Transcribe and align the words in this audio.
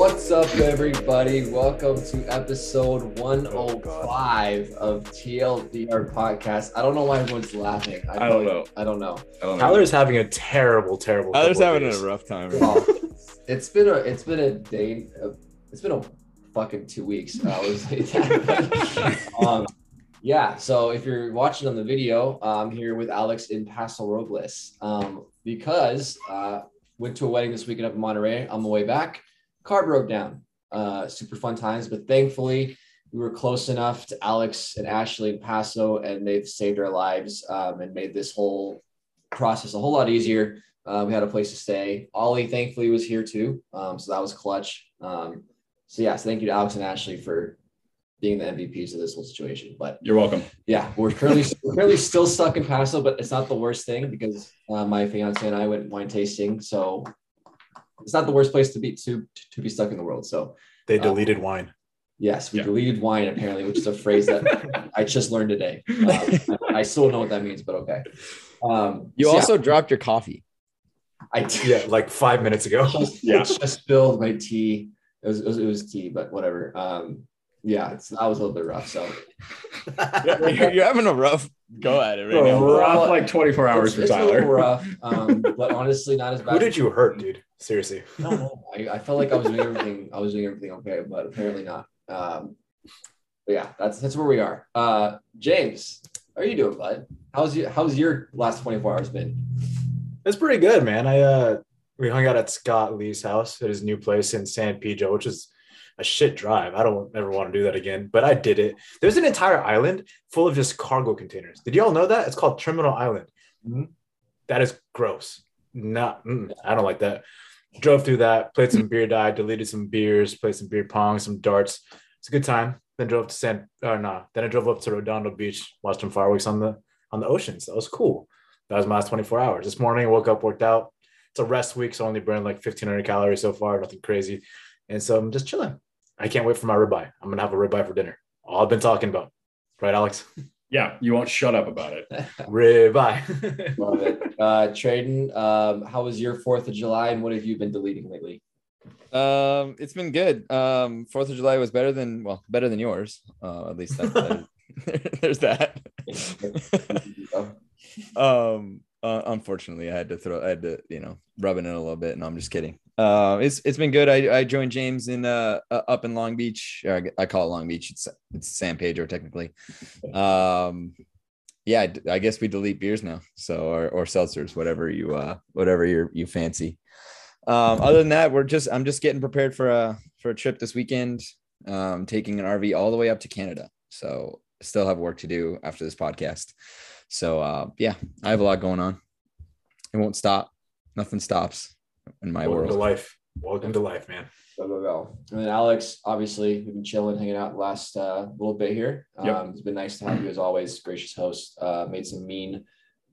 What's 0.00 0.30
up, 0.30 0.48
everybody? 0.56 1.50
Welcome 1.50 2.02
to 2.06 2.24
episode 2.32 3.18
105 3.18 4.70
of 4.70 5.04
TLDR 5.04 6.10
podcast. 6.14 6.70
I 6.74 6.80
don't 6.80 6.94
know 6.94 7.04
why 7.04 7.18
everyone's 7.18 7.54
laughing. 7.54 8.02
I 8.08 8.30
don't 8.30 8.46
know. 8.46 8.64
I 8.78 8.84
don't 8.84 8.98
know. 8.98 9.18
I 9.42 9.44
don't 9.44 9.58
know. 9.58 9.62
Tyler's 9.62 9.90
having 9.90 10.16
a 10.16 10.26
terrible, 10.26 10.96
terrible. 10.96 11.34
Tyler's 11.34 11.58
having 11.58 11.82
days. 11.82 12.00
a 12.00 12.06
rough 12.06 12.26
time. 12.26 12.48
Well, 12.58 12.82
it's 13.46 13.68
been 13.68 13.88
a 13.88 13.96
it's 13.96 14.22
been 14.22 14.40
a 14.40 14.52
day. 14.52 15.08
uh, 15.22 15.32
It's 15.70 15.82
been 15.82 15.92
a 15.92 16.02
fucking 16.54 16.86
two 16.86 17.04
weeks. 17.04 17.44
I 17.44 17.60
was 17.60 17.84
um, 19.46 19.66
yeah. 20.22 20.56
So 20.56 20.92
if 20.92 21.04
you're 21.04 21.30
watching 21.34 21.68
on 21.68 21.76
the 21.76 21.84
video, 21.84 22.38
I'm 22.40 22.70
here 22.70 22.94
with 22.94 23.10
Alex 23.10 23.50
in 23.50 23.66
Paso 23.66 24.06
Robles 24.06 24.78
um, 24.80 25.26
because 25.44 26.16
uh, 26.26 26.60
went 26.96 27.18
to 27.18 27.26
a 27.26 27.28
wedding 27.28 27.50
this 27.50 27.66
weekend 27.66 27.84
up 27.86 27.92
in 27.92 28.00
Monterey. 28.00 28.48
On 28.48 28.62
the 28.62 28.68
way 28.70 28.84
back, 28.84 29.24
car 29.70 29.86
broke 29.86 30.08
down. 30.08 30.42
Uh, 30.72 31.06
super 31.06 31.36
fun 31.36 31.54
times, 31.54 31.88
but 31.88 32.06
thankfully 32.06 32.76
we 33.12 33.18
were 33.18 33.30
close 33.30 33.68
enough 33.68 34.06
to 34.06 34.18
Alex 34.22 34.76
and 34.76 34.86
Ashley 34.86 35.30
in 35.30 35.38
Paso, 35.38 35.98
and 35.98 36.26
they've 36.26 36.46
saved 36.46 36.78
our 36.78 36.90
lives 36.90 37.44
um, 37.48 37.80
and 37.80 37.94
made 37.94 38.12
this 38.12 38.32
whole 38.32 38.82
process 39.30 39.74
a 39.74 39.78
whole 39.78 39.92
lot 39.92 40.08
easier. 40.08 40.62
Uh, 40.86 41.04
we 41.06 41.12
had 41.12 41.22
a 41.22 41.26
place 41.26 41.50
to 41.50 41.56
stay. 41.56 42.08
Ollie, 42.14 42.46
thankfully, 42.46 42.90
was 42.90 43.06
here 43.06 43.22
too. 43.22 43.62
Um, 43.72 43.98
so 43.98 44.12
that 44.12 44.20
was 44.20 44.32
clutch. 44.32 44.86
Um, 45.00 45.44
so, 45.86 46.02
yes, 46.02 46.24
thank 46.24 46.40
you 46.40 46.46
to 46.46 46.52
Alex 46.52 46.74
and 46.76 46.84
Ashley 46.84 47.16
for 47.16 47.58
being 48.20 48.38
the 48.38 48.44
MVPs 48.44 48.94
of 48.94 49.00
this 49.00 49.14
whole 49.14 49.24
situation. 49.24 49.76
But 49.78 49.98
You're 50.02 50.16
welcome. 50.16 50.42
yeah, 50.66 50.92
we're 50.96 51.10
currently 51.10 51.44
we're 51.62 51.74
currently 51.74 51.96
still 51.96 52.26
stuck 52.26 52.56
in 52.56 52.64
Paso, 52.64 53.02
but 53.02 53.18
it's 53.18 53.30
not 53.30 53.48
the 53.48 53.54
worst 53.56 53.86
thing 53.86 54.10
because 54.10 54.52
uh, 54.68 54.84
my 54.84 55.08
fiance 55.08 55.46
and 55.46 55.56
I 55.56 55.66
went 55.66 55.90
wine 55.90 56.08
tasting. 56.08 56.60
So 56.60 57.04
it's 58.02 58.12
not 58.14 58.26
the 58.26 58.32
worst 58.32 58.52
place 58.52 58.72
to 58.74 58.78
be 58.78 58.94
to 59.04 59.26
to 59.52 59.60
be 59.62 59.68
stuck 59.68 59.90
in 59.90 59.96
the 59.96 60.02
world. 60.02 60.26
So 60.26 60.56
They 60.86 60.98
Uh, 60.98 61.02
deleted 61.02 61.38
wine. 61.38 61.72
yes, 62.18 62.52
we 62.52 62.58
Yeah. 62.58 62.64
deleted 62.66 63.00
wine 63.00 63.28
apparently, 63.28 63.64
which 63.64 63.78
is 63.78 63.86
a 63.86 63.92
phrase 63.94 64.26
that 64.26 64.42
I 64.96 65.04
just 65.04 65.30
learned 65.30 65.50
today. 65.50 65.82
Um, 65.88 66.56
I 66.74 66.82
still 66.82 67.04
don't 67.04 67.12
know 67.12 67.20
what 67.20 67.30
that 67.30 67.42
means, 67.42 67.62
but 67.62 67.74
okay. 67.82 68.02
Um, 68.62 69.12
You 69.16 69.26
so 69.26 69.32
yeah, 69.32 69.36
also 69.40 69.56
dropped 69.58 69.90
your 69.90 69.98
coffee. 69.98 70.42
I 71.32 71.46
Yeah, 71.64 71.84
like 71.88 72.08
five 72.10 72.42
minutes 72.42 72.66
ago. 72.66 72.88
just, 72.88 73.22
Yeah. 73.22 73.42
just 73.44 73.80
spilled 73.82 74.20
my 74.20 74.32
tea. 74.32 74.90
It 75.22 75.28
was, 75.28 75.40
it 75.40 75.46
was 75.46 75.58
it 75.58 75.66
was 75.66 75.92
tea, 75.92 76.08
but 76.08 76.32
whatever. 76.32 76.72
Um, 76.76 77.26
yeah, 77.62 77.92
it's 77.92 78.08
that 78.08 78.24
was 78.26 78.38
a 78.38 78.42
little 78.42 78.54
bit 78.54 78.64
rough. 78.64 78.88
So 78.88 79.02
You're, 80.24 80.70
you're 80.72 80.84
having 80.84 81.06
a 81.06 81.12
rough 81.14 81.48
go 81.78 82.00
at 82.00 82.18
it 82.18 82.24
right 82.24 82.44
now. 82.44 82.64
Rough 82.64 83.08
like 83.08 83.26
24 83.26 83.68
hours 83.68 83.88
it's, 83.88 83.94
for 83.94 84.02
it's 84.02 84.10
a 84.10 84.24
little 84.24 84.40
Tyler. 84.40 84.54
rough, 84.54 84.88
um, 85.02 85.40
but 85.42 85.72
honestly, 85.72 86.16
not 86.16 86.34
as 86.34 86.42
bad. 86.42 86.54
Who 86.54 86.58
did 86.58 86.76
you 86.76 86.90
hurt, 86.90 87.18
dude? 87.18 87.42
Seriously. 87.58 88.02
I 88.18 88.22
don't. 88.22 88.52
I, 88.74 88.88
I 88.88 88.98
felt 88.98 89.18
like 89.18 89.32
I 89.32 89.36
was 89.36 89.46
doing 89.46 89.60
everything. 89.60 90.08
I 90.12 90.18
was 90.18 90.32
doing 90.32 90.46
everything 90.46 90.72
okay, 90.72 91.00
but 91.08 91.26
apparently 91.26 91.62
not. 91.62 91.86
Um, 92.08 92.56
but 93.46 93.52
yeah, 93.52 93.68
that's 93.78 94.00
that's 94.00 94.16
where 94.16 94.26
we 94.26 94.40
are. 94.40 94.66
Uh, 94.74 95.18
James, 95.38 96.00
how 96.34 96.42
are 96.42 96.46
you 96.46 96.56
doing, 96.56 96.76
bud? 96.76 97.06
How's 97.34 97.56
your 97.56 97.70
How's 97.70 97.96
your 97.96 98.30
last 98.32 98.62
twenty 98.62 98.80
four 98.80 98.94
hours 98.94 99.10
been? 99.10 99.36
It's 100.24 100.36
pretty 100.36 100.58
good, 100.58 100.84
man. 100.84 101.06
I 101.06 101.20
uh 101.20 101.58
we 101.98 102.08
hung 102.08 102.26
out 102.26 102.36
at 102.36 102.48
Scott 102.48 102.96
Lee's 102.96 103.22
house 103.22 103.60
at 103.60 103.68
his 103.68 103.82
new 103.82 103.98
place 103.98 104.32
in 104.32 104.46
San 104.46 104.78
Pedro, 104.78 105.12
which 105.12 105.26
is 105.26 105.48
a 106.00 106.04
shit 106.04 106.36
drive. 106.36 106.74
I 106.74 106.82
don't 106.82 107.14
ever 107.14 107.30
want 107.30 107.52
to 107.52 107.58
do 107.58 107.64
that 107.64 107.76
again, 107.76 108.08
but 108.12 108.24
I 108.24 108.34
did 108.34 108.58
it. 108.58 108.76
There's 109.00 109.16
an 109.16 109.24
entire 109.24 109.62
island 109.62 110.08
full 110.32 110.48
of 110.48 110.54
just 110.54 110.78
cargo 110.78 111.14
containers. 111.14 111.60
Did 111.60 111.74
y'all 111.74 111.92
know 111.92 112.06
that? 112.06 112.26
It's 112.26 112.36
called 112.36 112.58
Terminal 112.58 112.94
Island. 112.94 113.28
Mhm. 113.66 113.88
That 114.48 114.62
is 114.62 114.78
gross. 114.94 115.42
Not, 115.74 116.24
mm, 116.24 116.52
I 116.64 116.74
don't 116.74 116.84
like 116.84 117.00
that. 117.00 117.24
Drove 117.78 118.04
through 118.04 118.16
that, 118.18 118.54
played 118.54 118.72
some 118.72 118.88
beer 118.88 119.06
die, 119.06 119.30
deleted 119.30 119.68
some 119.68 119.86
beers, 119.86 120.34
played 120.34 120.56
some 120.56 120.66
beer 120.68 120.84
pong, 120.84 121.20
some 121.20 121.38
darts. 121.40 121.80
It's 122.18 122.28
a 122.28 122.32
good 122.32 122.42
time. 122.44 122.80
Then 122.98 123.06
drove 123.06 123.28
to 123.28 123.34
San, 123.34 123.68
uh, 123.82 123.96
no, 123.96 124.24
then 124.34 124.44
I 124.44 124.48
drove 124.48 124.68
up 124.68 124.80
to 124.82 124.90
Redondo 124.90 125.30
Beach, 125.34 125.72
watched 125.82 126.00
some 126.00 126.10
fireworks 126.10 126.46
on 126.46 126.58
the 126.58 126.82
on 127.12 127.20
the 127.20 127.26
oceans. 127.26 127.66
That 127.66 127.76
was 127.76 127.88
cool. 127.88 128.28
That 128.68 128.76
was 128.76 128.86
my 128.86 128.96
last 128.96 129.08
24 129.08 129.40
hours. 129.40 129.64
This 129.64 129.80
morning, 129.80 130.06
I 130.06 130.10
woke 130.10 130.28
up, 130.28 130.42
worked 130.42 130.62
out. 130.62 130.92
It's 131.32 131.40
a 131.40 131.44
rest 131.44 131.76
week, 131.76 131.94
so 131.94 132.04
I 132.04 132.08
only 132.08 132.20
burned 132.20 132.44
like 132.44 132.64
1,500 132.64 133.04
calories 133.04 133.40
so 133.40 133.52
far, 133.52 133.80
nothing 133.80 134.00
crazy. 134.00 134.42
And 134.88 135.02
so 135.02 135.18
I'm 135.18 135.30
just 135.32 135.46
chilling. 135.46 135.80
I 136.20 136.28
can't 136.28 136.44
wait 136.44 136.58
for 136.58 136.66
my 136.66 136.74
ribeye. 136.76 137.10
I'm 137.22 137.30
gonna 137.30 137.42
have 137.42 137.52
a 137.52 137.56
ribeye 137.56 137.86
for 137.86 137.94
dinner. 137.94 138.18
All 138.44 138.62
I've 138.62 138.68
been 138.68 138.78
talking 138.80 139.08
about, 139.08 139.32
right, 139.80 139.94
Alex? 139.94 140.24
Yeah, 140.72 140.98
you 141.00 141.14
won't 141.14 141.28
shut 141.28 141.56
up 141.56 141.66
about 141.66 141.94
it. 141.94 142.06
ribeye. 142.38 143.76
Love 143.76 144.02
it. 144.02 144.22
Uh, 144.38 144.68
Tradon, 144.68 145.36
um, 145.36 145.82
how 145.84 146.04
was 146.04 146.20
your 146.20 146.36
Fourth 146.36 146.68
of 146.68 146.74
July, 146.74 147.08
and 147.08 147.24
what 147.24 147.32
have 147.32 147.44
you 147.44 147.58
been 147.58 147.72
deleting 147.72 148.08
lately? 148.08 148.40
Um, 149.12 149.74
it's 149.80 149.94
been 149.94 150.12
good. 150.12 150.48
Um, 150.48 151.06
Fourth 151.06 151.28
of 151.28 151.34
July 151.34 151.56
was 151.58 151.72
better 151.72 151.90
than 151.90 152.22
well, 152.22 152.44
better 152.48 152.68
than 152.68 152.78
yours. 152.78 153.20
Uh, 153.42 153.70
at 153.70 153.78
least 153.78 153.98
that, 153.98 154.14
that- 154.14 155.20
there's 155.20 155.38
that. 155.40 155.80
um, 158.16 158.80
uh, 159.02 159.22
unfortunately, 159.26 159.90
I 159.90 159.96
had 159.96 160.08
to 160.10 160.16
throw, 160.18 160.40
I 160.40 160.50
had 160.50 160.62
to, 160.62 160.78
you 160.88 161.00
know, 161.00 161.18
rub 161.40 161.56
it 161.56 161.66
in 161.66 161.66
a 161.66 161.80
little 161.80 161.96
bit. 161.96 162.16
No, 162.16 162.26
I'm 162.26 162.36
just 162.36 162.52
kidding. 162.52 162.78
Uh, 163.00 163.38
it's 163.38 163.62
it's 163.64 163.78
been 163.78 163.90
good. 163.90 164.10
I, 164.10 164.40
I 164.40 164.44
joined 164.44 164.72
James 164.72 165.08
in 165.08 165.24
uh 165.24 165.60
uh, 165.70 165.80
up 165.88 166.04
in 166.04 166.14
Long 166.14 166.36
Beach. 166.36 166.84
I, 166.86 167.24
call 167.24 167.46
it 167.46 167.50
Long 167.50 167.66
Beach. 167.66 167.90
It's 167.90 168.06
it's 168.34 168.48
San 168.58 168.76
Pedro 168.76 169.06
technically. 169.06 169.52
Um, 170.12 170.92
yeah, 171.64 171.80
I, 171.80 172.12
I 172.12 172.18
guess 172.18 172.42
we 172.42 172.48
delete 172.48 172.78
beers 172.78 173.02
now. 173.02 173.22
So 173.36 173.72
or 173.72 173.88
or 173.88 174.04
seltzers, 174.04 174.54
whatever 174.54 174.90
you 174.90 175.14
uh 175.14 175.38
whatever 175.52 175.86
you 175.86 176.10
you 176.12 176.26
fancy. 176.26 176.76
Um, 177.46 177.80
other 177.80 178.00
than 178.00 178.10
that, 178.10 178.32
we're 178.32 178.44
just 178.44 178.68
I'm 178.70 178.84
just 178.84 179.00
getting 179.00 179.22
prepared 179.22 179.54
for 179.54 179.70
a 179.70 179.98
for 180.18 180.28
a 180.28 180.34
trip 180.34 180.58
this 180.58 180.74
weekend. 180.74 181.22
Um, 181.66 182.04
taking 182.04 182.38
an 182.38 182.44
RV 182.44 182.76
all 182.76 182.90
the 182.90 182.98
way 182.98 183.08
up 183.08 183.20
to 183.20 183.28
Canada. 183.28 183.70
So 183.88 184.42
still 184.60 184.86
have 184.86 184.98
work 184.98 185.18
to 185.18 185.26
do 185.26 185.58
after 185.62 185.84
this 185.84 185.94
podcast. 185.94 186.52
So 187.08 187.40
uh, 187.40 187.68
yeah, 187.78 187.94
I 188.22 188.28
have 188.28 188.40
a 188.40 188.44
lot 188.44 188.60
going 188.60 188.78
on. 188.78 189.00
It 189.94 189.96
won't 189.96 190.16
stop. 190.16 190.50
Nothing 190.96 191.20
stops 191.20 191.74
in 192.22 192.32
my 192.32 192.46
world. 192.48 192.62
Welcome 192.62 192.76
to 192.76 192.80
life. 192.80 193.16
Welcome 193.40 193.72
to 193.72 193.80
life, 193.80 194.08
man. 194.08 194.26
Go, 194.58 194.66
go, 194.68 194.80
go. 194.82 195.18
And 195.30 195.40
then 195.40 195.48
Alex, 195.48 196.00
obviously, 196.04 196.56
we've 196.56 196.66
been 196.74 196.84
chilling, 196.84 197.18
hanging 197.18 197.36
out 197.36 197.52
the 197.52 197.58
last 197.58 197.96
uh, 197.96 198.26
little 198.38 198.54
bit 198.54 198.72
here. 198.72 199.06
Um, 199.16 199.26
Yep. 199.26 199.46
It's 199.50 199.60
been 199.62 199.74
nice 199.74 199.98
to 199.98 200.08
have 200.08 200.22
you 200.22 200.28
as 200.28 200.38
always, 200.38 200.80
gracious 200.80 201.14
host. 201.14 201.56
Uh, 201.60 201.86
made 201.90 202.06
some 202.06 202.26
mean 202.26 202.64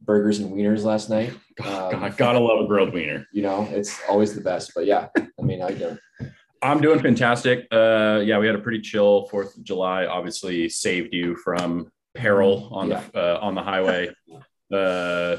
burgers 0.02 0.40
and 0.40 0.52
wieners 0.52 0.84
last 0.84 1.10
night. 1.10 1.34
Um, 1.66 1.92
God, 1.92 2.18
gotta 2.18 2.40
love 2.40 2.64
a 2.64 2.68
grilled 2.68 2.94
wiener. 2.94 3.26
You 3.34 3.42
know, 3.42 3.68
it's 3.72 4.00
always 4.08 4.36
the 4.36 4.42
best. 4.42 4.74
But 4.76 4.86
yeah, 4.86 5.08
I 5.18 5.42
mean, 5.42 5.60
how 5.60 5.70
you 5.70 5.76
doing? 5.80 5.98
I'm 6.62 6.82
doing 6.82 7.00
fantastic. 7.00 7.66
Uh, 7.72 8.22
yeah, 8.24 8.38
we 8.38 8.46
had 8.46 8.56
a 8.56 8.60
pretty 8.60 8.80
chill 8.80 9.26
Fourth 9.30 9.58
of 9.58 9.64
July. 9.64 10.06
Obviously, 10.06 10.70
saved 10.70 11.16
you 11.16 11.36
from 11.38 11.92
peril 12.14 12.70
on 12.72 12.90
the 12.90 13.02
uh, 13.16 13.40
on 13.42 13.56
the 13.56 13.64
highway. 13.64 14.10
Uh, 14.72 15.38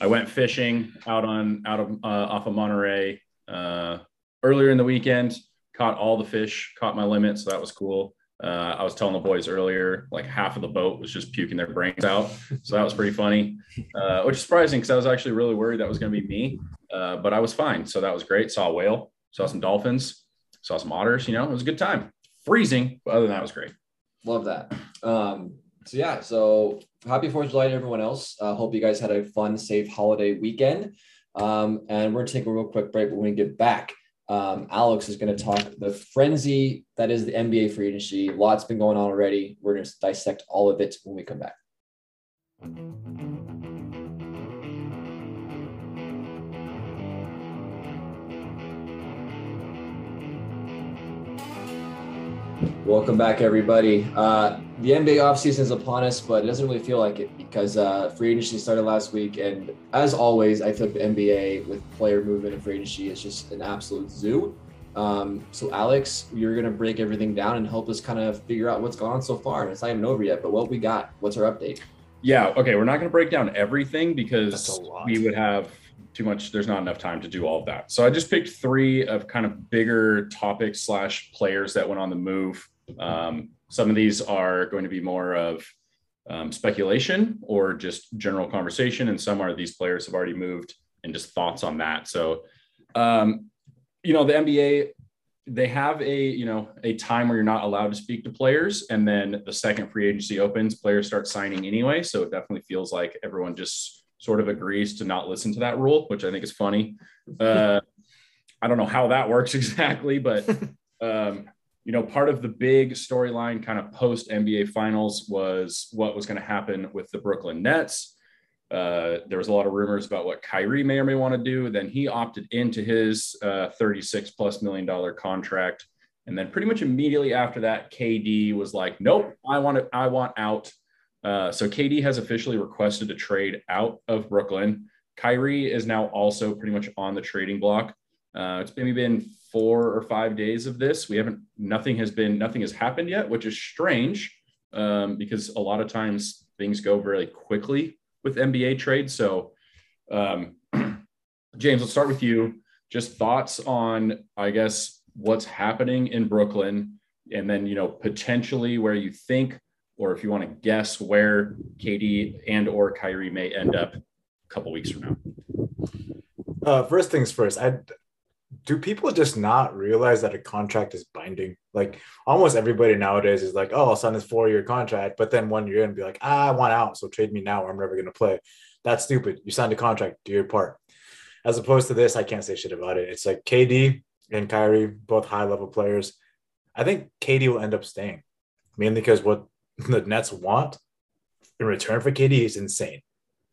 I 0.00 0.06
went 0.06 0.28
fishing 0.28 0.92
out 1.06 1.24
on 1.24 1.62
out 1.66 1.80
of 1.80 1.90
uh, 2.02 2.06
off 2.06 2.46
of 2.46 2.54
Monterey 2.54 3.20
uh, 3.46 3.98
earlier 4.42 4.70
in 4.70 4.78
the 4.78 4.84
weekend. 4.84 5.36
Caught 5.76 5.98
all 5.98 6.16
the 6.16 6.24
fish. 6.24 6.74
Caught 6.78 6.96
my 6.96 7.04
limit, 7.04 7.38
so 7.38 7.50
that 7.50 7.60
was 7.60 7.70
cool. 7.70 8.14
Uh, 8.42 8.74
I 8.78 8.82
was 8.82 8.94
telling 8.94 9.12
the 9.12 9.20
boys 9.20 9.48
earlier, 9.48 10.08
like 10.10 10.24
half 10.24 10.56
of 10.56 10.62
the 10.62 10.68
boat 10.68 10.98
was 10.98 11.12
just 11.12 11.32
puking 11.32 11.58
their 11.58 11.66
brains 11.66 12.04
out, 12.04 12.30
so 12.62 12.74
that 12.74 12.82
was 12.82 12.94
pretty 12.94 13.12
funny. 13.12 13.58
Uh, 13.94 14.22
which 14.22 14.36
is 14.36 14.42
surprising 14.42 14.80
because 14.80 14.90
I 14.90 14.96
was 14.96 15.06
actually 15.06 15.32
really 15.32 15.54
worried 15.54 15.80
that 15.80 15.88
was 15.88 15.98
going 15.98 16.10
to 16.10 16.20
be 16.20 16.26
me, 16.26 16.60
uh, 16.92 17.16
but 17.16 17.34
I 17.34 17.40
was 17.40 17.52
fine. 17.52 17.84
So 17.84 18.00
that 18.00 18.14
was 18.14 18.24
great. 18.24 18.50
Saw 18.50 18.70
a 18.70 18.72
whale, 18.72 19.12
saw 19.32 19.44
some 19.44 19.60
dolphins, 19.60 20.24
saw 20.62 20.78
some 20.78 20.92
otters. 20.92 21.28
You 21.28 21.34
know, 21.34 21.44
it 21.44 21.50
was 21.50 21.62
a 21.62 21.66
good 21.66 21.76
time. 21.76 22.10
Freezing, 22.46 23.02
but 23.04 23.10
other 23.10 23.26
than 23.26 23.30
that, 23.32 23.42
was 23.42 23.52
great. 23.52 23.74
Love 24.24 24.46
that. 24.46 24.72
Um, 25.02 25.56
so 25.90 25.96
yeah, 25.96 26.20
so 26.20 26.80
happy 27.04 27.28
Fourth 27.28 27.46
of 27.46 27.50
July 27.50 27.66
to 27.66 27.74
everyone 27.74 28.00
else. 28.00 28.36
Uh, 28.40 28.54
hope 28.54 28.72
you 28.74 28.80
guys 28.80 29.00
had 29.00 29.10
a 29.10 29.24
fun, 29.24 29.58
safe 29.58 29.88
holiday 29.88 30.38
weekend. 30.38 30.94
Um, 31.34 31.80
and 31.88 32.14
we're 32.14 32.20
gonna 32.20 32.32
take 32.32 32.46
a 32.46 32.52
real 32.52 32.64
quick 32.64 32.92
break. 32.92 33.10
When 33.10 33.18
we 33.18 33.32
get 33.32 33.58
back, 33.58 33.92
um, 34.28 34.68
Alex 34.70 35.08
is 35.08 35.16
gonna 35.16 35.36
talk 35.36 35.58
the 35.78 35.92
frenzy 35.92 36.84
that 36.96 37.10
is 37.10 37.26
the 37.26 37.32
NBA 37.32 37.74
free 37.74 37.88
agency. 37.88 38.28
Lots 38.28 38.62
been 38.62 38.78
going 38.78 38.96
on 38.96 39.10
already. 39.10 39.58
We're 39.60 39.74
gonna 39.74 39.88
dissect 40.00 40.44
all 40.48 40.70
of 40.70 40.80
it 40.80 40.94
when 41.02 41.16
we 41.16 41.24
come 41.24 41.40
back. 41.40 41.56
Welcome 52.90 53.16
back, 53.16 53.40
everybody. 53.40 54.04
Uh, 54.16 54.58
the 54.80 54.90
NBA 54.90 55.18
offseason 55.18 55.60
is 55.60 55.70
upon 55.70 56.02
us, 56.02 56.20
but 56.20 56.42
it 56.42 56.48
doesn't 56.48 56.66
really 56.66 56.80
feel 56.80 56.98
like 56.98 57.20
it 57.20 57.38
because 57.38 57.76
uh, 57.76 58.08
free 58.08 58.32
agency 58.32 58.58
started 58.58 58.82
last 58.82 59.12
week. 59.12 59.36
And 59.36 59.70
as 59.92 60.12
always, 60.12 60.60
I 60.60 60.72
think 60.72 60.94
the 60.94 60.98
NBA 60.98 61.68
with 61.68 61.88
player 61.92 62.24
movement 62.24 62.52
and 62.52 62.60
free 62.60 62.74
agency 62.74 63.08
is 63.08 63.22
just 63.22 63.52
an 63.52 63.62
absolute 63.62 64.10
zoo. 64.10 64.58
Um, 64.96 65.46
so, 65.52 65.72
Alex, 65.72 66.26
you're 66.34 66.54
going 66.54 66.64
to 66.64 66.72
break 66.72 66.98
everything 66.98 67.32
down 67.32 67.58
and 67.58 67.64
help 67.64 67.88
us 67.88 68.00
kind 68.00 68.18
of 68.18 68.42
figure 68.42 68.68
out 68.68 68.82
what's 68.82 68.96
gone 68.96 69.12
on 69.12 69.22
so 69.22 69.38
far. 69.38 69.62
And 69.62 69.70
it's 69.70 69.82
not 69.82 69.90
even 69.90 70.04
over 70.04 70.24
yet, 70.24 70.42
but 70.42 70.50
what 70.50 70.68
we 70.68 70.78
got, 70.78 71.12
what's 71.20 71.36
our 71.36 71.44
update? 71.44 71.78
Yeah. 72.22 72.48
Okay. 72.56 72.74
We're 72.74 72.82
not 72.82 72.96
going 72.96 73.06
to 73.06 73.10
break 73.10 73.30
down 73.30 73.54
everything 73.54 74.14
because 74.14 74.80
we 75.06 75.20
would 75.20 75.36
have 75.36 75.70
too 76.12 76.24
much. 76.24 76.50
There's 76.50 76.66
not 76.66 76.80
enough 76.80 76.98
time 76.98 77.20
to 77.20 77.28
do 77.28 77.46
all 77.46 77.60
of 77.60 77.66
that. 77.66 77.92
So 77.92 78.04
I 78.04 78.10
just 78.10 78.28
picked 78.28 78.48
three 78.48 79.06
of 79.06 79.28
kind 79.28 79.46
of 79.46 79.70
bigger 79.70 80.28
topics 80.28 80.80
slash 80.80 81.30
players 81.32 81.72
that 81.74 81.88
went 81.88 82.00
on 82.00 82.10
the 82.10 82.16
move. 82.16 82.68
Um, 82.98 83.50
some 83.70 83.90
of 83.90 83.96
these 83.96 84.20
are 84.20 84.66
going 84.66 84.84
to 84.84 84.90
be 84.90 85.00
more 85.00 85.34
of 85.34 85.64
um, 86.28 86.52
speculation 86.52 87.38
or 87.42 87.74
just 87.74 88.16
general 88.16 88.48
conversation, 88.48 89.08
and 89.08 89.20
some 89.20 89.40
are 89.40 89.54
these 89.54 89.76
players 89.76 90.06
have 90.06 90.14
already 90.14 90.34
moved 90.34 90.74
and 91.04 91.14
just 91.14 91.32
thoughts 91.34 91.64
on 91.64 91.78
that. 91.78 92.08
So, 92.08 92.42
um, 92.94 93.46
you 94.02 94.12
know, 94.12 94.24
the 94.24 94.34
NBA 94.34 94.90
they 95.46 95.66
have 95.66 96.00
a 96.00 96.26
you 96.28 96.44
know 96.44 96.68
a 96.84 96.94
time 96.94 97.28
where 97.28 97.36
you're 97.36 97.44
not 97.44 97.64
allowed 97.64 97.88
to 97.88 97.96
speak 97.96 98.22
to 98.22 98.30
players 98.30 98.86
and 98.90 99.06
then 99.06 99.42
the 99.44 99.52
second 99.52 99.88
free 99.90 100.08
agency 100.08 100.38
opens 100.38 100.76
players 100.76 101.06
start 101.06 101.26
signing 101.26 101.66
anyway 101.66 102.02
so 102.02 102.22
it 102.22 102.30
definitely 102.30 102.62
feels 102.62 102.92
like 102.92 103.18
everyone 103.22 103.56
just 103.56 104.04
sort 104.18 104.40
of 104.40 104.48
agrees 104.48 104.98
to 104.98 105.04
not 105.04 105.28
listen 105.28 105.52
to 105.52 105.60
that 105.60 105.78
rule 105.78 106.04
which 106.08 106.24
i 106.24 106.30
think 106.30 106.44
is 106.44 106.52
funny 106.52 106.96
uh, 107.40 107.80
i 108.62 108.68
don't 108.68 108.76
know 108.76 108.86
how 108.86 109.08
that 109.08 109.28
works 109.28 109.54
exactly 109.56 110.18
but 110.18 110.48
um, 111.00 111.48
you 111.84 111.92
know 111.92 112.02
part 112.02 112.28
of 112.28 112.42
the 112.42 112.48
big 112.48 112.92
storyline 112.92 113.62
kind 113.62 113.78
of 113.78 113.92
post 113.92 114.30
nba 114.30 114.68
finals 114.68 115.26
was 115.28 115.88
what 115.92 116.14
was 116.14 116.26
going 116.26 116.38
to 116.38 116.46
happen 116.46 116.88
with 116.92 117.10
the 117.10 117.18
brooklyn 117.18 117.62
nets 117.62 118.16
uh, 118.70 119.18
there 119.26 119.38
was 119.38 119.48
a 119.48 119.52
lot 119.52 119.66
of 119.66 119.72
rumors 119.72 120.06
about 120.06 120.24
what 120.24 120.42
Kyrie 120.42 120.84
may 120.84 120.98
or 120.98 121.04
may 121.04 121.16
want 121.16 121.34
to 121.34 121.38
do. 121.38 121.70
Then 121.70 121.88
he 121.88 122.06
opted 122.06 122.46
into 122.52 122.82
his 122.82 123.34
uh, 123.42 123.70
36 123.70 124.30
plus 124.30 124.62
million 124.62 124.86
dollar 124.86 125.12
contract. 125.12 125.86
And 126.26 126.38
then 126.38 126.50
pretty 126.50 126.68
much 126.68 126.82
immediately 126.82 127.34
after 127.34 127.60
that, 127.62 127.92
KD 127.92 128.54
was 128.54 128.72
like, 128.72 129.00
nope, 129.00 129.34
I 129.48 129.58
want 129.58 129.78
to, 129.78 129.88
I 129.92 130.06
want 130.06 130.32
out. 130.36 130.70
Uh, 131.24 131.50
so 131.50 131.68
KD 131.68 132.02
has 132.02 132.18
officially 132.18 132.56
requested 132.58 133.10
a 133.10 133.14
trade 133.14 133.62
out 133.68 133.98
of 134.06 134.28
Brooklyn. 134.28 134.88
Kyrie 135.16 135.70
is 135.70 135.86
now 135.86 136.06
also 136.06 136.54
pretty 136.54 136.72
much 136.72 136.88
on 136.96 137.14
the 137.14 137.20
trading 137.20 137.58
block. 137.58 137.94
Uh, 138.34 138.60
it's 138.62 138.74
maybe 138.76 138.92
been 138.92 139.28
four 139.52 139.94
or 139.94 140.02
five 140.02 140.36
days 140.36 140.66
of 140.66 140.78
this. 140.78 141.08
We 141.08 141.16
haven't, 141.16 141.40
nothing 141.58 141.96
has 141.96 142.10
been, 142.10 142.38
nothing 142.38 142.60
has 142.60 142.72
happened 142.72 143.08
yet, 143.08 143.28
which 143.28 143.46
is 143.46 143.60
strange 143.60 144.36
um, 144.72 145.16
because 145.16 145.50
a 145.50 145.60
lot 145.60 145.80
of 145.80 145.88
times 145.88 146.44
things 146.58 146.80
go 146.80 147.00
very 147.00 147.26
quickly 147.26 147.98
with 148.22 148.36
NBA 148.36 148.78
trades. 148.78 149.14
So, 149.14 149.52
um, 150.10 150.56
James, 151.56 151.80
let's 151.80 151.92
start 151.92 152.08
with 152.08 152.22
you. 152.22 152.60
Just 152.90 153.16
thoughts 153.16 153.60
on, 153.60 154.24
I 154.36 154.50
guess, 154.50 155.00
what's 155.14 155.44
happening 155.44 156.08
in 156.08 156.28
Brooklyn, 156.28 156.98
and 157.32 157.48
then 157.48 157.66
you 157.66 157.74
know 157.74 157.88
potentially 157.88 158.78
where 158.78 158.94
you 158.94 159.10
think, 159.10 159.58
or 159.96 160.12
if 160.12 160.22
you 160.22 160.30
want 160.30 160.42
to 160.42 160.48
guess 160.48 161.00
where 161.00 161.56
KD 161.78 162.40
and 162.48 162.68
or 162.68 162.92
Kyrie 162.92 163.30
may 163.30 163.54
end 163.54 163.76
up 163.76 163.94
a 163.94 164.02
couple 164.48 164.72
weeks 164.72 164.90
from 164.90 165.02
now. 165.02 165.16
Uh, 166.64 166.82
first 166.84 167.10
things 167.10 167.32
first, 167.32 167.58
I 167.58 167.78
do 168.64 168.78
people 168.78 169.10
just 169.12 169.36
not 169.36 169.76
realize 169.76 170.22
that 170.22 170.34
a 170.34 170.38
contract 170.38 170.94
is 170.94 171.04
binding? 171.04 171.56
Like 171.72 172.00
almost 172.26 172.56
everybody 172.56 172.96
nowadays 172.96 173.42
is 173.42 173.54
like, 173.54 173.70
oh, 173.72 173.90
I'll 173.90 173.96
sign 173.96 174.12
this 174.12 174.24
four 174.24 174.48
year 174.48 174.62
contract, 174.62 175.16
but 175.16 175.30
then 175.30 175.48
one 175.48 175.66
year 175.66 175.84
and 175.84 175.94
be 175.94 176.02
like, 176.02 176.18
ah, 176.20 176.48
I 176.48 176.50
want 176.50 176.72
out, 176.72 176.96
so 176.96 177.08
trade 177.08 177.32
me 177.32 177.42
now, 177.42 177.64
or 177.64 177.70
I'm 177.70 177.78
never 177.78 177.94
going 177.94 178.06
to 178.06 178.12
play. 178.12 178.40
That's 178.84 179.04
stupid. 179.04 179.40
You 179.44 179.52
signed 179.52 179.72
a 179.72 179.76
contract, 179.76 180.16
do 180.24 180.32
your 180.32 180.44
part. 180.44 180.78
As 181.44 181.58
opposed 181.58 181.88
to 181.88 181.94
this, 181.94 182.16
I 182.16 182.22
can't 182.22 182.44
say 182.44 182.56
shit 182.56 182.72
about 182.72 182.98
it. 182.98 183.08
It's 183.08 183.24
like 183.24 183.44
KD 183.44 184.02
and 184.30 184.48
Kyrie, 184.48 184.86
both 184.86 185.26
high 185.26 185.44
level 185.44 185.68
players. 185.68 186.14
I 186.74 186.84
think 186.84 187.10
KD 187.20 187.48
will 187.48 187.60
end 187.60 187.74
up 187.74 187.84
staying, 187.84 188.22
mainly 188.76 189.00
because 189.00 189.22
what 189.22 189.46
the 189.78 190.02
Nets 190.02 190.32
want 190.32 190.76
in 191.58 191.66
return 191.66 192.00
for 192.00 192.10
KD 192.10 192.44
is 192.44 192.56
insane. 192.56 193.02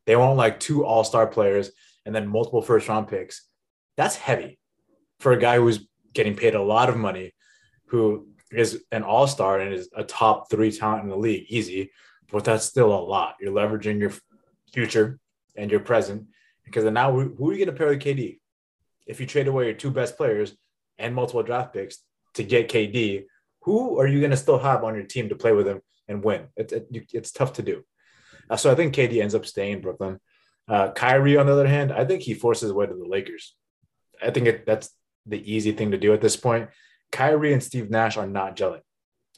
They 0.06 0.16
want 0.16 0.38
like 0.38 0.60
two 0.60 0.86
all 0.86 1.04
star 1.04 1.28
players 1.28 1.72
and 2.06 2.16
then 2.16 2.28
multiple 2.28 2.62
first 2.62 2.88
round 2.88 3.10
picks. 3.10 3.44
That's 3.96 4.16
heavy 4.16 4.60
for 5.20 5.32
a 5.32 5.40
guy 5.40 5.58
who's 5.58 5.88
getting 6.14 6.36
paid 6.36 6.56
a 6.56 6.62
lot 6.62 6.90
of 6.90 6.98
money, 6.98 7.34
who 7.88 8.28
is 8.52 8.84
an 8.92 9.04
all 9.04 9.28
star 9.28 9.60
and 9.60 9.74
is 9.74 9.90
a 9.96 10.04
top 10.04 10.50
three 10.50 10.72
talent 10.72 11.04
in 11.04 11.10
the 11.10 11.18
league, 11.18 11.46
easy, 11.50 11.92
but 12.32 12.44
that's 12.44 12.66
still 12.66 12.94
a 12.94 13.00
lot. 13.00 13.36
You're 13.40 13.54
leveraging 13.54 14.00
your 14.00 14.14
future 14.74 15.20
and 15.56 15.72
your 15.72 15.80
present 15.80 16.28
because 16.64 16.84
now 16.86 17.12
who 17.12 17.50
are 17.50 17.54
you 17.54 17.66
going 17.66 17.68
to 17.68 17.78
pair 17.78 17.88
with 17.88 18.02
KD? 18.02 18.40
If 19.06 19.20
you 19.20 19.26
trade 19.26 19.48
away 19.48 19.66
your 19.66 19.74
two 19.74 19.92
best 19.92 20.18
players 20.18 20.56
and 20.98 21.16
multiple 21.16 21.44
draft 21.44 21.74
picks 21.74 21.98
to 22.34 22.44
get 22.44 22.70
KD, 22.70 23.26
who 23.62 24.00
are 24.00 24.08
you 24.08 24.20
going 24.20 24.32
to 24.32 24.38
still 24.38 24.60
have 24.60 24.84
on 24.84 24.96
your 24.96 25.06
team 25.06 25.30
to 25.30 25.36
play 25.36 25.54
with 25.54 25.68
him 25.68 25.82
and 26.08 26.24
win? 26.24 26.48
It, 26.56 26.72
it, 26.72 26.88
it's 27.14 27.32
tough 27.32 27.54
to 27.54 27.62
do. 27.62 27.84
Uh, 28.50 28.58
so 28.58 28.72
I 28.72 28.76
think 28.76 28.94
KD 28.94 29.22
ends 29.22 29.36
up 29.36 29.46
staying 29.46 29.74
in 29.74 29.82
Brooklyn. 29.82 30.20
Uh, 30.68 30.92
Kyrie, 30.92 31.38
on 31.38 31.46
the 31.46 31.54
other 31.54 31.68
hand, 31.68 31.92
I 31.92 32.06
think 32.06 32.22
he 32.22 32.34
forces 32.34 32.64
his 32.64 32.74
way 32.74 32.86
to 32.86 32.94
the 32.94 33.08
Lakers. 33.08 33.56
I 34.22 34.32
think 34.32 34.48
it, 34.48 34.66
that's 34.66 34.90
the 35.28 35.52
easy 35.52 35.72
thing 35.72 35.92
to 35.92 35.98
do 35.98 36.14
at 36.14 36.22
this 36.22 36.36
point. 36.36 36.70
Kyrie 37.12 37.54
and 37.54 37.64
Steve 37.64 37.90
Nash 37.90 38.18
are 38.18 38.28
not 38.28 38.56
gelling. 38.56 38.82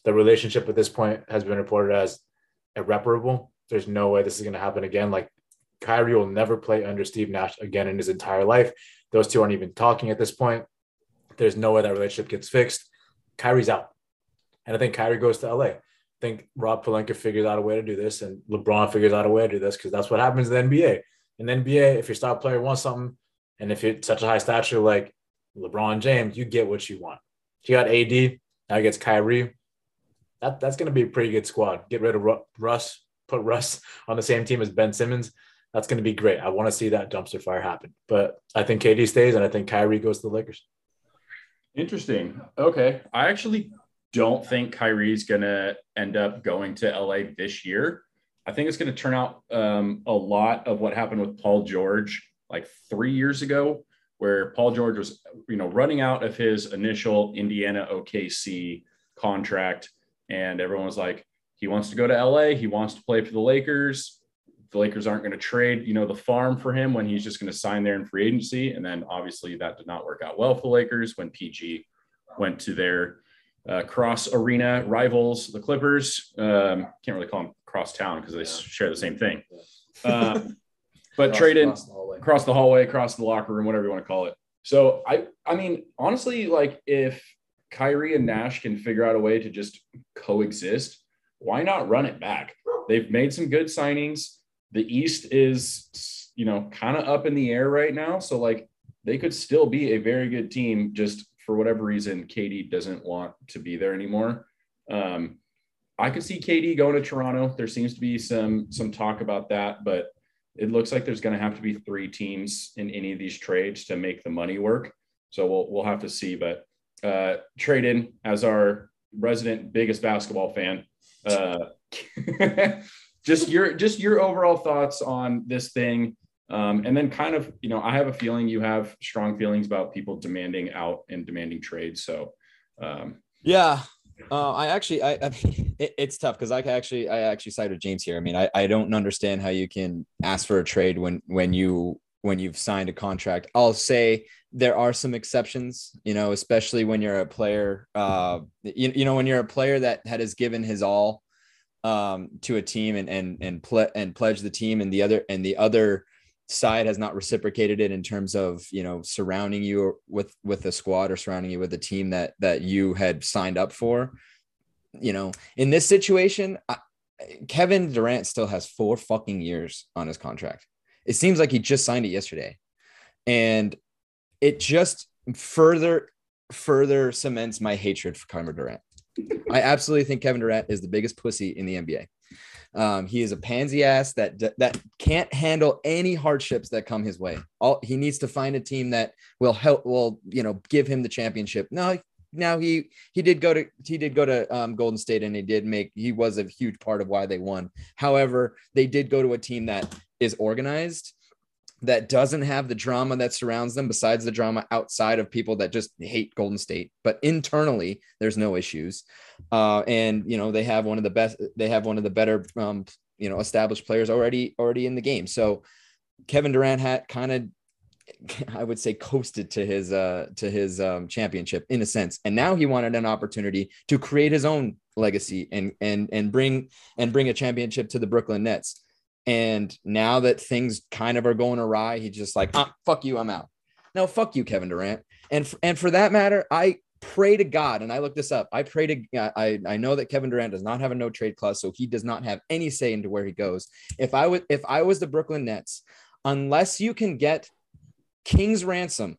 The 0.06 0.14
relationship 0.14 0.68
at 0.70 0.76
this 0.76 0.90
point 0.90 1.24
has 1.28 1.44
been 1.44 1.58
reported 1.58 1.96
as 1.96 2.20
irreparable. 2.76 3.52
There's 3.70 3.88
no 3.88 4.10
way 4.10 4.24
this 4.24 4.38
is 4.38 4.44
going 4.44 4.54
to 4.54 4.60
happen 4.60 4.84
again. 4.84 5.12
Like 5.12 5.30
Kyrie 5.82 6.16
will 6.16 6.28
never 6.28 6.58
play 6.58 6.84
under 6.86 7.06
Steve 7.06 7.30
Nash 7.30 7.56
again 7.60 7.88
in 7.88 7.98
his 7.98 8.10
entire 8.10 8.46
life. 8.46 8.72
Those 9.12 9.28
two 9.28 9.42
aren't 9.42 9.54
even 9.54 9.74
talking 9.74 10.10
at 10.10 10.18
this 10.18 10.32
point. 10.32 10.66
There's 11.38 11.58
no 11.58 11.72
way 11.72 11.82
that 11.82 11.92
relationship 11.92 12.30
gets 12.30 12.50
fixed. 12.50 12.90
Kyrie's 13.38 13.70
out. 13.70 13.90
And 14.66 14.76
I 14.76 14.80
think 14.80 14.94
Kyrie 14.94 15.18
goes 15.18 15.40
to 15.40 15.54
LA. 15.54 15.66
I 15.66 15.80
think 16.22 16.50
Rob 16.56 16.84
Pelinka 16.84 17.16
figures 17.16 17.46
out 17.46 17.60
a 17.60 17.62
way 17.62 17.76
to 17.76 17.82
do 17.82 17.96
this, 17.96 18.22
and 18.22 18.42
LeBron 18.50 18.92
figures 18.92 19.14
out 19.14 19.26
a 19.26 19.30
way 19.30 19.44
to 19.44 19.54
do 19.54 19.60
this 19.60 19.78
because 19.78 19.92
that's 19.92 20.10
what 20.10 20.20
happens 20.20 20.50
in 20.50 20.70
the 20.70 20.78
NBA. 20.78 21.00
In 21.40 21.46
the 21.46 21.54
NBA, 21.54 21.96
if 21.96 22.10
your 22.10 22.16
star 22.16 22.36
player 22.36 22.62
wants 22.62 22.82
something, 22.82 23.18
and 23.60 23.72
if 23.72 23.84
you're 23.84 24.02
such 24.02 24.22
a 24.22 24.28
high 24.28 24.38
stature 24.38 24.80
like 24.80 25.14
LeBron 25.60 26.00
James, 26.00 26.38
you 26.38 26.46
get 26.46 26.68
what 26.68 26.90
you 26.90 27.00
want. 27.00 27.20
You 27.64 27.76
got 27.76 27.88
AD, 27.88 28.40
now 28.70 28.78
he 28.78 28.82
gets 28.82 28.98
Kyrie. 28.98 29.56
That, 30.42 30.60
that's 30.60 30.78
going 30.78 30.88
to 30.88 30.94
be 30.94 31.02
a 31.02 31.08
pretty 31.08 31.32
good 31.32 31.46
squad. 31.46 31.90
Get 31.90 32.02
rid 32.02 32.16
of 32.16 32.26
Russ, 32.58 33.04
put 33.28 33.42
Russ 33.42 33.82
on 34.08 34.16
the 34.16 34.22
same 34.22 34.46
team 34.46 34.62
as 34.62 34.70
Ben 34.70 34.94
Simmons. 34.94 35.32
That's 35.74 35.88
going 35.88 35.98
to 35.98 36.04
be 36.04 36.14
great. 36.14 36.40
I 36.40 36.50
want 36.50 36.68
to 36.68 36.72
see 36.72 36.90
that 36.90 37.12
dumpster 37.12 37.42
fire 37.42 37.62
happen. 37.62 37.94
But 38.08 38.38
I 38.56 38.64
think 38.64 38.82
KD 38.82 39.08
stays, 39.08 39.36
and 39.36 39.44
I 39.44 39.50
think 39.50 39.68
Kyrie 39.68 40.00
goes 40.00 40.20
to 40.20 40.28
the 40.28 40.34
Lakers. 40.34 40.66
Interesting. 41.76 42.42
Okay. 42.58 43.02
I 43.14 43.28
actually 43.28 43.72
don't 44.14 44.46
think 44.46 44.74
Kyrie's 44.74 45.26
going 45.26 45.42
to 45.42 45.78
end 45.96 46.18
up 46.18 46.44
going 46.44 46.76
to 46.76 46.90
LA 46.90 47.20
this 47.38 47.66
year. 47.66 48.02
I 48.46 48.52
think 48.52 48.68
it's 48.68 48.78
going 48.78 48.94
to 48.94 49.00
turn 49.00 49.14
out 49.14 49.44
um, 49.52 50.02
a 50.08 50.12
lot 50.14 50.68
of 50.68 50.80
what 50.80 50.96
happened 50.96 51.22
with 51.22 51.40
Paul 51.40 51.64
George 51.64 52.28
like 52.50 52.68
three 52.90 53.12
years 53.12 53.44
ago, 53.44 53.86
where 54.19 54.52
Paul 54.52 54.71
George 54.71 54.97
was, 54.97 55.21
you 55.47 55.56
know, 55.56 55.68
running 55.68 56.02
out 56.02 56.23
of 56.23 56.38
his 56.38 56.73
initial 56.73 57.33
Indiana 57.35 57.88
OKC 57.92 58.83
contract, 59.18 59.90
and 60.30 60.61
everyone 60.61 60.85
was 60.85 60.97
like, 60.97 61.26
he 61.56 61.68
wants 61.68 61.90
to 61.90 61.95
go 61.95 62.06
to 62.06 62.23
LA, 62.23 62.49
he 62.49 62.68
wants 62.68 62.94
to 62.94 63.04
play 63.04 63.23
for 63.23 63.31
the 63.31 63.40
Lakers. 63.40 64.21
The 64.71 64.78
Lakers 64.78 65.07
aren't 65.07 65.23
going 65.23 65.31
to 65.31 65.38
trade, 65.38 65.88
you 65.88 65.94
know, 65.94 66.06
the 66.06 66.16
farm 66.16 66.57
for 66.57 66.71
him 66.71 66.94
when 66.94 67.07
he's 67.07 67.23
just 67.23 67.40
going 67.40 67.52
to 67.52 67.57
sign 67.57 67.83
there 67.83 67.95
in 67.95 68.06
free 68.06 68.28
agency. 68.28 68.71
And 68.73 68.85
then 68.85 69.04
obviously 69.09 69.56
that 69.56 69.78
did 69.78 69.88
not 69.88 70.06
work 70.06 70.21
out 70.23 70.38
well 70.38 70.54
for 70.54 70.61
the 70.61 70.68
Lakers 70.68 71.18
when 71.18 71.31
PG 71.31 71.85
went 72.38 72.59
to 72.59 72.76
their 72.76 73.21
uh, 73.68 73.81
cross 73.83 74.31
arena 74.31 74.83
rivals, 74.85 75.47
the 75.47 75.59
Clippers. 75.59 76.33
Um, 76.38 76.88
can't 77.04 77.16
really 77.18 77.28
call 77.28 77.44
them 77.44 77.54
cross 77.66 77.94
town 77.94 78.21
because 78.21 78.35
they 78.35 78.45
share 78.45 78.90
the 78.90 78.95
same 78.95 79.18
thing. 79.18 79.44
Uh, 80.04 80.42
but 81.19 81.33
traded 81.33 81.64
across 81.64 81.85
the, 81.85 81.94
across 81.94 82.45
the 82.45 82.54
hallway, 82.54 82.83
across 82.83 83.16
the 83.16 83.26
locker 83.26 83.54
room, 83.54 83.66
whatever 83.66 83.83
you 83.83 83.92
want 83.92 84.02
to 84.02 84.07
call 84.07 84.28
it. 84.28 84.35
So 84.64 85.04
I, 85.06 85.26
I 85.45 85.56
mean, 85.56 85.83
honestly, 85.97 86.47
like 86.47 86.81
if 86.88 87.21
Kyrie 87.71 88.16
and 88.16 88.26
Nash 88.26 88.61
can 88.61 88.78
figure 88.78 89.04
out 89.04 89.18
a 89.18 89.19
way 89.19 89.38
to 89.40 89.49
just 89.49 89.81
coexist, 90.16 90.97
why 91.40 91.64
not 91.64 91.90
run 91.90 92.06
it 92.06 92.21
back? 92.21 92.56
They've 92.88 93.11
made 93.11 93.33
some 93.33 93.49
good 93.49 93.66
signings. 93.66 94.38
The 94.71 94.83
East 94.83 95.33
is, 95.33 96.31
you 96.35 96.45
know, 96.45 96.69
kind 96.71 96.95
of 96.95 97.06
up 97.06 97.26
in 97.26 97.35
the 97.35 97.52
air 97.52 97.69
right 97.69 97.94
now. 97.94 98.19
So 98.19 98.40
like 98.40 98.69
they 99.04 99.18
could 99.18 99.33
still 99.33 99.66
be 99.66 99.94
a 99.94 99.97
very 99.97 100.30
good 100.30 100.49
team. 100.52 100.94
Just 100.94 101.26
for 101.45 101.57
whatever 101.57 101.83
reason, 101.83 102.28
KD 102.28 102.71
doesn't 102.71 103.04
want 103.04 103.33
to 103.47 103.59
be 103.59 103.76
there 103.76 103.94
anymore. 103.94 104.45
Um, 104.90 105.40
I 105.97 106.11
could 106.11 106.23
see 106.23 106.40
KD 106.40 106.78
going 106.78 106.95
to 106.95 107.02
Toronto. 107.02 107.54
There 107.57 107.68
seems 107.68 107.94
to 107.95 107.99
be 107.99 108.18
some 108.18 108.71
some 108.71 108.90
talk 108.90 109.19
about 109.19 109.49
that, 109.49 109.83
but 109.83 110.14
it 110.56 110.72
looks 110.72 110.92
like 110.92 111.06
there's 111.06 111.22
going 111.22 111.38
to 111.38 111.42
have 111.42 111.56
to 111.56 111.62
be 111.62 111.74
three 111.74 112.08
teams 112.08 112.74
in 112.78 112.90
any 112.90 113.14
of 113.14 113.20
these 113.20 113.38
trades 113.38 113.86
to 113.86 113.96
make 113.96 114.24
the 114.24 114.30
money 114.30 114.60
work. 114.60 114.94
So 115.30 115.46
we'll 115.46 115.70
we'll 115.70 115.86
have 115.86 116.02
to 116.02 116.10
see. 116.10 116.36
But 116.36 116.66
uh, 117.04 117.38
Tradon 117.60 118.14
as 118.24 118.44
our 118.44 118.90
resident 119.18 119.74
biggest 119.74 120.02
basketball 120.02 120.54
fan. 120.54 120.86
Uh, 121.26 121.58
just 123.26 123.50
your 123.50 123.74
just 123.74 124.00
your 124.00 124.22
overall 124.22 124.58
thoughts 124.58 125.02
on 125.02 125.44
this 125.48 125.72
thing, 125.72 126.16
um, 126.50 126.86
and 126.86 126.96
then 126.96 127.10
kind 127.10 127.36
of 127.36 127.52
you 127.62 127.70
know 127.70 127.82
I 127.82 127.96
have 127.96 128.08
a 128.08 128.14
feeling 128.14 128.48
you 128.48 128.62
have 128.62 128.96
strong 129.02 129.38
feelings 129.38 129.66
about 129.66 129.94
people 129.94 130.18
demanding 130.18 130.72
out 130.74 131.04
and 131.10 131.26
demanding 131.26 131.62
trades. 131.62 132.04
So 132.04 132.34
um, 132.82 133.18
yeah, 133.42 133.82
uh, 134.31 134.54
I 134.54 134.68
actually, 134.68 135.02
I, 135.02 135.14
I 135.21 135.30
mean, 135.30 135.76
it, 135.80 135.94
it's 135.97 136.18
tough 136.18 136.38
because 136.38 136.52
I 136.52 136.61
actually, 136.61 137.09
I 137.09 137.19
actually 137.19 137.69
with 137.69 137.80
James 137.80 138.04
here. 138.04 138.18
I 138.18 138.19
mean, 138.19 138.35
I, 138.35 138.49
I 138.54 138.68
don't 138.68 138.94
understand 138.94 139.42
how 139.42 139.49
you 139.49 139.68
can 139.68 140.06
ask 140.23 140.47
for 140.47 140.59
a 140.59 140.64
trade 140.64 140.97
when 140.97 141.21
when 141.28 141.54
you 141.54 141.99
when 142.21 142.40
you've 142.40 142.57
signed 142.57 142.90
a 142.90 142.94
contract. 142.94 143.47
I'll 143.56 143.73
say 143.73 144.26
there 144.52 144.78
are 144.78 144.94
some 144.94 145.14
exceptions, 145.14 145.92
you 146.04 146.14
know, 146.14 146.31
especially 146.31 146.83
when 146.83 147.02
you're 147.02 147.19
a 147.19 147.26
player, 147.26 147.88
uh, 147.95 148.40
you, 148.64 148.92
you 148.95 149.06
know, 149.06 149.16
when 149.16 149.28
you're 149.28 149.40
a 149.40 149.45
player 149.45 149.80
that 149.80 150.06
had 150.06 150.19
has 150.19 150.33
given 150.33 150.64
his 150.64 150.81
all 150.81 151.23
um, 151.83 152.30
to 152.42 152.57
a 152.57 152.61
team 152.61 152.95
and 152.95 153.09
and 153.09 153.38
and 153.42 153.64
ple- 153.64 153.92
and 153.95 154.16
pledge 154.16 154.42
the 154.42 154.49
team, 154.49 154.81
and 154.81 154.92
the 154.92 155.04
other 155.04 155.23
and 155.30 155.45
the 155.45 155.57
other 155.57 156.06
side 156.50 156.88
has 156.88 156.98
not 156.98 157.16
reciprocated 157.16 157.80
it 157.80 157.92
in 157.92 158.02
terms 158.02 158.36
of 158.36 158.66
you 158.72 158.84
know 158.84 159.02
surrounding 159.04 159.64
you 159.64 160.00
with 160.08 160.36
with 160.44 160.66
a 160.66 160.72
squad 160.72 161.12
or 161.12 161.18
surrounding 161.18 161.52
you 161.52 161.60
with 161.60 161.74
a 161.74 161.78
team 161.78 162.10
that 162.10 162.34
that 162.40 162.62
you 162.62 162.94
had 162.94 163.24
signed 163.24 163.58
up 163.58 163.72
for. 163.72 164.12
You 165.00 165.14
know, 165.14 165.32
in 165.56 165.70
this 165.70 165.86
situation, 165.86 166.58
I, 166.68 166.78
Kevin 167.48 167.92
Durant 167.92 168.28
still 168.28 168.48
has 168.48 168.68
four 168.68 168.98
fucking 168.98 169.42
years 169.42 169.88
on 169.96 170.08
his 170.08 170.18
contract. 170.18 170.66
It 171.06 171.14
seems 171.14 171.40
like 171.40 171.52
he 171.52 171.60
just 171.60 171.86
signed 171.86 172.06
it 172.06 172.10
yesterday. 172.10 172.58
And 173.28 173.76
it 174.42 174.60
just 174.60 175.08
further 175.36 176.10
further 176.52 177.12
cements 177.12 177.62
my 177.62 177.76
hatred 177.76 178.18
for 178.18 178.26
Kevin 178.28 178.56
Durant. 178.56 178.82
I 179.52 179.62
absolutely 179.62 180.06
think 180.06 180.22
Kevin 180.22 180.42
Durant 180.42 180.68
is 180.70 180.82
the 180.82 180.88
biggest 180.88 181.18
pussy 181.18 181.50
in 181.50 181.66
the 181.66 181.76
NBA. 181.76 182.08
Um, 182.76 183.07
he 183.07 183.21
is 183.21 183.31
a 183.31 183.38
pansy 183.38 183.83
ass 183.83 184.14
that 184.14 184.40
that 184.57 184.80
can't 184.99 185.31
handle 185.33 185.80
any 185.83 186.14
hardships 186.14 186.69
that 186.69 186.85
come 186.85 187.04
his 187.04 187.19
way. 187.19 187.40
All 187.59 187.80
he 187.83 187.97
needs 187.97 188.19
to 188.19 188.28
find 188.28 188.56
a 188.56 188.59
team 188.59 188.92
that 188.92 189.14
will 189.40 189.54
help, 189.54 189.85
will 189.85 190.19
you 190.28 190.44
know, 190.44 190.61
give 190.69 190.88
him 190.88 191.02
the 191.02 191.09
championship. 191.09 191.68
No, 191.71 191.97
now 192.31 192.59
he 192.59 192.90
he 193.14 193.21
did 193.21 193.42
go 193.42 193.54
to 193.54 193.66
he 193.83 193.97
did 193.97 194.14
go 194.14 194.26
to 194.26 194.56
um, 194.56 194.76
Golden 194.76 194.97
State 194.97 195.23
and 195.23 195.35
he 195.35 195.42
did 195.42 195.66
make 195.66 195.92
he 195.95 196.11
was 196.11 196.38
a 196.38 196.44
huge 196.44 196.80
part 196.80 197.02
of 197.02 197.07
why 197.07 197.26
they 197.26 197.40
won. 197.40 197.71
However, 197.95 198.56
they 198.76 198.85
did 198.85 199.09
go 199.09 199.23
to 199.23 199.33
a 199.33 199.38
team 199.38 199.66
that 199.66 199.94
is 200.19 200.35
organized 200.38 201.14
that 201.81 202.09
doesn't 202.09 202.42
have 202.42 202.68
the 202.68 202.76
drama 202.76 203.16
that 203.16 203.33
surrounds 203.33 203.76
them 203.76 203.88
besides 203.88 204.26
the 204.26 204.31
drama 204.31 204.66
outside 204.71 205.19
of 205.19 205.31
people 205.31 205.56
that 205.57 205.71
just 205.71 205.92
hate 206.00 206.36
Golden 206.36 206.57
State 206.57 206.92
but 207.04 207.19
internally 207.24 208.02
there's 208.19 208.38
no 208.38 208.56
issues. 208.56 209.04
Uh, 209.52 209.81
and 209.88 210.24
you 210.30 210.38
know 210.38 210.52
they 210.52 210.64
have 210.64 210.86
one 210.86 210.98
of 210.98 211.04
the 211.04 211.09
best 211.09 211.38
they 211.56 211.69
have 211.69 211.86
one 211.86 211.98
of 211.98 212.04
the 212.04 212.09
better 212.09 212.45
um, 212.57 212.86
you 213.18 213.30
know 213.30 213.40
established 213.40 213.86
players 213.86 214.09
already 214.09 214.56
already 214.59 214.86
in 214.86 214.95
the 214.95 215.02
game. 215.02 215.28
So 215.28 215.64
Kevin 216.28 216.52
Durant 216.52 216.81
had 216.81 217.07
kind 217.07 217.31
of 217.31 217.48
I 218.56 218.64
would 218.64 218.80
say 218.80 218.94
coasted 218.94 219.52
to 219.52 219.66
his 219.66 219.92
uh 219.92 220.28
to 220.38 220.50
his 220.50 220.80
um, 220.80 221.07
championship 221.07 221.66
in 221.69 221.81
a 221.81 221.86
sense, 221.86 222.19
and 222.26 222.36
now 222.36 222.56
he 222.56 222.66
wanted 222.66 222.95
an 222.95 223.06
opportunity 223.06 223.69
to 223.88 224.00
create 224.00 224.31
his 224.31 224.45
own 224.45 224.78
legacy 224.95 225.48
and 225.52 225.74
and 225.81 226.09
and 226.12 226.31
bring 226.31 226.69
and 226.98 227.14
bring 227.14 227.30
a 227.30 227.33
championship 227.33 227.90
to 227.90 228.00
the 228.00 228.07
Brooklyn 228.07 228.44
Nets. 228.44 228.83
And 229.26 229.76
now 229.83 230.21
that 230.21 230.42
things 230.42 230.81
kind 230.92 231.18
of 231.18 231.26
are 231.26 231.33
going 231.33 231.59
awry, 231.59 231.99
he's 231.99 232.16
just 232.16 232.35
like, 232.35 232.52
ah, 232.54 232.73
fuck 232.85 233.06
you, 233.06 233.18
I'm 233.18 233.30
out. 233.30 233.49
No, 233.94 234.07
fuck 234.07 234.35
you, 234.35 234.44
Kevin 234.44 234.69
Durant. 234.69 235.02
And 235.31 235.45
f- 235.45 235.56
and 235.61 235.78
for 235.78 235.92
that 235.92 236.11
matter, 236.11 236.45
I 236.49 236.78
pray 237.02 237.38
to 237.38 237.44
God, 237.44 237.81
and 237.81 237.92
I 237.92 237.99
looked 237.99 238.16
this 238.16 238.31
up. 238.31 238.49
I 238.52 238.64
pray 238.64 238.88
to 238.88 239.04
I 239.16 239.59
I 239.66 239.78
know 239.78 239.95
that 239.95 240.09
Kevin 240.09 240.30
Durant 240.30 240.52
does 240.52 240.64
not 240.64 240.81
have 240.81 240.92
a 240.92 240.95
no 240.95 241.09
trade 241.09 241.35
clause, 241.35 241.61
so 241.61 241.71
he 241.76 241.88
does 241.88 242.04
not 242.04 242.23
have 242.23 242.42
any 242.49 242.69
say 242.69 242.94
into 242.94 243.09
where 243.09 243.26
he 243.26 243.31
goes. 243.31 243.68
If 243.97 244.14
I 244.14 244.28
would 244.28 244.45
if 244.49 244.61
I 244.68 244.81
was 244.83 244.99
the 244.99 245.07
Brooklyn 245.07 245.45
Nets, 245.45 245.83
unless 246.26 246.80
you 246.80 246.94
can 246.94 247.18
get 247.18 247.49
King's 248.26 248.66
ransom 248.66 249.18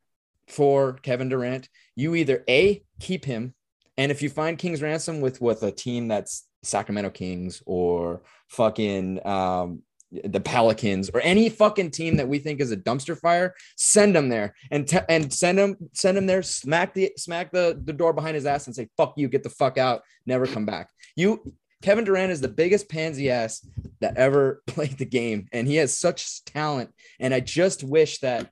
for 0.49 0.95
Kevin 0.95 1.29
Durant, 1.29 1.69
you 1.95 2.15
either 2.15 2.45
A, 2.49 2.83
keep 3.01 3.25
him, 3.25 3.55
and 3.97 4.11
if 4.11 4.23
you 4.23 4.31
find 4.31 4.59
King's 4.59 4.83
ransom 4.83 5.21
with 5.21 5.41
with 5.41 5.63
a 5.63 5.73
team 5.73 6.09
that's 6.09 6.47
Sacramento 6.63 7.11
Kings 7.11 7.63
or 7.67 8.23
fucking 8.49 9.27
um, 9.27 9.83
the 10.13 10.41
Pelicans 10.41 11.11
or 11.11 11.21
any 11.21 11.49
fucking 11.49 11.91
team 11.91 12.17
that 12.17 12.29
we 12.29 12.39
think 12.39 12.61
is 12.61 12.73
a 12.73 12.77
dumpster 12.77 13.19
fire, 13.19 13.55
send 13.77 14.15
them 14.15 14.29
there 14.29 14.55
and 14.71 14.91
and 15.09 15.33
send 15.33 15.59
him 15.59 15.77
send 15.93 16.19
him 16.19 16.27
there, 16.27 16.43
smack 16.43 16.95
the 16.95 17.13
smack 17.17 17.53
the, 17.53 17.81
the 17.85 17.93
door 17.93 18.13
behind 18.13 18.35
his 18.35 18.47
ass 18.47 18.67
and 18.67 18.75
say 18.75 18.89
fuck 18.97 19.15
you, 19.17 19.29
get 19.29 19.43
the 19.43 19.51
fuck 19.51 19.79
out, 19.79 20.03
never 20.27 20.47
come 20.47 20.67
back. 20.67 20.91
You 21.17 21.55
Kevin 21.83 22.05
Durant 22.05 22.33
is 22.33 22.41
the 22.41 22.49
biggest 22.49 22.89
pansy 22.89 23.31
ass 23.31 23.67
that 24.01 24.17
ever 24.17 24.63
played 24.67 24.99
the 24.99 25.07
game, 25.07 25.47
and 25.53 25.67
he 25.67 25.77
has 25.77 25.97
such 25.97 26.45
talent. 26.45 26.91
And 27.19 27.33
I 27.33 27.41
just 27.41 27.83
wish 27.83 28.19
that 28.19 28.51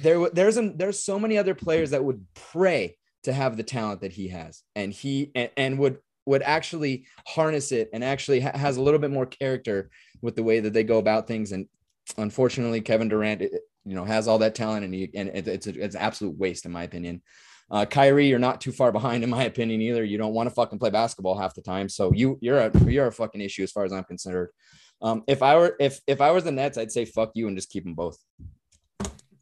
there 0.00 0.28
there's 0.30 0.56
a, 0.56 0.70
there's 0.70 1.02
so 1.02 1.18
many 1.18 1.38
other 1.38 1.54
players 1.54 1.90
that 1.90 2.04
would 2.04 2.24
pray 2.34 2.96
to 3.22 3.32
have 3.32 3.56
the 3.56 3.62
talent 3.62 4.02
that 4.02 4.12
he 4.12 4.28
has, 4.28 4.62
and 4.74 4.92
he 4.92 5.30
and, 5.34 5.50
and 5.56 5.78
would 5.78 5.98
would 6.26 6.42
actually 6.42 7.06
harness 7.26 7.72
it 7.72 7.90
and 7.92 8.02
actually 8.02 8.40
ha- 8.40 8.56
has 8.56 8.76
a 8.76 8.82
little 8.82 9.00
bit 9.00 9.10
more 9.10 9.26
character 9.26 9.90
with 10.22 10.36
the 10.36 10.42
way 10.42 10.60
that 10.60 10.72
they 10.72 10.84
go 10.84 10.98
about 10.98 11.26
things. 11.26 11.52
And 11.52 11.68
unfortunately, 12.16 12.80
Kevin 12.80 13.08
Durant, 13.08 13.42
it, 13.42 13.52
you 13.84 13.94
know, 13.94 14.04
has 14.04 14.26
all 14.26 14.38
that 14.38 14.54
talent, 14.54 14.84
and 14.84 14.94
he 14.94 15.10
and 15.14 15.28
it, 15.28 15.46
it's 15.46 15.66
a, 15.66 15.78
it's 15.78 15.94
an 15.94 16.00
absolute 16.00 16.38
waste 16.38 16.64
in 16.64 16.72
my 16.72 16.84
opinion. 16.84 17.22
Uh, 17.70 17.84
Kyrie, 17.84 18.28
you're 18.28 18.38
not 18.38 18.60
too 18.60 18.72
far 18.72 18.92
behind 18.92 19.24
in 19.24 19.30
my 19.30 19.44
opinion 19.52 19.80
either. 19.80 20.04
You 20.04 20.18
don't 20.18 20.34
want 20.34 20.48
to 20.48 20.54
fucking 20.54 20.78
play 20.78 20.90
basketball 20.90 21.36
half 21.36 21.54
the 21.54 21.62
time, 21.62 21.88
so 21.88 22.12
you 22.12 22.38
you're 22.40 22.58
a 22.58 22.70
you're 22.84 23.06
a 23.06 23.12
fucking 23.12 23.40
issue 23.40 23.62
as 23.62 23.72
far 23.72 23.84
as 23.84 23.92
I'm 23.92 24.04
concerned. 24.04 24.48
Um, 25.02 25.22
if 25.26 25.42
I 25.42 25.56
were 25.56 25.76
if 25.78 26.00
if 26.06 26.20
I 26.20 26.30
was 26.30 26.44
the 26.44 26.52
Nets, 26.52 26.78
I'd 26.78 26.92
say 26.92 27.04
fuck 27.04 27.32
you 27.34 27.48
and 27.48 27.56
just 27.56 27.70
keep 27.70 27.84
them 27.84 27.94
both. 27.94 28.18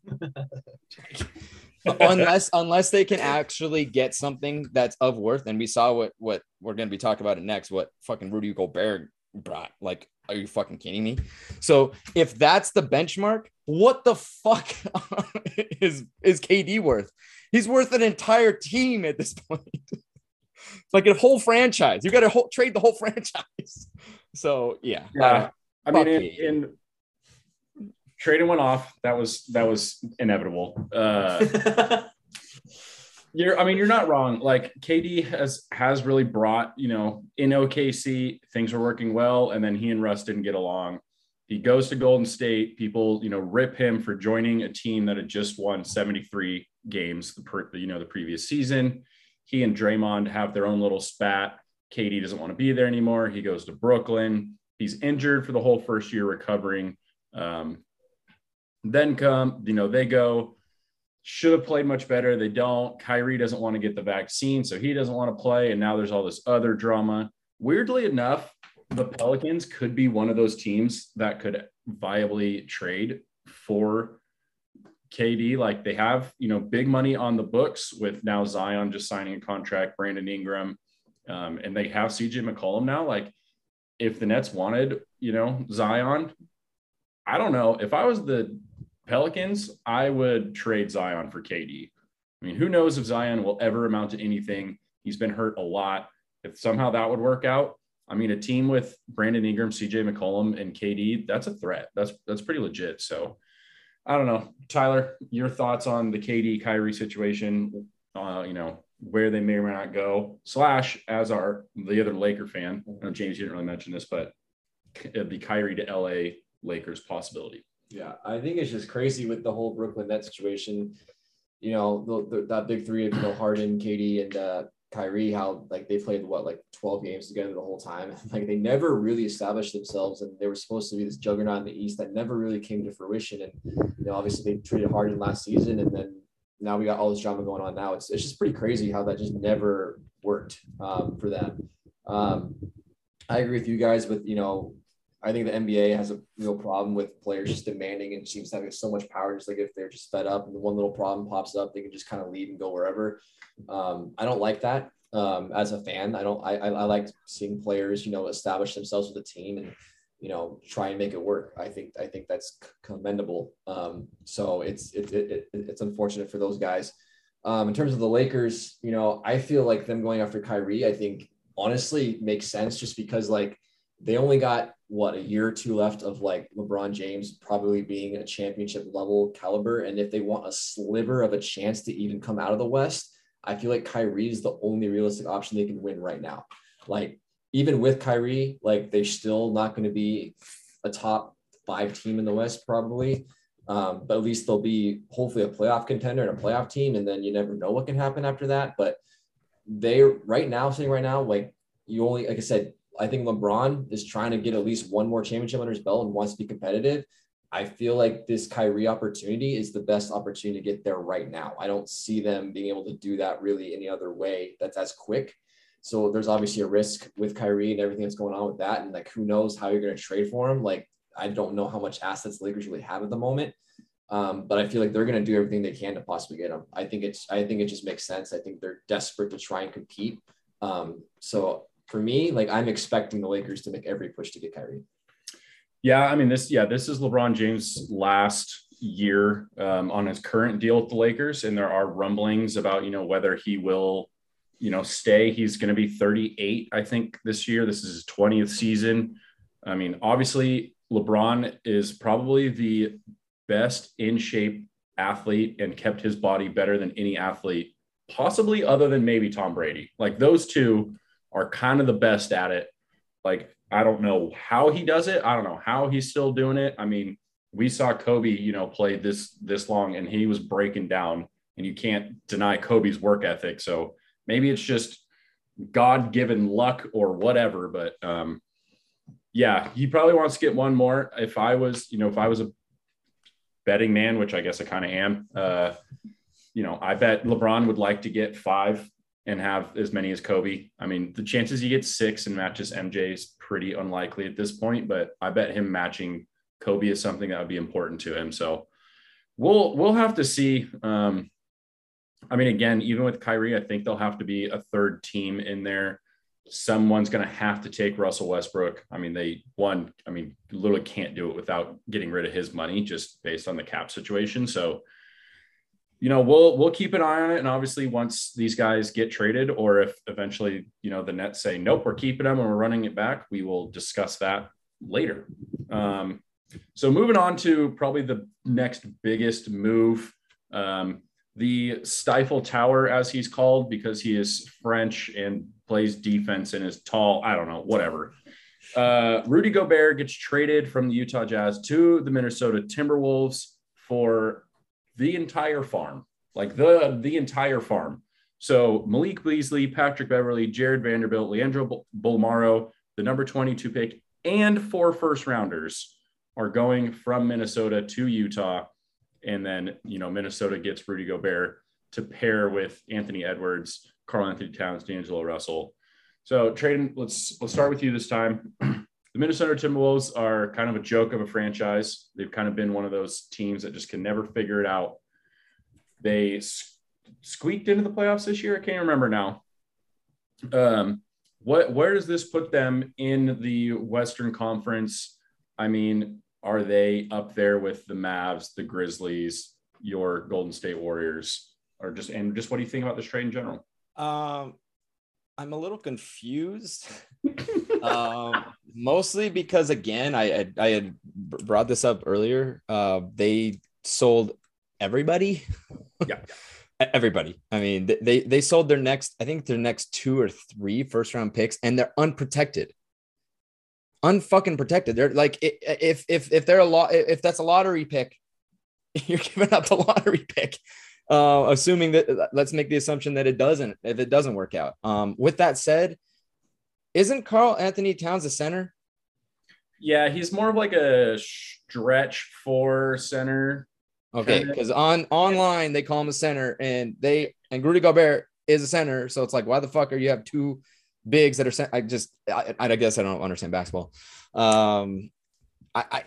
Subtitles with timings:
[1.84, 6.42] unless unless they can actually get something that's of worth, and we saw what what
[6.60, 7.70] we're going to be talking about it next.
[7.70, 9.70] What fucking Rudy Gobert brought.
[9.80, 11.18] Like, are you fucking kidding me?
[11.60, 14.74] So if that's the benchmark, what the fuck
[15.80, 17.10] is is KD worth?
[17.50, 19.62] He's worth an entire team at this point.
[20.92, 22.04] like a whole franchise.
[22.04, 23.88] You got to trade the whole franchise.
[24.34, 25.26] So yeah, yeah.
[25.26, 25.50] Uh,
[25.84, 26.74] I mean, in, in,
[28.22, 28.92] Tradon went off.
[29.02, 30.88] That was that was inevitable.
[30.92, 32.04] Uh,
[33.32, 34.40] you're, I mean, you're not wrong.
[34.40, 39.64] Like KD has has really brought, you know, in OKC things were working well, and
[39.64, 41.00] then he and Russ didn't get along.
[41.48, 42.76] He goes to Golden State.
[42.76, 47.34] People, you know, rip him for joining a team that had just won 73 games
[47.34, 49.02] the per, you know the previous season.
[49.46, 51.58] He and Draymond have their own little spat.
[51.94, 53.28] KD doesn't want to be there anymore.
[53.28, 54.58] He goes to Brooklyn.
[54.78, 56.96] He's injured for the whole first year recovering.
[57.34, 57.78] Um,
[58.84, 60.56] then come, you know, they go,
[61.22, 62.36] should have played much better.
[62.36, 62.98] They don't.
[62.98, 65.70] Kyrie doesn't want to get the vaccine, so he doesn't want to play.
[65.70, 67.30] And now there's all this other drama.
[67.60, 68.52] Weirdly enough,
[68.90, 74.18] the Pelicans could be one of those teams that could viably trade for
[75.12, 75.56] KD.
[75.56, 79.34] Like they have, you know, big money on the books with now Zion just signing
[79.34, 80.76] a contract, Brandon Ingram,
[81.28, 83.06] um, and they have CJ McCollum now.
[83.06, 83.32] Like
[83.98, 86.32] if the Nets wanted, you know, Zion,
[87.26, 87.76] I don't know.
[87.76, 88.58] If I was the
[89.06, 91.90] Pelicans, I would trade Zion for KD.
[92.40, 94.78] I mean, who knows if Zion will ever amount to anything?
[95.04, 96.08] He's been hurt a lot.
[96.44, 97.74] If somehow that would work out,
[98.08, 101.88] I mean, a team with Brandon Ingram, CJ McCollum, and KD, that's a threat.
[101.94, 103.00] That's that's pretty legit.
[103.00, 103.38] So
[104.04, 104.52] I don't know.
[104.68, 109.62] Tyler, your thoughts on the KD Kyrie situation, uh, you know, where they may or
[109.62, 112.84] may not go, slash as our the other Laker fan.
[112.88, 114.32] I know James, you didn't really mention this, but
[115.14, 116.32] the Kyrie to LA
[116.62, 117.64] Lakers possibility.
[117.92, 120.94] Yeah, I think it's just crazy with the whole Brooklyn Nets situation.
[121.60, 125.32] You know, the, the, that big three of you know Harden, KD, and uh, Kyrie,
[125.32, 128.14] how like they played what like 12 games together the whole time.
[128.32, 131.64] like they never really established themselves, and they were supposed to be this juggernaut in
[131.64, 133.42] the East that never really came to fruition.
[133.42, 136.16] And you know, obviously they treated Harden last season, and then
[136.60, 137.94] now we got all this drama going on now.
[137.94, 141.68] It's it's just pretty crazy how that just never worked um, for them.
[142.06, 142.54] Um,
[143.28, 144.74] I agree with you guys with you know
[145.24, 148.56] I think the NBA has a real problem with players just demanding and seems to
[148.56, 149.36] have so much power.
[149.36, 151.82] Just like if they're just fed up and the one little problem pops up, they
[151.82, 153.20] can just kind of leave and go wherever.
[153.68, 156.16] Um, I don't like that um, as a fan.
[156.16, 156.44] I don't.
[156.44, 159.72] I, I like seeing players, you know, establish themselves with a team and
[160.20, 161.52] you know try and make it work.
[161.56, 163.52] I think I think that's commendable.
[163.66, 166.92] Um, so it's it, it, it, it's unfortunate for those guys.
[167.44, 170.86] Um, in terms of the Lakers, you know, I feel like them going after Kyrie.
[170.86, 173.58] I think honestly makes sense just because like
[174.02, 178.16] they only got what a year or two left of like LeBron James probably being
[178.16, 179.80] a championship level caliber.
[179.80, 182.66] And if they want a sliver of a chance to even come out of the
[182.66, 186.44] West, I feel like Kyrie is the only realistic option they can win right now.
[186.86, 187.20] Like
[187.52, 190.34] even with Kyrie, like they're still not going to be
[190.84, 193.26] a top five team in the West probably.
[193.68, 196.96] Um, but at least they'll be hopefully a playoff contender and a playoff team.
[196.96, 198.74] And then you never know what can happen after that.
[198.76, 198.96] But
[199.66, 201.54] they right now, sitting right now, like
[201.86, 205.08] you only, like I said, I think LeBron is trying to get at least one
[205.08, 207.04] more championship under his belt and wants to be competitive.
[207.50, 211.52] I feel like this Kyrie opportunity is the best opportunity to get there right now.
[211.58, 214.92] I don't see them being able to do that really any other way that's as
[214.92, 215.34] quick.
[215.82, 218.82] So there's obviously a risk with Kyrie and everything that's going on with that.
[218.82, 220.62] And like, who knows how you're going to trade for him?
[220.62, 223.54] Like, I don't know how much assets the Lakers really have at the moment.
[224.08, 226.50] Um, but I feel like they're going to do everything they can to possibly get
[226.50, 226.62] him.
[226.72, 228.32] I think it's, I think it just makes sense.
[228.32, 230.20] I think they're desperate to try and compete.
[230.60, 234.54] Um, so for me, like I'm expecting the Lakers to make every push to get
[234.54, 234.80] Kyrie.
[235.82, 236.50] Yeah, I mean this.
[236.50, 241.44] Yeah, this is LeBron James' last year um, on his current deal with the Lakers,
[241.44, 244.08] and there are rumblings about you know whether he will,
[244.58, 245.32] you know, stay.
[245.32, 247.66] He's going to be 38, I think, this year.
[247.66, 249.16] This is his 20th season.
[249.64, 252.98] I mean, obviously, LeBron is probably the
[253.48, 257.74] best in shape athlete and kept his body better than any athlete,
[258.10, 259.90] possibly other than maybe Tom Brady.
[259.98, 260.94] Like those two
[261.32, 262.68] are kind of the best at it.
[263.24, 265.24] Like, I don't know how he does it.
[265.24, 266.74] I don't know how he's still doing it.
[266.78, 267.16] I mean,
[267.52, 271.66] we saw Kobe, you know, play this this long and he was breaking down and
[271.66, 273.60] you can't deny Kobe's work ethic.
[273.60, 273.94] So
[274.26, 274.98] maybe it's just
[275.70, 278.40] God-given luck or whatever, but um
[279.34, 281.10] yeah, he probably wants to get one more.
[281.16, 282.50] If I was, you know, if I was a
[283.64, 285.72] betting man, which I guess I kind of am, uh,
[286.52, 288.86] you know, I bet LeBron would like to get five
[289.26, 290.68] and have as many as Kobe.
[290.78, 294.52] I mean, the chances he gets six and matches MJ is pretty unlikely at this
[294.52, 296.26] point, but I bet him matching
[296.60, 298.32] Kobe is something that would be important to him.
[298.32, 298.66] So
[299.36, 300.68] we'll we'll have to see.
[300.82, 301.30] Um,
[302.30, 305.40] I mean, again, even with Kyrie, I think they'll have to be a third team
[305.40, 306.00] in there.
[306.48, 308.84] Someone's going to have to take Russell Westbrook.
[308.90, 312.52] I mean, they one, I mean, literally can't do it without getting rid of his
[312.52, 314.46] money just based on the cap situation.
[314.46, 314.82] So
[316.02, 317.38] you know, we'll we'll keep an eye on it.
[317.38, 321.58] And obviously, once these guys get traded, or if eventually, you know, the Nets say
[321.58, 324.48] nope, we're keeping them and we're running it back, we will discuss that
[324.84, 325.28] later.
[325.70, 326.18] Um,
[326.74, 330.12] so moving on to probably the next biggest move,
[330.52, 331.02] um,
[331.36, 336.82] the Stifle Tower, as he's called, because he is French and plays defense and is
[336.82, 337.22] tall.
[337.24, 338.12] I don't know, whatever.
[338.74, 343.52] Uh, Rudy Gobert gets traded from the Utah Jazz to the Minnesota Timberwolves
[343.86, 344.46] for
[345.02, 348.02] the entire farm, like the the entire farm.
[348.38, 354.92] So Malik Beasley, Patrick Beverley, Jared Vanderbilt, Leandro Bolmaro, the number 22 pick, and four
[354.92, 355.98] first rounders
[356.36, 358.66] are going from Minnesota to Utah.
[359.24, 361.58] And then, you know, Minnesota gets Rudy Gobert
[361.92, 365.74] to pair with Anthony Edwards, Karl-Anthony Towns, D'Angelo Russell.
[366.24, 368.52] So Tradon, let's let's start with you this time.
[369.12, 372.08] The Minnesota Timberwolves are kind of a joke of a franchise.
[372.16, 374.96] They've kind of been one of those teams that just can never figure it out.
[376.00, 376.40] They
[377.20, 378.56] squeaked into the playoffs this year.
[378.56, 379.42] I can't remember now.
[380.52, 381.02] Um,
[381.40, 385.18] what where does this put them in the Western Conference?
[385.58, 391.52] I mean, are they up there with the Mavs, the Grizzlies, your Golden State Warriors,
[391.80, 393.66] or just and just what do you think about this trade in general?
[393.96, 394.54] Um,
[395.38, 396.86] I'm a little confused.
[397.82, 402.62] um, mostly because again, I, I, I had brought this up earlier.
[402.68, 404.32] Uh, they sold
[404.80, 405.44] everybody.
[406.08, 406.18] Yeah.
[406.80, 407.40] everybody.
[407.52, 411.14] I mean, they they sold their next, I think their next two or three first
[411.14, 412.72] round picks, and they're unprotected.
[414.04, 414.96] Unfucking protected.
[414.96, 418.18] They're like if if if they're a lot if that's a lottery pick,
[419.06, 420.58] you're giving up the lottery pick.
[421.10, 424.74] Uh, assuming that let's make the assumption that it doesn't if it doesn't work out.
[424.82, 425.98] Um, with that said,
[426.94, 428.72] isn't Karl-Anthony Towns a center?
[429.78, 433.66] Yeah, he's more of like a stretch four center.
[434.14, 438.62] Okay, because on online they call him a center, and they and Rudy Gobert is
[438.62, 439.08] a center.
[439.08, 440.62] So it's like, why the fuck are you have two
[441.06, 441.50] bigs that are?
[441.50, 441.70] sent?
[441.72, 443.92] I just, I, I guess I don't understand basketball.
[444.34, 445.10] Um,
[445.74, 446.04] I, I,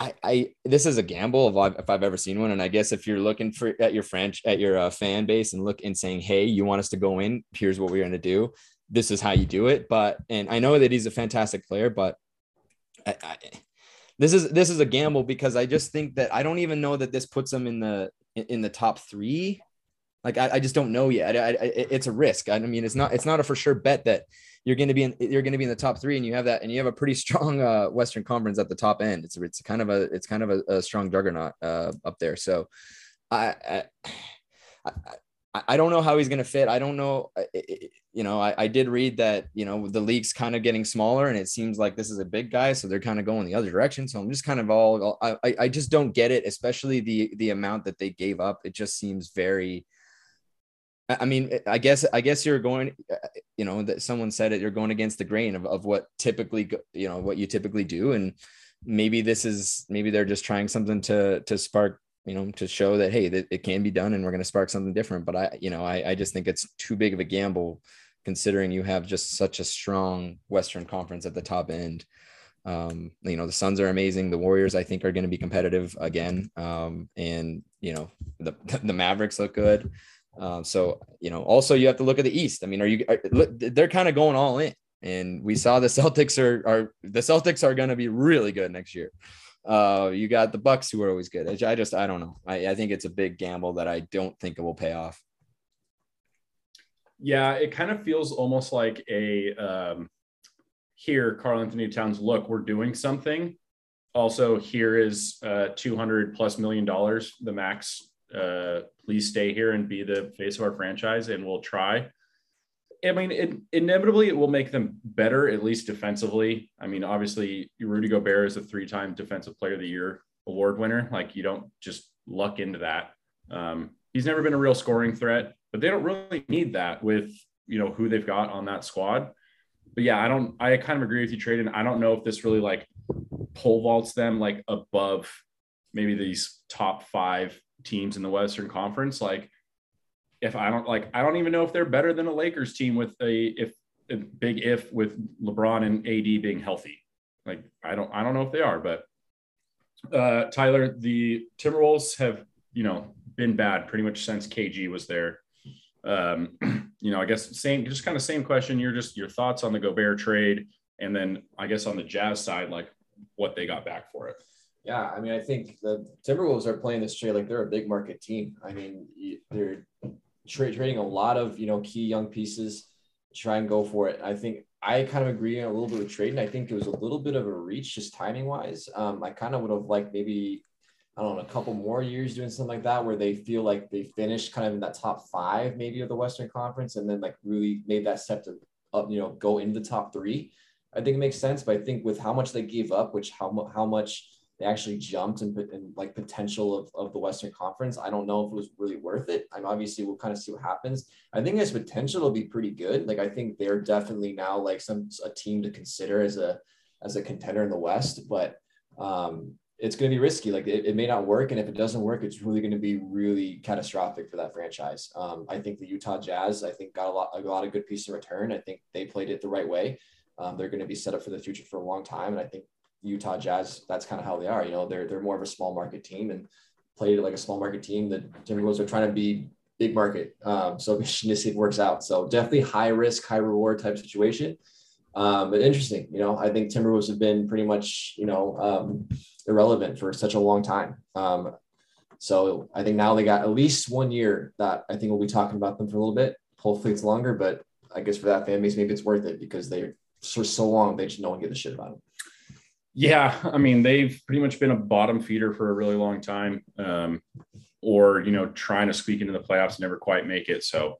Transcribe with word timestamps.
I, 0.00 0.14
I, 0.22 0.50
this 0.64 0.86
is 0.86 0.98
a 0.98 1.02
gamble 1.02 1.58
I've, 1.58 1.76
if 1.76 1.90
I've 1.90 2.02
ever 2.02 2.16
seen 2.16 2.40
one, 2.40 2.50
and 2.50 2.62
I 2.62 2.68
guess 2.68 2.92
if 2.92 3.06
you're 3.06 3.18
looking 3.18 3.52
for 3.52 3.74
at 3.80 3.92
your 3.92 4.02
French 4.02 4.42
at 4.44 4.58
your 4.58 4.78
uh, 4.78 4.90
fan 4.90 5.26
base 5.26 5.52
and 5.52 5.64
look 5.64 5.80
and 5.82 5.96
saying, 5.96 6.20
hey, 6.20 6.44
you 6.44 6.64
want 6.64 6.80
us 6.80 6.90
to 6.90 6.96
go 6.96 7.18
in? 7.18 7.44
Here's 7.52 7.80
what 7.80 7.90
we're 7.90 8.02
going 8.02 8.12
to 8.12 8.18
do. 8.18 8.52
This 8.90 9.10
is 9.10 9.20
how 9.20 9.32
you 9.32 9.44
do 9.44 9.66
it. 9.66 9.88
But 9.88 10.18
and 10.28 10.48
I 10.48 10.60
know 10.60 10.78
that 10.78 10.92
he's 10.92 11.06
a 11.06 11.10
fantastic 11.10 11.66
player, 11.66 11.90
but 11.90 12.16
I, 13.06 13.16
I 13.22 13.36
this 14.18 14.32
is 14.32 14.50
this 14.50 14.70
is 14.70 14.80
a 14.80 14.84
gamble 14.86 15.24
because 15.24 15.56
I 15.56 15.66
just 15.66 15.92
think 15.92 16.14
that 16.16 16.34
I 16.34 16.42
don't 16.42 16.58
even 16.58 16.80
know 16.80 16.96
that 16.96 17.12
this 17.12 17.26
puts 17.26 17.52
him 17.52 17.66
in 17.66 17.80
the 17.80 18.10
in 18.34 18.60
the 18.60 18.68
top 18.68 18.98
three. 18.98 19.60
Like 20.24 20.38
I, 20.38 20.50
I 20.54 20.60
just 20.60 20.74
don't 20.74 20.92
know 20.92 21.08
yet. 21.08 21.34
It's 21.60 22.06
a 22.06 22.12
risk. 22.12 22.48
I 22.48 22.58
mean, 22.58 22.84
it's 22.84 22.96
not 22.96 23.12
it's 23.12 23.26
not 23.26 23.40
a 23.40 23.44
for 23.44 23.54
sure 23.54 23.74
bet 23.74 24.04
that 24.04 24.24
you're 24.64 24.76
going 24.76 24.88
to 24.88 24.94
be 24.94 25.04
in 25.04 25.14
you're 25.18 25.42
going 25.42 25.52
to 25.52 25.58
be 25.58 25.64
in 25.64 25.70
the 25.70 25.76
top 25.76 25.98
three, 25.98 26.16
and 26.16 26.24
you 26.26 26.34
have 26.34 26.44
that, 26.46 26.62
and 26.62 26.70
you 26.70 26.78
have 26.78 26.86
a 26.86 26.92
pretty 26.92 27.14
strong 27.24 27.60
uh, 27.60 27.86
Western 27.86 28.24
Conference 28.24 28.58
at 28.58 28.68
the 28.68 28.74
top 28.74 29.02
end. 29.02 29.24
It's 29.24 29.36
it's 29.36 29.62
kind 29.62 29.82
of 29.82 29.88
a 29.88 30.02
it's 30.02 30.26
kind 30.26 30.42
of 30.42 30.50
a, 30.50 30.62
a 30.68 30.82
strong 30.82 31.10
juggernaut 31.10 31.52
uh, 31.62 31.92
up 32.04 32.18
there. 32.18 32.36
So, 32.36 32.68
I, 33.30 33.82
I 34.84 34.92
I 35.66 35.76
don't 35.76 35.90
know 35.90 36.02
how 36.02 36.18
he's 36.18 36.28
going 36.28 36.38
to 36.38 36.44
fit. 36.44 36.68
I 36.68 36.78
don't 36.78 36.96
know. 36.96 37.30
You 38.12 38.22
know, 38.22 38.40
I, 38.40 38.54
I 38.56 38.66
did 38.68 38.88
read 38.88 39.16
that, 39.16 39.46
you 39.54 39.64
know, 39.64 39.88
the 39.88 40.00
league's 40.00 40.32
kind 40.32 40.54
of 40.54 40.62
getting 40.62 40.84
smaller 40.84 41.28
and 41.28 41.38
it 41.38 41.48
seems 41.48 41.78
like 41.78 41.96
this 41.96 42.10
is 42.10 42.18
a 42.18 42.24
big 42.24 42.50
guy. 42.50 42.72
So 42.74 42.86
they're 42.86 43.00
kind 43.00 43.18
of 43.18 43.24
going 43.24 43.46
the 43.46 43.54
other 43.54 43.70
direction. 43.70 44.06
So 44.08 44.20
I'm 44.20 44.30
just 44.30 44.44
kind 44.44 44.60
of 44.60 44.70
all, 44.70 45.18
I, 45.22 45.54
I 45.58 45.68
just 45.68 45.90
don't 45.90 46.12
get 46.12 46.30
it, 46.30 46.44
especially 46.44 47.00
the, 47.00 47.32
the 47.36 47.50
amount 47.50 47.84
that 47.84 47.98
they 47.98 48.10
gave 48.10 48.40
up. 48.40 48.60
It 48.64 48.74
just 48.74 48.98
seems 48.98 49.30
very, 49.34 49.86
I 51.08 51.24
mean, 51.24 51.58
I 51.66 51.78
guess, 51.78 52.04
I 52.12 52.20
guess 52.20 52.44
you're 52.44 52.58
going, 52.58 52.94
you 53.56 53.64
know, 53.64 53.82
that 53.82 54.02
someone 54.02 54.30
said 54.30 54.52
it, 54.52 54.60
you're 54.60 54.70
going 54.70 54.90
against 54.90 55.18
the 55.18 55.24
grain 55.24 55.56
of, 55.56 55.64
of 55.64 55.84
what 55.84 56.06
typically, 56.18 56.70
you 56.92 57.08
know, 57.08 57.18
what 57.18 57.38
you 57.38 57.46
typically 57.46 57.84
do. 57.84 58.12
And 58.12 58.34
maybe 58.84 59.22
this 59.22 59.44
is, 59.44 59.86
maybe 59.88 60.10
they're 60.10 60.24
just 60.24 60.44
trying 60.44 60.68
something 60.68 61.00
to, 61.02 61.40
to 61.40 61.56
spark 61.56 62.00
you 62.28 62.34
know, 62.34 62.50
to 62.52 62.68
show 62.68 62.98
that 62.98 63.10
hey, 63.10 63.28
that 63.28 63.46
it 63.50 63.62
can 63.62 63.82
be 63.82 63.90
done, 63.90 64.12
and 64.12 64.22
we're 64.22 64.30
going 64.30 64.42
to 64.42 64.44
spark 64.44 64.68
something 64.68 64.92
different. 64.92 65.24
But 65.24 65.34
I, 65.34 65.58
you 65.62 65.70
know, 65.70 65.82
I, 65.82 66.10
I 66.10 66.14
just 66.14 66.34
think 66.34 66.46
it's 66.46 66.68
too 66.76 66.94
big 66.94 67.14
of 67.14 67.20
a 67.20 67.24
gamble, 67.24 67.80
considering 68.26 68.70
you 68.70 68.82
have 68.82 69.06
just 69.06 69.36
such 69.36 69.60
a 69.60 69.64
strong 69.64 70.38
Western 70.48 70.84
Conference 70.84 71.24
at 71.24 71.34
the 71.34 71.40
top 71.40 71.70
end. 71.70 72.04
Um, 72.66 73.12
you 73.22 73.38
know, 73.38 73.46
the 73.46 73.52
Suns 73.52 73.80
are 73.80 73.88
amazing. 73.88 74.30
The 74.30 74.36
Warriors, 74.36 74.74
I 74.74 74.82
think, 74.82 75.04
are 75.04 75.12
going 75.12 75.24
to 75.24 75.30
be 75.30 75.38
competitive 75.38 75.96
again. 75.98 76.50
Um, 76.54 77.08
and 77.16 77.62
you 77.80 77.94
know, 77.94 78.10
the 78.40 78.54
the 78.84 78.92
Mavericks 78.92 79.38
look 79.38 79.54
good. 79.54 79.90
Um, 80.38 80.64
so 80.64 81.00
you 81.20 81.30
know, 81.30 81.42
also 81.42 81.74
you 81.74 81.86
have 81.88 81.96
to 81.96 82.04
look 82.04 82.18
at 82.18 82.24
the 82.24 82.40
East. 82.40 82.62
I 82.62 82.66
mean, 82.66 82.80
are 82.80 82.86
you? 82.86 83.04
Are, 83.08 83.20
they're 83.50 83.88
kind 83.88 84.08
of 84.08 84.14
going 84.14 84.36
all 84.36 84.58
in, 84.58 84.74
and 85.02 85.42
we 85.42 85.56
saw 85.56 85.80
the 85.80 85.86
Celtics 85.98 86.42
are 86.42 86.66
are 86.66 86.94
the 87.02 87.20
Celtics 87.20 87.64
are 87.64 87.74
going 87.74 87.88
to 87.88 87.96
be 87.96 88.08
really 88.08 88.52
good 88.52 88.70
next 88.70 88.94
year. 88.94 89.10
Uh, 89.66 90.10
you 90.14 90.28
got 90.28 90.52
the 90.52 90.58
Bucks 90.58 90.90
who 90.90 91.02
are 91.02 91.10
always 91.10 91.28
good. 91.28 91.62
I 91.62 91.74
just 91.74 91.94
I 91.94 92.06
don't 92.06 92.20
know. 92.20 92.38
I, 92.46 92.68
I 92.68 92.74
think 92.74 92.92
it's 92.92 93.04
a 93.04 93.10
big 93.10 93.38
gamble 93.38 93.74
that 93.74 93.88
I 93.88 94.00
don't 94.00 94.38
think 94.40 94.58
it 94.58 94.62
will 94.62 94.74
pay 94.74 94.92
off. 94.92 95.20
Yeah, 97.20 97.54
it 97.54 97.72
kind 97.72 97.90
of 97.90 98.02
feels 98.04 98.30
almost 98.30 98.72
like 98.72 99.04
a 99.10 99.54
um, 99.54 100.08
here, 100.94 101.34
Karl-Anthony 101.34 101.88
Towns. 101.88 102.20
Look, 102.20 102.48
we're 102.48 102.60
doing 102.60 102.94
something. 102.94 103.56
Also, 104.14 104.58
here 104.58 104.96
is 104.96 105.38
uh, 105.42 105.68
200 105.74 106.34
plus 106.34 106.58
million 106.58 106.84
dollars, 106.84 107.34
the 107.40 107.52
max. 107.52 108.08
Uh, 108.34 108.80
please 109.04 109.28
stay 109.28 109.54
here 109.54 109.72
and 109.72 109.88
be 109.88 110.02
the 110.02 110.32
face 110.36 110.56
of 110.56 110.62
our 110.62 110.72
franchise, 110.72 111.28
and 111.28 111.46
we'll 111.46 111.60
try. 111.60 112.08
I 113.04 113.12
mean, 113.12 113.30
it, 113.30 113.56
inevitably 113.72 114.28
it 114.28 114.36
will 114.36 114.48
make 114.48 114.72
them 114.72 114.98
better, 115.04 115.48
at 115.48 115.62
least 115.62 115.86
defensively. 115.86 116.70
I 116.80 116.88
mean, 116.88 117.04
obviously, 117.04 117.70
Rudy 117.80 118.08
Gobert 118.08 118.48
is 118.48 118.56
a 118.56 118.62
three-time 118.62 119.14
Defensive 119.14 119.58
Player 119.58 119.74
of 119.74 119.80
the 119.80 119.88
Year 119.88 120.22
award 120.46 120.78
winner. 120.78 121.08
Like, 121.12 121.36
you 121.36 121.42
don't 121.42 121.66
just 121.80 122.10
luck 122.26 122.58
into 122.58 122.80
that. 122.80 123.10
Um, 123.50 123.90
he's 124.12 124.26
never 124.26 124.42
been 124.42 124.54
a 124.54 124.58
real 124.58 124.74
scoring 124.74 125.14
threat, 125.14 125.54
but 125.70 125.80
they 125.80 125.88
don't 125.88 126.02
really 126.02 126.44
need 126.48 126.74
that 126.74 127.02
with 127.02 127.30
you 127.66 127.78
know 127.78 127.90
who 127.92 128.08
they've 128.08 128.26
got 128.26 128.50
on 128.50 128.64
that 128.64 128.84
squad. 128.84 129.30
But 129.94 130.04
yeah, 130.04 130.22
I 130.22 130.28
don't. 130.28 130.54
I 130.60 130.76
kind 130.78 130.96
of 130.96 131.02
agree 131.02 131.20
with 131.20 131.30
you, 131.30 131.38
Tradon. 131.38 131.72
I 131.74 131.82
don't 131.82 132.00
know 132.00 132.14
if 132.14 132.24
this 132.24 132.44
really 132.44 132.60
like 132.60 132.86
pole 133.54 133.82
vaults 133.82 134.12
them 134.14 134.40
like 134.40 134.64
above 134.68 135.30
maybe 135.92 136.14
these 136.14 136.60
top 136.68 137.04
five 137.04 137.58
teams 137.88 138.16
in 138.16 138.22
the 138.22 138.30
Western 138.30 138.68
Conference. 138.68 139.20
Like 139.20 139.50
if 140.40 140.54
I 140.54 140.70
don't 140.70 140.86
like, 140.86 141.08
I 141.14 141.22
don't 141.22 141.36
even 141.36 141.52
know 141.52 141.64
if 141.64 141.72
they're 141.72 141.84
better 141.84 142.12
than 142.12 142.26
a 142.26 142.32
Lakers 142.32 142.74
team 142.74 142.94
with 142.94 143.14
a 143.20 143.46
if 143.56 143.72
a 144.10 144.16
big 144.16 144.64
if 144.64 144.92
with 144.92 145.18
LeBron 145.42 145.84
and 145.84 145.98
AD 146.06 146.42
being 146.42 146.60
healthy. 146.60 146.98
Like 147.46 147.64
I 147.82 147.94
don't 147.94 148.10
I 148.12 148.22
don't 148.22 148.34
know 148.34 148.42
if 148.42 148.52
they 148.52 148.60
are, 148.60 148.78
but 148.78 149.04
uh, 150.12 150.44
Tyler, 150.50 150.94
the 150.96 151.46
Timberwolves 151.58 152.18
have 152.18 152.44
you 152.72 152.84
know 152.84 153.14
been 153.36 153.56
bad 153.56 153.88
pretty 153.88 154.04
much 154.04 154.24
since 154.24 154.46
KG 154.46 154.90
was 154.90 155.06
there. 155.06 155.40
Um, 156.04 156.56
you 157.00 157.10
know, 157.10 157.20
I 157.20 157.24
guess 157.24 157.58
same 157.60 157.84
just 157.84 158.04
kind 158.04 158.16
of 158.16 158.22
same 158.22 158.44
question. 158.44 158.78
You're 158.78 158.92
just 158.92 159.16
your 159.16 159.28
thoughts 159.28 159.64
on 159.64 159.72
the 159.72 159.80
Gobert 159.80 160.18
trade, 160.18 160.66
and 160.98 161.14
then 161.14 161.42
I 161.58 161.66
guess 161.66 161.86
on 161.86 161.96
the 161.96 162.02
Jazz 162.02 162.42
side, 162.42 162.70
like 162.70 162.90
what 163.36 163.56
they 163.56 163.66
got 163.66 163.84
back 163.84 164.10
for 164.12 164.28
it. 164.28 164.36
Yeah, 164.88 165.10
I 165.14 165.20
mean, 165.20 165.32
I 165.32 165.40
think 165.40 165.76
the 165.82 166.06
Timberwolves 166.26 166.64
are 166.64 166.78
playing 166.78 167.02
this 167.02 167.14
trade 167.14 167.32
like 167.32 167.46
they're 167.46 167.62
a 167.62 167.70
big 167.70 167.86
market 167.86 168.22
team. 168.22 168.56
I 168.64 168.72
mean, 168.72 169.06
they're 169.50 169.86
tra- 170.48 170.74
trading 170.74 170.96
a 170.96 171.06
lot 171.06 171.36
of 171.36 171.58
you 171.58 171.66
know 171.66 171.80
key 171.82 172.06
young 172.06 172.28
pieces, 172.28 172.86
try 173.36 173.58
and 173.58 173.68
go 173.68 173.84
for 173.84 174.08
it. 174.08 174.18
I 174.24 174.34
think 174.34 174.60
I 174.82 175.02
kind 175.02 175.28
of 175.28 175.28
agree 175.28 175.60
a 175.60 175.68
little 175.68 175.88
bit 175.88 175.98
with 175.98 176.08
Tradon. 176.08 176.38
I 176.38 176.46
think 176.46 176.70
it 176.70 176.74
was 176.74 176.86
a 176.86 176.98
little 177.04 177.18
bit 177.18 177.36
of 177.36 177.46
a 177.46 177.52
reach 177.52 177.96
just 177.96 178.14
timing 178.14 178.46
wise. 178.46 178.88
Um, 178.94 179.22
I 179.22 179.28
kind 179.28 179.54
of 179.54 179.60
would 179.60 179.70
have 179.70 179.84
liked 179.84 180.14
maybe 180.14 180.62
I 181.18 181.20
don't 181.20 181.36
know 181.36 181.42
a 181.42 181.44
couple 181.44 181.74
more 181.74 182.02
years 182.02 182.34
doing 182.34 182.48
something 182.48 182.74
like 182.74 182.84
that 182.84 183.04
where 183.04 183.16
they 183.16 183.34
feel 183.34 183.64
like 183.64 183.90
they 183.90 184.04
finished 184.04 184.54
kind 184.54 184.66
of 184.66 184.72
in 184.72 184.80
that 184.80 184.94
top 184.94 185.28
five 185.28 185.76
maybe 185.76 186.00
of 186.00 186.08
the 186.08 186.16
Western 186.16 186.48
Conference 186.48 186.96
and 186.96 187.06
then 187.06 187.20
like 187.20 187.36
really 187.44 187.82
made 187.86 188.06
that 188.06 188.20
step 188.20 188.42
to 188.44 188.54
up 188.94 189.10
you 189.10 189.18
know 189.18 189.32
go 189.32 189.58
into 189.58 189.78
the 189.78 189.86
top 189.86 190.14
three. 190.14 190.50
I 190.94 191.02
think 191.02 191.16
it 191.16 191.20
makes 191.20 191.36
sense, 191.36 191.62
but 191.62 191.76
I 191.76 191.84
think 191.84 192.06
with 192.06 192.18
how 192.18 192.32
much 192.32 192.52
they 192.52 192.62
gave 192.62 192.90
up, 192.90 193.12
which 193.12 193.32
how 193.32 193.70
how 193.74 193.84
much 193.84 194.37
they 194.58 194.66
actually 194.66 194.98
jumped 194.98 195.42
in 195.42 195.92
like 195.96 196.14
potential 196.14 196.76
of, 196.76 196.90
of 196.94 197.12
the 197.12 197.18
Western 197.18 197.52
Conference. 197.52 197.96
I 197.96 198.10
don't 198.10 198.26
know 198.26 198.44
if 198.44 198.52
it 198.52 198.56
was 198.56 198.70
really 198.76 198.96
worth 198.96 199.28
it. 199.28 199.46
I'm 199.52 199.64
obviously 199.64 200.04
we'll 200.04 200.16
kind 200.16 200.32
of 200.32 200.38
see 200.38 200.50
what 200.50 200.62
happens. 200.62 201.08
I 201.32 201.42
think 201.42 201.58
his 201.58 201.70
potential 201.70 202.22
will 202.22 202.30
be 202.30 202.44
pretty 202.44 202.72
good. 202.72 203.06
Like 203.06 203.18
I 203.18 203.28
think 203.28 203.56
they're 203.56 203.80
definitely 203.80 204.32
now 204.32 204.58
like 204.58 204.80
some 204.80 205.08
a 205.24 205.30
team 205.30 205.62
to 205.62 205.70
consider 205.70 206.22
as 206.22 206.36
a 206.38 206.58
as 207.02 207.14
a 207.14 207.22
contender 207.22 207.62
in 207.62 207.70
the 207.70 207.78
West, 207.78 208.28
but 208.28 208.56
um, 208.98 209.54
it's 209.78 209.94
going 209.94 210.10
to 210.10 210.14
be 210.16 210.20
risky. 210.20 210.50
Like 210.50 210.66
it, 210.66 210.86
it, 210.86 210.96
may 210.96 211.06
not 211.06 211.26
work, 211.26 211.52
and 211.52 211.60
if 211.60 211.68
it 211.68 211.76
doesn't 211.76 212.00
work, 212.00 212.24
it's 212.24 212.42
really 212.42 212.60
going 212.60 212.72
to 212.72 212.78
be 212.78 212.96
really 212.96 213.60
catastrophic 213.62 214.28
for 214.28 214.36
that 214.36 214.52
franchise. 214.52 215.12
Um, 215.14 215.46
I 215.48 215.60
think 215.60 215.78
the 215.78 215.86
Utah 215.86 216.20
Jazz, 216.20 216.64
I 216.64 216.72
think 216.72 216.94
got 216.94 217.06
a 217.06 217.10
lot 217.10 217.30
a 217.34 217.38
lot 217.40 217.64
of 217.64 217.72
good 217.72 217.86
piece 217.86 218.08
in 218.08 218.14
return. 218.14 218.50
I 218.50 218.58
think 218.58 218.80
they 218.92 219.04
played 219.04 219.30
it 219.30 219.40
the 219.40 219.48
right 219.48 219.68
way. 219.68 220.00
Um, 220.38 220.56
they're 220.56 220.68
going 220.68 220.80
to 220.80 220.86
be 220.86 220.96
set 220.96 221.14
up 221.14 221.22
for 221.22 221.30
the 221.30 221.38
future 221.38 221.64
for 221.64 221.76
a 221.78 221.84
long 221.84 222.02
time, 222.02 222.32
and 222.32 222.40
I 222.40 222.44
think 222.48 222.64
Utah 223.02 223.38
Jazz, 223.38 223.84
that's 223.88 224.06
kind 224.06 224.20
of 224.20 224.26
how 224.26 224.38
they 224.38 224.46
are. 224.46 224.64
You 224.64 224.72
know, 224.72 224.86
they're 224.86 225.06
they're 225.06 225.20
more 225.20 225.36
of 225.36 225.42
a 225.42 225.46
small 225.46 225.74
market 225.74 226.04
team 226.04 226.30
and 226.30 226.48
played 226.96 227.18
like 227.20 227.34
a 227.34 227.38
small 227.38 227.58
market 227.58 227.82
team. 227.82 228.08
The 228.08 228.24
Timberwolves 228.44 228.80
are 228.80 228.86
trying 228.86 229.06
to 229.06 229.12
be 229.12 229.48
big 229.78 229.94
market. 229.94 230.36
Um, 230.44 230.78
so 230.78 231.00
see 231.02 231.30
if 231.30 231.46
it 231.46 231.54
works 231.54 231.78
out. 231.78 232.04
So 232.04 232.28
definitely 232.28 232.62
high 232.62 232.88
risk, 232.88 233.26
high 233.26 233.36
reward 233.36 233.78
type 233.78 233.98
situation. 233.98 234.56
Um, 235.14 235.50
but 235.50 235.60
interesting, 235.60 236.08
you 236.12 236.18
know, 236.18 236.36
I 236.36 236.50
think 236.50 236.70
Timberwolves 236.70 237.08
have 237.08 237.18
been 237.18 237.48
pretty 237.48 237.64
much, 237.64 238.14
you 238.18 238.26
know, 238.26 238.56
um, 238.58 239.08
irrelevant 239.46 239.98
for 239.98 240.12
such 240.12 240.34
a 240.34 240.38
long 240.38 240.62
time. 240.62 240.96
Um, 241.14 241.56
so 242.18 242.68
I 242.74 242.82
think 242.82 242.96
now 242.96 243.14
they 243.14 243.24
got 243.24 243.42
at 243.42 243.50
least 243.50 243.90
one 243.90 244.10
year 244.10 244.52
that 244.58 244.84
I 244.90 244.96
think 244.96 245.10
we'll 245.10 245.20
be 245.20 245.26
talking 245.26 245.56
about 245.56 245.78
them 245.78 245.88
for 245.88 245.96
a 245.96 246.00
little 246.00 246.14
bit. 246.14 246.36
Hopefully 246.58 246.92
it's 246.92 247.04
longer, 247.04 247.34
but 247.34 247.62
I 247.94 248.00
guess 248.00 248.18
for 248.18 248.26
that 248.26 248.46
fan 248.46 248.60
base, 248.60 248.76
maybe 248.76 248.92
it's 248.92 249.04
worth 249.04 249.24
it 249.24 249.40
because 249.40 249.68
they're 249.68 249.94
for 250.22 250.44
so 250.44 250.68
long, 250.68 250.96
they 250.96 251.06
just 251.06 251.20
no 251.20 251.30
one 251.30 251.40
give 251.40 251.50
a 251.50 251.54
shit 251.54 251.74
about 251.74 251.90
them. 251.90 252.02
Yeah, 253.00 253.32
I 253.44 253.58
mean 253.58 253.84
they've 253.84 254.20
pretty 254.26 254.42
much 254.42 254.58
been 254.58 254.72
a 254.72 254.76
bottom 254.76 255.20
feeder 255.20 255.54
for 255.54 255.70
a 255.70 255.72
really 255.72 255.94
long 255.94 256.20
time, 256.20 256.64
um, 256.78 257.22
or 257.80 258.22
you 258.22 258.32
know 258.32 258.46
trying 258.46 258.88
to 258.88 258.92
squeak 258.92 259.20
into 259.20 259.32
the 259.32 259.38
playoffs 259.38 259.76
and 259.76 259.82
never 259.82 259.98
quite 259.98 260.26
make 260.26 260.48
it. 260.48 260.64
So, 260.64 260.96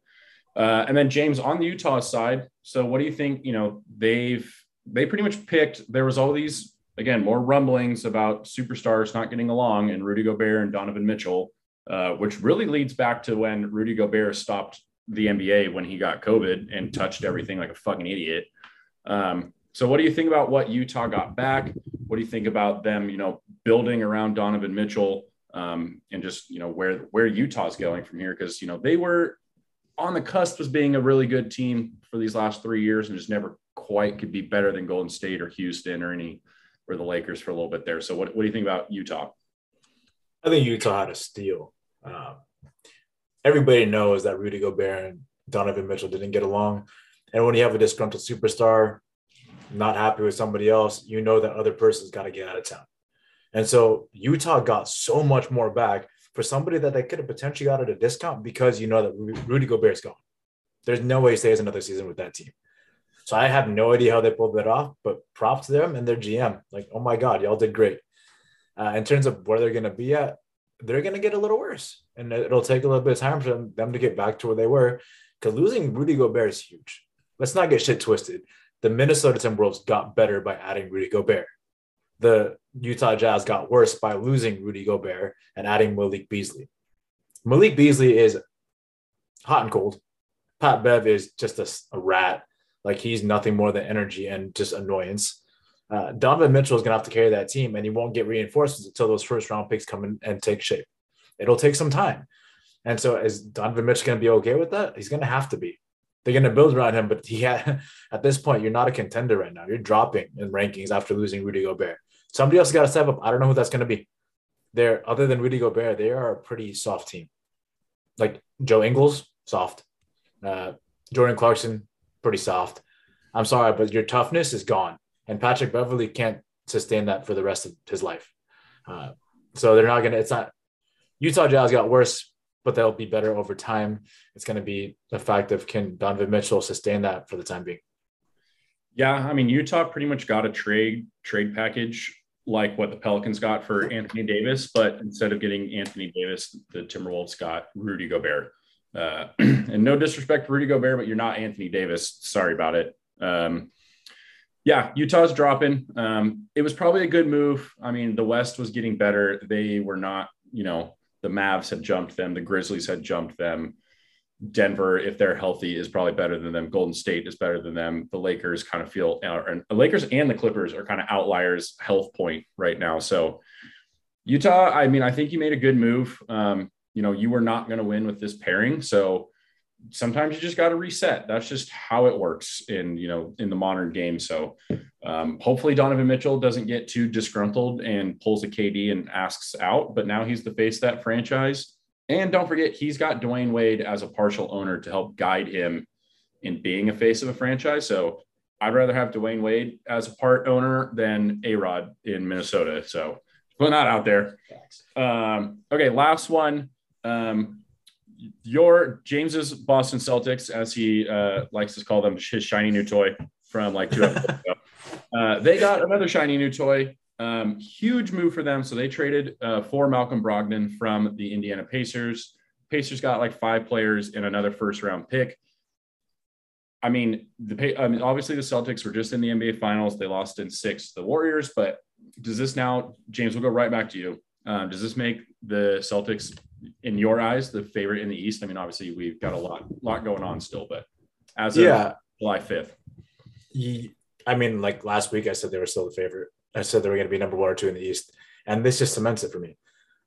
uh, 0.55 0.85
and 0.87 0.97
then 0.97 1.11
James 1.11 1.41
on 1.41 1.59
the 1.59 1.67
Utah 1.67 1.99
side. 1.99 2.51
So 2.63 2.85
what 2.85 2.99
do 2.99 3.05
you 3.05 3.11
think? 3.11 3.45
You 3.45 3.53
know 3.53 3.83
they've 3.97 4.49
they 4.87 5.07
pretty 5.07 5.25
much 5.25 5.45
picked. 5.47 5.91
There 5.93 6.05
was 6.05 6.19
all 6.19 6.33
these 6.33 6.73
again 6.99 7.25
more 7.25 7.41
rumblings 7.41 8.05
about 8.05 8.45
superstars 8.45 9.13
not 9.13 9.29
getting 9.29 9.51
along, 9.51 9.91
and 9.91 10.07
Rudy 10.07 10.23
Gobert 10.23 10.63
and 10.63 10.73
Donovan 10.73 11.05
Mitchell, 11.05 11.51
uh, 11.91 12.11
which 12.13 12.41
really 12.41 12.67
leads 12.67 12.95
back 12.95 13.25
to 13.25 13.37
when 13.37 13.73
Rudy 13.73 13.97
Gobert 13.97 14.37
stopped 14.37 14.81
the 15.09 15.27
NBA 15.27 15.73
when 15.73 15.85
he 15.85 15.99
got 15.99 16.23
COVID 16.23 16.69
and 16.73 16.95
touched 16.95 17.25
everything 17.25 17.59
like 17.59 17.73
a 17.73 17.75
fucking 17.75 18.07
idiot. 18.07 18.45
Um, 19.05 19.53
so 19.79 19.87
what 19.87 19.99
do 19.99 20.03
you 20.03 20.11
think 20.13 20.27
about 20.27 20.51
what 20.51 20.71
Utah 20.71 21.07
got 21.07 21.37
back? 21.37 21.73
What 22.09 22.17
do 22.17 22.21
you 22.21 22.27
think 22.27 22.49
about 22.49 22.83
them, 22.83 23.09
you 23.09 23.17
know, 23.17 23.43
building 23.65 24.03
around 24.03 24.35
Donovan 24.35 24.75
Mitchell 24.75 25.27
um, 25.55 26.03
and 26.11 26.21
just 26.21 26.51
you 26.51 26.59
know 26.59 26.69
where 26.69 27.07
where 27.13 27.29
Utah's 27.29 27.77
going 27.77 28.03
from 28.03 28.19
here 28.19 28.35
because 28.35 28.61
you 28.61 28.67
know 28.67 28.77
they 28.77 28.97
were 28.97 29.39
on 29.97 30.15
the 30.15 30.21
cusp 30.21 30.59
of 30.59 30.73
being 30.73 30.97
a 30.97 31.01
really 31.01 31.29
good 31.29 31.53
team 31.53 31.93
for 32.11 32.19
these 32.19 32.35
last 32.35 32.61
three 32.61 32.83
years 32.83 33.09
and 33.09 33.17
just 33.17 33.31
never 33.31 33.57
quite 33.77 34.19
could 34.19 34.33
be 34.33 34.41
better 34.41 34.73
than 34.73 34.89
Golden 34.89 35.09
State 35.09 35.41
or 35.41 35.49
Houston 35.49 36.03
or 36.03 36.13
any 36.13 36.41
or 36.89 36.97
the 36.97 37.05
Lakers 37.05 37.41
for 37.41 37.53
a 37.53 37.55
little 37.55 37.71
bit 37.71 37.87
there. 37.87 38.01
So 38.01 38.17
what, 38.17 38.35
what 38.35 38.43
do 38.43 38.47
you 38.49 38.53
think 38.53 38.67
about 38.67 38.91
Utah? 38.91 39.31
I 40.43 40.49
think 40.49 40.67
Utah 40.67 41.03
had 41.03 41.11
a 41.11 41.15
steal. 41.15 41.73
Um, 42.03 42.35
everybody 43.45 43.85
knows 43.85 44.25
that 44.25 44.41
Rudy 44.41 44.59
Gobert 44.59 45.05
and 45.05 45.21
Donovan 45.49 45.87
Mitchell 45.87 46.09
didn't 46.09 46.33
get 46.33 46.43
along. 46.43 46.89
And 47.33 47.47
when 47.47 47.55
you 47.55 47.63
have 47.63 47.77
a 47.77 47.79
disgruntled 47.79 48.25
superstar 48.25 48.99
not 49.73 49.97
happy 49.97 50.23
with 50.23 50.35
somebody 50.35 50.69
else, 50.69 51.05
you 51.07 51.21
know 51.21 51.41
that 51.41 51.53
other 51.53 51.73
person's 51.73 52.11
got 52.11 52.25
to 52.25 52.31
get 52.31 52.49
out 52.49 52.59
of 52.59 52.65
town. 52.65 52.85
And 53.53 53.67
so 53.67 54.09
Utah 54.13 54.61
got 54.61 54.89
so 54.89 55.23
much 55.23 55.51
more 55.51 55.71
back 55.71 56.09
for 56.35 56.43
somebody 56.43 56.79
that 56.79 56.93
they 56.93 57.03
could 57.03 57.19
have 57.19 57.29
potentially 57.29 57.67
got 57.67 57.81
at 57.81 57.91
a 57.91 57.95
discount 57.95 58.43
because 58.43 58.81
you 58.81 58.87
know 58.87 59.03
that 59.03 59.43
Rudy 59.47 59.67
Gobert's 59.67 60.01
gone. 60.01 60.15
There's 60.85 61.01
no 61.01 61.21
way 61.21 61.33
he 61.33 61.37
stays 61.37 61.61
another 61.61 61.81
season 61.81 62.07
with 62.07 62.19
that 62.19 62.35
team. 62.35 62.53
So 63.25 63.37
I 63.37 63.47
have 63.49 63.69
no 63.69 63.93
idea 63.93 64.13
how 64.13 64.21
they 64.21 64.31
pulled 64.31 64.57
that 64.57 64.67
off, 64.67 64.95
but 65.05 65.21
props 65.35 65.67
to 65.67 65.73
them 65.73 65.97
and 65.97 66.09
their 66.09 66.17
GM. 66.17 66.63
Like, 66.73 66.89
oh 66.95 67.01
my 67.01 67.17
God, 67.17 67.43
y'all 67.43 67.57
did 67.57 67.75
great. 67.75 67.99
Uh, 68.79 68.93
in 68.97 69.05
terms 69.05 69.27
of 69.27 69.47
where 69.47 69.59
they're 69.59 69.73
going 69.73 69.83
to 69.83 69.91
be 69.91 70.15
at, 70.15 70.37
they're 70.81 71.03
going 71.03 71.15
to 71.15 71.21
get 71.21 71.35
a 71.35 71.39
little 71.39 71.59
worse. 71.59 72.03
And 72.17 72.33
it'll 72.33 72.63
take 72.63 72.85
a 72.85 72.89
little 72.89 73.03
bit 73.03 73.13
of 73.13 73.19
time 73.19 73.41
for 73.41 73.69
them 73.75 73.93
to 73.93 73.99
get 73.99 74.17
back 74.17 74.39
to 74.39 74.47
where 74.47 74.57
they 74.57 74.67
were 74.67 75.01
because 75.41 75.55
losing 75.55 75.93
Rudy 75.93 76.15
Gobert 76.15 76.51
is 76.51 76.61
huge. 76.61 77.05
Let's 77.39 77.55
not 77.55 77.71
get 77.71 77.83
shit 77.83 78.01
twisted. 78.01 78.43
The 78.83 78.91
Minnesota 78.91 79.39
Timberwolves 79.39 79.85
got 79.85 80.15
better 80.15 80.41
by 80.41 80.55
adding 80.55 80.91
Rudy 80.91 81.09
Gobert 81.09 81.47
the 82.21 82.57
Utah 82.79 83.17
Jazz 83.17 83.45
got 83.45 83.71
worse 83.71 83.95
by 83.95 84.15
losing 84.15 84.63
Rudy 84.63 84.85
Gobert 84.85 85.35
and 85.57 85.67
adding 85.67 85.95
Malik 85.95 86.29
Beasley. 86.29 86.69
Malik 87.45 87.77
Beasley 87.77 88.19
is 88.19 88.39
hot 89.45 89.63
and 89.63 89.71
cold. 89.71 90.01
Pat 90.61 90.83
Bev 90.83 91.07
is 91.07 91.33
just 91.33 91.59
a, 91.59 91.97
a 91.97 92.01
rat. 92.01 92.43
Like 92.85 92.99
he's 92.99 93.23
nothing 93.23 93.55
more 93.55 93.73
than 93.73 93.85
energy 93.85 94.27
and 94.27 94.55
just 94.55 94.73
annoyance. 94.73 95.43
Uh, 95.91 96.13
Donovan 96.13 96.53
Mitchell 96.53 96.77
is 96.77 96.83
going 96.83 96.93
to 96.93 96.99
have 96.99 97.05
to 97.05 97.11
carry 97.11 97.31
that 97.31 97.49
team, 97.49 97.75
and 97.75 97.85
he 97.85 97.91
won't 97.91 98.15
get 98.15 98.27
reinforcements 98.27 98.87
until 98.87 99.09
those 99.09 99.23
first 99.23 99.49
round 99.49 99.71
picks 99.71 99.87
come 99.87 100.05
in 100.05 100.19
and 100.23 100.43
take 100.43 100.61
shape. 100.61 100.85
It'll 101.39 101.57
take 101.57 101.75
some 101.75 101.89
time. 101.89 102.27
And 102.85 103.01
so, 103.01 103.17
is 103.17 103.41
Donovan 103.41 103.87
Mitchell 103.87 104.07
going 104.07 104.19
to 104.19 104.21
be 104.21 104.29
okay 104.31 104.55
with 104.55 104.71
that? 104.73 104.97
He's 104.97 105.09
going 105.09 105.21
to 105.21 105.27
have 105.27 105.49
to 105.51 105.57
be. 105.57 105.79
They're 106.29 106.39
going 106.39 106.43
to 106.43 106.51
build 106.51 106.75
around 106.75 106.93
him, 106.93 107.09
but 107.09 107.25
he 107.25 107.41
had, 107.41 107.81
at 108.13 108.23
this 108.23 108.37
point, 108.37 108.61
you're 108.61 108.71
not 108.71 108.87
a 108.87 108.91
contender 108.91 109.39
right 109.39 109.51
now. 109.51 109.65
You're 109.67 109.79
dropping 109.79 110.27
in 110.37 110.53
rankings 110.53 110.91
after 110.91 111.15
losing 111.15 111.43
Rudy 111.43 111.63
Gobert. 111.63 111.97
Somebody 112.35 112.59
else 112.59 112.71
got 112.71 112.83
to 112.83 112.89
step 112.89 113.09
up. 113.09 113.21
I 113.23 113.31
don't 113.31 113.41
know 113.41 113.47
who 113.47 113.55
that's 113.55 113.71
going 113.71 113.81
to 113.81 113.87
be. 113.87 114.07
They're 114.75 115.09
other 115.09 115.27
than 115.27 115.41
Rudy 115.41 115.59
Gobert, 115.59 115.97
they 115.97 116.11
are 116.11 116.33
a 116.33 116.37
pretty 116.37 116.75
soft 116.75 117.09
team. 117.09 117.31
Like 118.19 118.43
Joe 118.63 118.85
Ingles, 118.85 119.27
soft. 119.47 119.85
Uh, 120.45 120.73
Jordan 121.15 121.35
Clarkson, 121.35 121.89
pretty 122.23 122.37
soft. 122.37 122.83
I'm 123.33 123.47
sorry, 123.47 123.73
but 123.73 123.91
your 123.91 124.03
toughness 124.03 124.53
is 124.53 124.65
gone, 124.65 124.99
and 125.27 125.41
Patrick 125.41 125.73
Beverley 125.73 126.09
can't 126.09 126.41
sustain 126.67 127.07
that 127.07 127.27
for 127.27 127.33
the 127.33 127.43
rest 127.43 127.65
of 127.65 127.73
his 127.89 128.03
life. 128.03 128.31
Uh, 128.87 129.13
so 129.55 129.75
they're 129.75 129.87
not 129.87 130.03
gonna. 130.03 130.19
It's 130.19 130.31
not. 130.31 130.53
Utah 131.21 131.49
Jazz 131.49 131.71
got 131.71 131.89
worse, 131.89 132.31
but 132.69 132.75
they'll 132.75 132.93
be 132.93 133.07
better 133.07 133.35
over 133.35 133.55
time. 133.55 134.01
It's 134.37 134.45
going 134.45 134.59
to 134.59 134.63
be 134.63 134.99
the 135.11 135.19
fact 135.19 135.53
of 135.53 135.67
can 135.67 135.97
Donovan 135.97 136.29
Mitchell 136.29 136.61
sustain 136.61 137.01
that 137.01 137.27
for 137.27 137.39
the 137.39 137.43
time 137.43 137.65
being. 137.65 137.79
Yeah, 138.95 139.15
I 139.15 139.33
mean 139.33 139.49
Utah 139.49 139.85
pretty 139.85 140.07
much 140.07 140.27
got 140.27 140.45
a 140.45 140.51
trade 140.51 141.07
trade 141.23 141.55
package 141.55 142.15
like 142.47 142.77
what 142.77 142.91
the 142.91 142.99
Pelicans 142.99 143.39
got 143.39 143.65
for 143.65 143.91
Anthony 143.91 144.23
Davis, 144.23 144.69
but 144.75 145.01
instead 145.01 145.33
of 145.33 145.41
getting 145.41 145.75
Anthony 145.77 146.13
Davis, 146.15 146.55
the 146.75 146.81
Timberwolves 146.81 147.39
got 147.39 147.69
Rudy 147.75 148.07
Gobert. 148.07 148.53
Uh, 148.95 149.29
and 149.39 149.83
no 149.83 149.97
disrespect 149.97 150.45
to 150.45 150.53
Rudy 150.53 150.67
Gobert, 150.67 150.99
but 150.99 151.07
you're 151.07 151.17
not 151.17 151.39
Anthony 151.39 151.71
Davis. 151.71 152.19
Sorry 152.21 152.53
about 152.53 152.75
it. 152.75 152.95
Um, 153.19 153.71
yeah, 154.67 154.93
Utah's 154.95 155.33
dropping. 155.33 155.87
Um, 155.97 156.49
it 156.55 156.61
was 156.61 156.75
probably 156.75 157.05
a 157.05 157.09
good 157.09 157.29
move. 157.29 157.73
I 157.83 157.93
mean, 157.93 158.15
the 158.15 158.25
West 158.25 158.59
was 158.59 158.73
getting 158.73 158.99
better. 158.99 159.41
They 159.49 159.81
were 159.81 159.97
not, 159.97 160.29
you 160.53 160.65
know, 160.65 160.98
the 161.23 161.29
Mavs 161.29 161.71
had 161.71 161.83
jumped 161.83 162.17
them, 162.17 162.35
the 162.35 162.41
Grizzlies 162.41 162.87
had 162.87 163.03
jumped 163.03 163.39
them. 163.39 163.75
Denver, 164.53 164.99
if 164.99 165.19
they're 165.19 165.37
healthy, 165.37 165.75
is 165.75 165.89
probably 165.89 166.13
better 166.13 166.39
than 166.39 166.53
them. 166.53 166.71
Golden 166.71 166.95
State 166.95 167.27
is 167.27 167.35
better 167.35 167.61
than 167.61 167.75
them. 167.75 168.09
The 168.13 168.19
Lakers 168.19 168.63
kind 168.63 168.83
of 168.83 168.93
feel, 168.93 169.19
and 169.23 169.65
the 169.69 169.75
Lakers 169.75 170.05
and 170.05 170.31
the 170.31 170.35
Clippers 170.35 170.75
are 170.75 170.85
kind 170.85 171.01
of 171.01 171.09
outliers 171.11 171.75
health 171.81 172.15
point 172.15 172.45
right 172.57 172.79
now. 172.79 173.01
So 173.01 173.41
Utah, 174.25 174.71
I 174.71 174.87
mean, 174.87 175.03
I 175.03 175.11
think 175.11 175.33
you 175.33 175.41
made 175.41 175.53
a 175.53 175.57
good 175.57 175.77
move. 175.77 176.21
Um, 176.29 176.71
you 176.95 177.03
know, 177.03 177.13
you 177.13 177.31
were 177.31 177.41
not 177.41 177.67
going 177.67 177.79
to 177.79 177.85
win 177.85 178.07
with 178.07 178.21
this 178.21 178.37
pairing, 178.37 178.81
so 178.83 179.31
sometimes 179.91 180.35
you 180.35 180.41
just 180.41 180.57
got 180.57 180.69
to 180.71 180.77
reset. 180.77 181.27
That's 181.27 181.49
just 181.49 181.71
how 181.71 182.07
it 182.07 182.19
works 182.19 182.63
in 182.69 182.97
you 182.97 183.09
know 183.09 183.35
in 183.39 183.51
the 183.51 183.57
modern 183.57 183.93
game. 183.93 184.19
So 184.19 184.57
um, 185.09 185.39
hopefully 185.41 185.75
Donovan 185.75 186.07
Mitchell 186.07 186.39
doesn't 186.39 186.67
get 186.67 186.87
too 186.87 187.09
disgruntled 187.09 187.81
and 187.81 188.21
pulls 188.21 188.45
a 188.45 188.49
KD 188.49 188.93
and 188.93 189.09
asks 189.11 189.55
out. 189.61 189.95
But 189.95 190.07
now 190.07 190.25
he's 190.25 190.45
the 190.45 190.53
face 190.53 190.77
of 190.77 190.83
that 190.83 191.03
franchise 191.03 191.79
and 192.09 192.33
don't 192.33 192.49
forget, 192.49 192.73
he's 192.73 192.97
got 192.97 193.21
Dwyane 193.21 193.51
Wade 193.51 193.81
as 193.83 194.03
a 194.03 194.09
partial 194.09 194.49
owner 194.51 194.81
to 194.81 194.91
help 194.91 195.17
guide 195.17 195.49
him 195.49 195.87
in 196.43 196.63
being 196.63 196.89
a 196.89 196.95
face 196.95 197.23
of 197.23 197.29
a 197.29 197.35
franchise. 197.35 197.87
So 197.87 198.23
I'd 198.61 198.75
rather 198.75 198.95
have 198.95 199.11
Dwyane 199.11 199.43
Wade 199.43 199.81
as 199.87 200.09
a 200.09 200.13
part 200.13 200.49
owner 200.49 200.91
than 200.95 201.43
A 201.45 201.55
Rod 201.55 201.95
in 202.05 202.27
Minnesota. 202.27 202.83
So 202.87 203.19
putting 203.59 203.73
that 203.73 203.87
out 203.87 204.05
there. 204.05 204.39
Um, 204.97 205.59
okay, 205.71 205.91
last 205.91 206.31
one. 206.31 206.71
Um, 207.05 207.61
your 208.43 209.01
James's 209.05 209.53
Boston 209.53 209.99
Celtics, 209.99 210.51
as 210.51 210.73
he 210.73 211.07
uh, 211.09 211.45
likes 211.53 211.75
to 211.75 211.85
call 211.85 212.01
them, 212.01 212.17
his 212.17 212.43
shiny 212.43 212.71
new 212.71 212.85
toy 212.85 213.15
from 213.45 213.75
like 213.75 213.91
two 213.91 214.03
episodes 214.03 214.41
ago. 214.41 214.55
Uh, 215.17 215.39
they 215.39 215.59
got 215.59 215.83
another 215.83 216.09
shiny 216.09 216.37
new 216.37 216.53
toy 216.53 216.95
um, 217.19 217.59
huge 217.59 218.13
move 218.13 218.35
for 218.35 218.43
them. 218.43 218.63
So 218.63 218.75
they 218.75 218.89
traded 218.89 219.37
uh, 219.41 219.63
for 219.63 219.89
Malcolm 219.89 220.23
Brogdon 220.23 220.77
from 220.77 221.17
the 221.17 221.33
Indiana 221.33 221.65
Pacers. 221.65 222.35
Pacers 222.71 223.01
got 223.01 223.19
like 223.19 223.39
five 223.39 223.67
players 223.67 224.15
and 224.15 224.25
another 224.25 224.51
first 224.51 224.83
round 224.83 225.09
pick. 225.09 225.37
I 226.83 226.91
mean, 226.91 227.27
the 227.41 227.77
I 227.77 227.89
mean, 227.89 228.03
obviously 228.03 228.37
the 228.37 228.43
Celtics 228.43 228.85
were 228.85 228.93
just 228.93 229.13
in 229.13 229.21
the 229.21 229.29
NBA 229.29 229.59
Finals. 229.59 229.99
They 229.99 230.07
lost 230.07 230.39
in 230.39 230.49
six 230.49 230.93
to 230.93 231.01
the 231.01 231.07
Warriors. 231.07 231.51
But 231.57 231.79
does 232.21 232.39
this 232.39 232.55
now, 232.55 232.95
James? 233.11 233.35
We'll 233.35 233.43
go 233.43 233.49
right 233.49 233.71
back 233.71 233.91
to 233.91 233.99
you. 233.99 234.23
Um, 234.47 234.71
does 234.71 234.81
this 234.81 234.97
make 234.97 235.23
the 235.43 235.79
Celtics, 235.81 236.39
in 236.85 236.97
your 236.97 237.21
eyes, 237.21 237.51
the 237.51 237.65
favorite 237.65 238.03
in 238.03 238.09
the 238.09 238.17
East? 238.17 238.45
I 238.45 238.47
mean, 238.47 238.57
obviously 238.57 238.95
we've 238.95 239.21
got 239.21 239.33
a 239.33 239.37
lot, 239.37 239.65
lot 239.83 240.05
going 240.05 240.23
on 240.23 240.41
still, 240.41 240.67
but 240.71 240.87
as 241.37 241.57
of 241.57 241.65
yeah. 241.65 241.95
July 242.21 242.39
fifth, 242.39 242.77
I 244.29 244.35
mean, 244.35 244.61
like 244.61 244.85
last 244.85 245.11
week, 245.11 245.27
I 245.27 245.33
said 245.33 245.51
they 245.51 245.59
were 245.59 245.65
still 245.65 245.87
the 245.87 245.95
favorite. 245.95 246.29
I 246.55 246.61
said 246.61 246.83
they 246.83 246.91
were 246.91 246.97
going 246.97 247.07
to 247.07 247.11
be 247.11 247.17
number 247.17 247.37
one 247.37 247.49
or 247.49 247.55
two 247.55 247.69
in 247.69 247.75
the 247.75 247.81
East, 247.81 248.13
and 248.47 248.63
this 248.63 248.79
just 248.79 248.95
cements 248.95 249.25
it 249.25 249.33
for 249.33 249.39
me. 249.39 249.57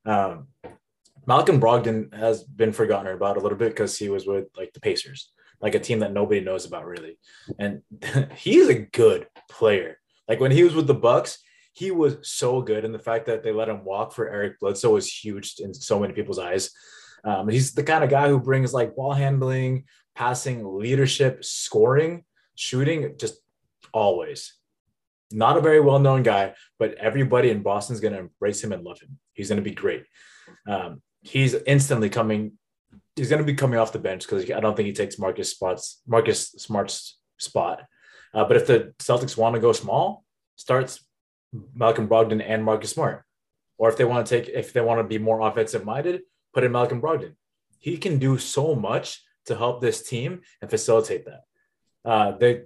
Um, 0.06 0.48
Malcolm 1.26 1.60
Brogdon 1.60 2.14
has 2.14 2.44
been 2.44 2.72
forgotten 2.72 3.12
about 3.12 3.38
a 3.38 3.40
little 3.40 3.58
bit 3.58 3.70
because 3.70 3.98
he 3.98 4.10
was 4.10 4.28
with 4.28 4.46
like 4.56 4.74
the 4.74 4.80
Pacers, 4.80 5.32
like 5.60 5.74
a 5.74 5.80
team 5.80 6.00
that 6.00 6.14
nobody 6.14 6.40
knows 6.40 6.66
about 6.66 6.86
really, 6.86 7.18
and 7.58 7.82
he's 8.36 8.70
a 8.70 8.76
good 8.76 9.28
player. 9.50 9.98
Like 10.28 10.40
when 10.40 10.52
he 10.52 10.64
was 10.64 10.76
with 10.76 10.88
the 10.88 10.94
Bucks, 10.94 11.40
he 11.74 11.90
was 11.90 12.18
so 12.22 12.62
good, 12.62 12.86
and 12.86 12.94
the 12.94 13.00
fact 13.00 13.26
that 13.26 13.42
they 13.42 13.52
let 13.52 13.70
him 13.70 13.84
walk 13.84 14.14
for 14.14 14.30
Eric 14.30 14.60
Bledsoe 14.60 14.94
was 14.94 15.12
huge 15.12 15.56
in 15.58 15.74
so 15.74 16.00
many 16.00 16.14
people's 16.14 16.40
eyes. 16.40 16.70
Um, 17.24 17.50
he's 17.50 17.74
the 17.74 17.84
kind 17.84 18.04
of 18.04 18.12
guy 18.12 18.30
who 18.30 18.40
brings 18.40 18.72
like 18.72 18.96
ball 18.96 19.14
handling, 19.14 19.86
passing, 20.16 20.78
leadership, 20.78 21.44
scoring, 21.44 22.24
shooting, 22.56 23.16
just 23.20 23.42
always. 23.94 24.54
Not 25.32 25.58
a 25.58 25.62
very 25.62 25.80
well 25.80 26.00
known 26.00 26.24
guy, 26.24 26.54
but 26.78 26.96
everybody 26.96 27.50
in 27.50 27.62
Boston 27.64 27.94
is 27.94 28.02
going 28.02 28.14
to 28.14 28.20
embrace 28.20 28.64
him 28.64 28.74
and 28.74 28.84
love 28.84 29.00
him. 29.00 29.18
He's 29.34 29.50
going 29.50 29.64
to 29.64 29.70
be 29.70 29.76
great. 29.76 30.04
Um, 30.68 31.02
he's 31.22 31.54
instantly 31.54 32.10
coming. 32.10 32.54
He's 33.16 33.30
going 33.30 33.42
to 33.42 33.46
be 33.46 33.54
coming 33.54 33.80
off 33.80 33.94
the 33.94 34.00
bench 34.00 34.24
because 34.24 34.50
I 34.52 34.60
don't 34.60 34.76
think 34.76 34.88
he 34.88 34.94
takes 34.94 35.20
Marcus 35.20 35.52
spots 35.52 36.02
Marcus 36.06 36.52
Smart's 36.52 37.20
spot. 37.38 37.84
Uh, 38.34 38.46
but 38.46 38.58
if 38.58 38.68
the 38.68 38.94
Celtics 39.00 39.38
want 39.38 39.56
to 39.56 39.62
go 39.62 39.72
small, 39.74 40.24
starts 40.56 41.06
Malcolm 41.74 42.08
Brogdon 42.08 42.44
and 42.46 42.64
Marcus 42.64 42.92
Smart. 42.92 43.24
Or 43.78 43.90
if 43.90 43.98
they 43.98 44.06
want 44.06 44.26
to 44.26 44.42
take, 44.42 44.50
if 44.50 44.74
they 44.74 44.82
want 44.82 45.00
to 45.00 45.04
be 45.04 45.18
more 45.18 45.42
offensive 45.42 45.86
minded, 45.86 46.22
put 46.54 46.64
in 46.64 46.72
Malcolm 46.72 47.02
Brogdon. 47.02 47.36
He 47.80 47.98
can 47.98 48.20
do 48.20 48.38
so 48.38 48.76
much 48.76 49.22
to 49.46 49.56
help 49.56 49.82
this 49.82 50.08
team 50.08 50.42
and 50.62 50.70
facilitate 50.70 51.26
that. 51.26 51.42
Uh, 52.06 52.38
they 52.38 52.62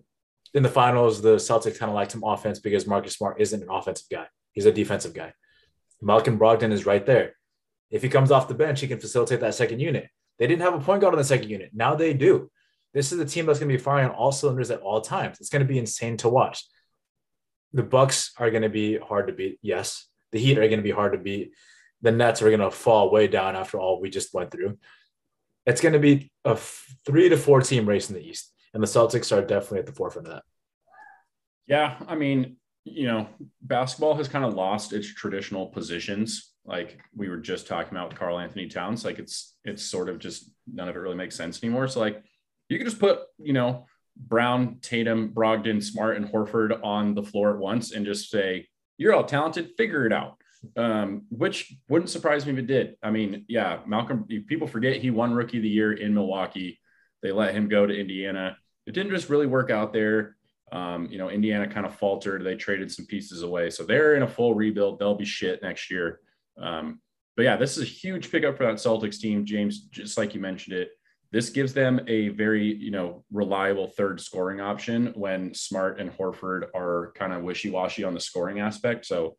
in 0.56 0.64
the 0.64 0.70
finals, 0.70 1.22
the 1.22 1.36
Celtics 1.36 1.78
kind 1.78 1.90
of 1.90 1.96
liked 1.96 2.16
him 2.16 2.24
offense 2.24 2.60
because 2.60 2.88
Marcus 2.88 3.14
Smart 3.14 3.40
isn't 3.40 3.62
an 3.62 3.70
offensive 3.70 4.08
guy. 4.10 4.26
He's 4.54 4.66
a 4.66 4.72
defensive 4.72 5.14
guy. 5.14 5.34
Malcolm 6.02 6.40
Brogdon 6.40 6.72
is 6.72 6.86
right 6.86 7.06
there. 7.06 7.36
If 7.92 8.02
he 8.02 8.10
comes 8.10 8.32
off 8.32 8.48
the 8.48 8.54
bench, 8.54 8.80
he 8.80 8.88
can 8.88 9.00
facilitate 9.00 9.42
that 9.42 9.54
second 9.54 9.80
unit. 9.80 10.08
They 10.40 10.48
didn't 10.48 10.62
have 10.62 10.74
a 10.74 10.80
point 10.80 11.02
guard 11.02 11.14
on 11.14 11.18
the 11.18 11.26
second 11.26 11.50
unit. 11.50 11.72
Now 11.74 11.96
they 11.96 12.14
do. 12.14 12.50
This 12.94 13.12
is 13.12 13.20
a 13.20 13.26
team 13.26 13.46
that's 13.46 13.60
going 13.60 13.70
to 13.70 13.78
be 13.78 13.84
firing 13.84 14.10
on 14.10 14.16
all 14.16 14.32
cylinders 14.32 14.72
at 14.72 14.80
all 14.80 15.02
times. 15.02 15.38
It's 15.42 15.50
going 15.50 15.62
to 15.62 15.68
be 15.68 15.78
insane 15.78 16.16
to 16.18 16.30
watch. 16.30 16.66
The 17.74 17.84
Bucks 17.84 18.32
are 18.38 18.50
going 18.50 18.64
to 18.64 18.70
be 18.70 18.98
hard 18.98 19.28
to 19.28 19.34
beat. 19.34 19.60
Yes, 19.62 20.08
The 20.32 20.40
Heat 20.40 20.58
are 20.58 20.68
going 20.68 20.80
to 20.80 20.84
be 20.84 20.92
hard 20.92 21.12
to 21.12 21.18
beat. 21.18 21.52
The 22.02 22.14
Nets 22.14 22.42
are 22.42 22.50
going 22.50 22.62
to 22.62 22.72
fall 22.72 23.12
way 23.12 23.28
down 23.28 23.58
after 23.58 23.78
all 23.78 24.00
we 24.00 24.10
just 24.10 24.34
went 24.34 24.52
through. 24.52 24.78
It's 25.66 25.82
going 25.82 25.94
to 25.94 26.00
be 26.00 26.32
a 26.46 26.56
three 27.06 27.28
to 27.28 27.36
four 27.38 27.62
team 27.62 27.88
race 27.88 28.10
in 28.10 28.16
the 28.16 28.26
East, 28.26 28.54
and 28.76 28.84
the 28.84 28.88
Celtics 28.88 29.36
are 29.36 29.42
definitely 29.42 29.80
at 29.80 29.86
the 29.88 29.94
forefront 29.94 30.28
of 30.28 30.34
that. 30.34 30.44
Yeah, 31.66 31.96
I 32.08 32.16
mean, 32.16 32.58
you 32.84 33.08
know, 33.08 33.28
basketball 33.62 34.14
has 34.16 34.28
kind 34.28 34.46
of 34.46 34.54
lost 34.54 34.94
its 34.94 35.12
traditional 35.12 35.66
positions. 35.66 36.52
Like 36.66 37.00
we 37.16 37.30
were 37.30 37.38
just 37.38 37.68
talking 37.68 37.92
about 37.92 38.10
with 38.10 38.20
Karl-Anthony 38.20 38.68
Towns, 38.68 39.04
like 39.04 39.18
it's 39.18 39.56
it's 39.64 39.82
sort 39.82 40.10
of 40.10 40.20
just 40.20 40.52
none 40.72 40.90
of 40.90 40.96
it 40.96 41.00
really 41.00 41.16
makes 41.16 41.36
sense 41.36 41.64
anymore. 41.64 41.88
So 41.88 42.00
like 42.00 42.22
you 42.70 42.78
can 42.78 42.86
just 42.86 43.00
put, 43.00 43.20
you 43.40 43.54
know, 43.54 43.86
Brown, 44.18 44.80
Tatum, 44.82 45.30
Brogdon, 45.34 45.82
Smart, 45.82 46.18
and 46.18 46.28
Horford 46.28 46.84
on 46.84 47.16
the 47.16 47.24
floor 47.24 47.54
at 47.54 47.60
once 47.60 47.92
and 47.92 48.06
just 48.06 48.30
say, 48.30 48.68
you're 48.98 49.14
all 49.14 49.24
talented, 49.24 49.72
figure 49.78 50.06
it 50.06 50.14
out. 50.14 50.38
Um, 50.76 51.24
which 51.30 51.76
wouldn't 51.90 52.10
surprise 52.10 52.46
me 52.46 52.54
if 52.54 52.58
it 52.58 52.68
did. 52.68 52.96
I 53.04 53.12
mean, 53.12 53.46
yeah, 53.48 53.80
Malcolm, 53.86 54.26
people 54.48 54.68
forget 54.68 54.96
he 54.96 55.12
won 55.12 55.34
rookie 55.34 55.58
of 55.58 55.64
the 55.64 55.70
year 55.70 55.94
in 55.94 56.14
Milwaukee. 56.14 56.80
They 57.22 57.32
let 57.32 57.54
him 57.54 57.68
go 57.70 57.86
to 57.86 57.96
Indiana. 57.96 58.58
It 58.86 58.94
didn't 58.94 59.12
just 59.12 59.30
really 59.30 59.48
work 59.48 59.72
out 59.72 59.94
there. 59.94 60.36
Um, 60.72 61.08
you 61.12 61.18
know, 61.18 61.30
Indiana 61.30 61.68
kind 61.68 61.86
of 61.86 61.96
faltered. 61.96 62.44
They 62.44 62.56
traded 62.56 62.92
some 62.92 63.06
pieces 63.06 63.44
away. 63.44 63.70
So 63.70 63.84
they're 63.84 64.16
in 64.16 64.24
a 64.24 64.28
full 64.28 64.54
rebuild. 64.56 65.00
They'll 65.00 65.16
be 65.16 65.26
shit 65.26 65.62
next 65.62 65.92
year. 65.92 66.20
Um, 66.60 67.00
but 67.38 67.44
yeah, 67.44 67.58
this 67.58 67.78
is 67.78 67.84
a 67.84 67.86
huge 67.86 68.32
pickup 68.32 68.58
for 68.58 68.66
that 68.66 68.76
Celtics 68.76 69.20
team, 69.20 69.46
James, 69.46 69.82
just 69.82 70.18
like 70.18 70.34
you 70.34 70.42
mentioned 70.42 70.76
it. 70.76 70.90
This 71.32 71.50
gives 71.50 71.74
them 71.74 72.00
a 72.08 72.30
very, 72.30 72.64
you 72.64 72.92
know, 72.92 73.26
reliable 73.32 73.88
third 73.88 74.22
scoring 74.22 74.62
option 74.62 75.12
when 75.16 75.54
Smart 75.54 76.00
and 76.00 76.10
Horford 76.10 76.68
are 76.74 77.12
kind 77.16 77.34
of 77.34 77.44
wishy-washy 77.44 78.04
on 78.04 78.14
the 78.14 78.20
scoring 78.20 78.60
aspect. 78.62 79.06
So 79.06 79.36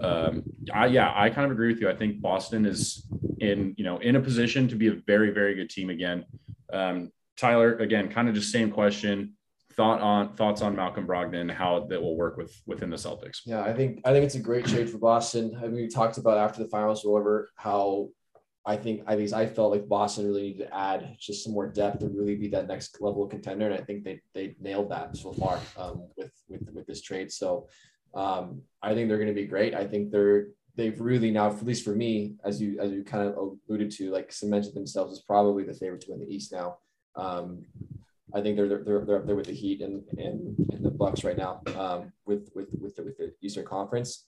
um, 0.00 0.44
I, 0.72 0.86
yeah, 0.86 1.12
I 1.14 1.28
kind 1.28 1.44
of 1.44 1.52
agree 1.52 1.68
with 1.68 1.80
you. 1.80 1.90
I 1.90 1.94
think 1.94 2.22
Boston 2.22 2.64
is 2.64 3.06
in, 3.38 3.74
you 3.76 3.84
know, 3.84 3.98
in 3.98 4.16
a 4.16 4.20
position 4.20 4.66
to 4.68 4.76
be 4.76 4.88
a 4.88 4.94
very, 5.06 5.30
very 5.30 5.54
good 5.54 5.68
team 5.68 5.90
again. 5.90 6.24
Um, 6.72 7.12
Tyler, 7.36 7.76
again, 7.76 8.08
kind 8.08 8.28
of 8.28 8.34
just 8.34 8.50
same 8.50 8.70
question 8.70 9.34
thought 9.76 10.00
on 10.00 10.34
thoughts 10.34 10.62
on 10.62 10.74
Malcolm 10.74 11.06
Brogdon, 11.06 11.50
how 11.50 11.86
that 11.90 12.00
will 12.00 12.16
work 12.16 12.36
with 12.38 12.60
within 12.66 12.88
the 12.88 12.96
Celtics. 12.96 13.40
Yeah, 13.44 13.62
I 13.62 13.74
think 13.74 14.00
I 14.04 14.12
think 14.12 14.24
it's 14.24 14.34
a 14.34 14.40
great 14.40 14.64
trade 14.64 14.88
for 14.88 14.98
Boston. 14.98 15.54
I 15.58 15.66
mean, 15.66 15.74
we 15.74 15.88
talked 15.88 16.16
about 16.18 16.38
after 16.38 16.62
the 16.62 16.68
finals 16.68 17.04
whatever 17.04 17.50
how 17.56 18.08
I 18.64 18.76
think 18.76 19.02
I 19.06 19.16
think 19.16 19.32
I 19.32 19.46
felt 19.46 19.72
like 19.72 19.88
Boston 19.88 20.26
really 20.26 20.42
needed 20.42 20.64
to 20.64 20.74
add 20.74 21.16
just 21.20 21.44
some 21.44 21.52
more 21.52 21.68
depth 21.68 22.00
to 22.00 22.08
really 22.08 22.36
be 22.36 22.48
that 22.48 22.66
next 22.66 23.00
level 23.00 23.26
contender, 23.26 23.66
and 23.66 23.74
I 23.74 23.84
think 23.84 24.02
they 24.02 24.20
they 24.34 24.56
nailed 24.60 24.90
that 24.90 25.16
so 25.16 25.32
far 25.32 25.60
um, 25.76 26.08
with 26.16 26.32
with 26.48 26.68
with 26.72 26.86
this 26.86 27.02
trade. 27.02 27.30
So 27.30 27.68
um, 28.14 28.62
I 28.82 28.94
think 28.94 29.08
they're 29.08 29.18
going 29.18 29.28
to 29.28 29.34
be 29.34 29.46
great. 29.46 29.74
I 29.74 29.86
think 29.86 30.10
they're 30.10 30.48
they've 30.74 31.00
really 31.00 31.30
now, 31.30 31.48
at 31.48 31.64
least 31.64 31.84
for 31.84 31.94
me, 31.94 32.34
as 32.44 32.60
you 32.60 32.80
as 32.80 32.90
you 32.92 33.04
kind 33.04 33.28
of 33.28 33.36
alluded 33.68 33.90
to, 33.92 34.10
like 34.10 34.32
cemented 34.32 34.74
themselves 34.74 35.12
as 35.12 35.20
probably 35.20 35.64
the 35.64 35.74
favorite 35.74 36.00
to 36.02 36.10
win 36.10 36.20
the 36.20 36.34
East 36.34 36.50
now. 36.50 36.78
Um, 37.16 37.64
I 38.34 38.40
think 38.42 38.56
they're 38.56 38.68
they're 38.68 39.04
they're 39.04 39.18
up 39.18 39.26
there 39.26 39.36
with 39.36 39.46
the 39.46 39.52
Heat 39.52 39.80
and 39.80 40.02
and, 40.18 40.56
and 40.72 40.84
the 40.84 40.90
Bucks 40.90 41.24
right 41.24 41.36
now 41.36 41.62
um, 41.76 42.12
with 42.26 42.50
with 42.54 42.68
with 42.80 42.96
the, 42.96 43.02
with 43.04 43.16
the 43.16 43.32
Eastern 43.42 43.64
Conference. 43.64 44.26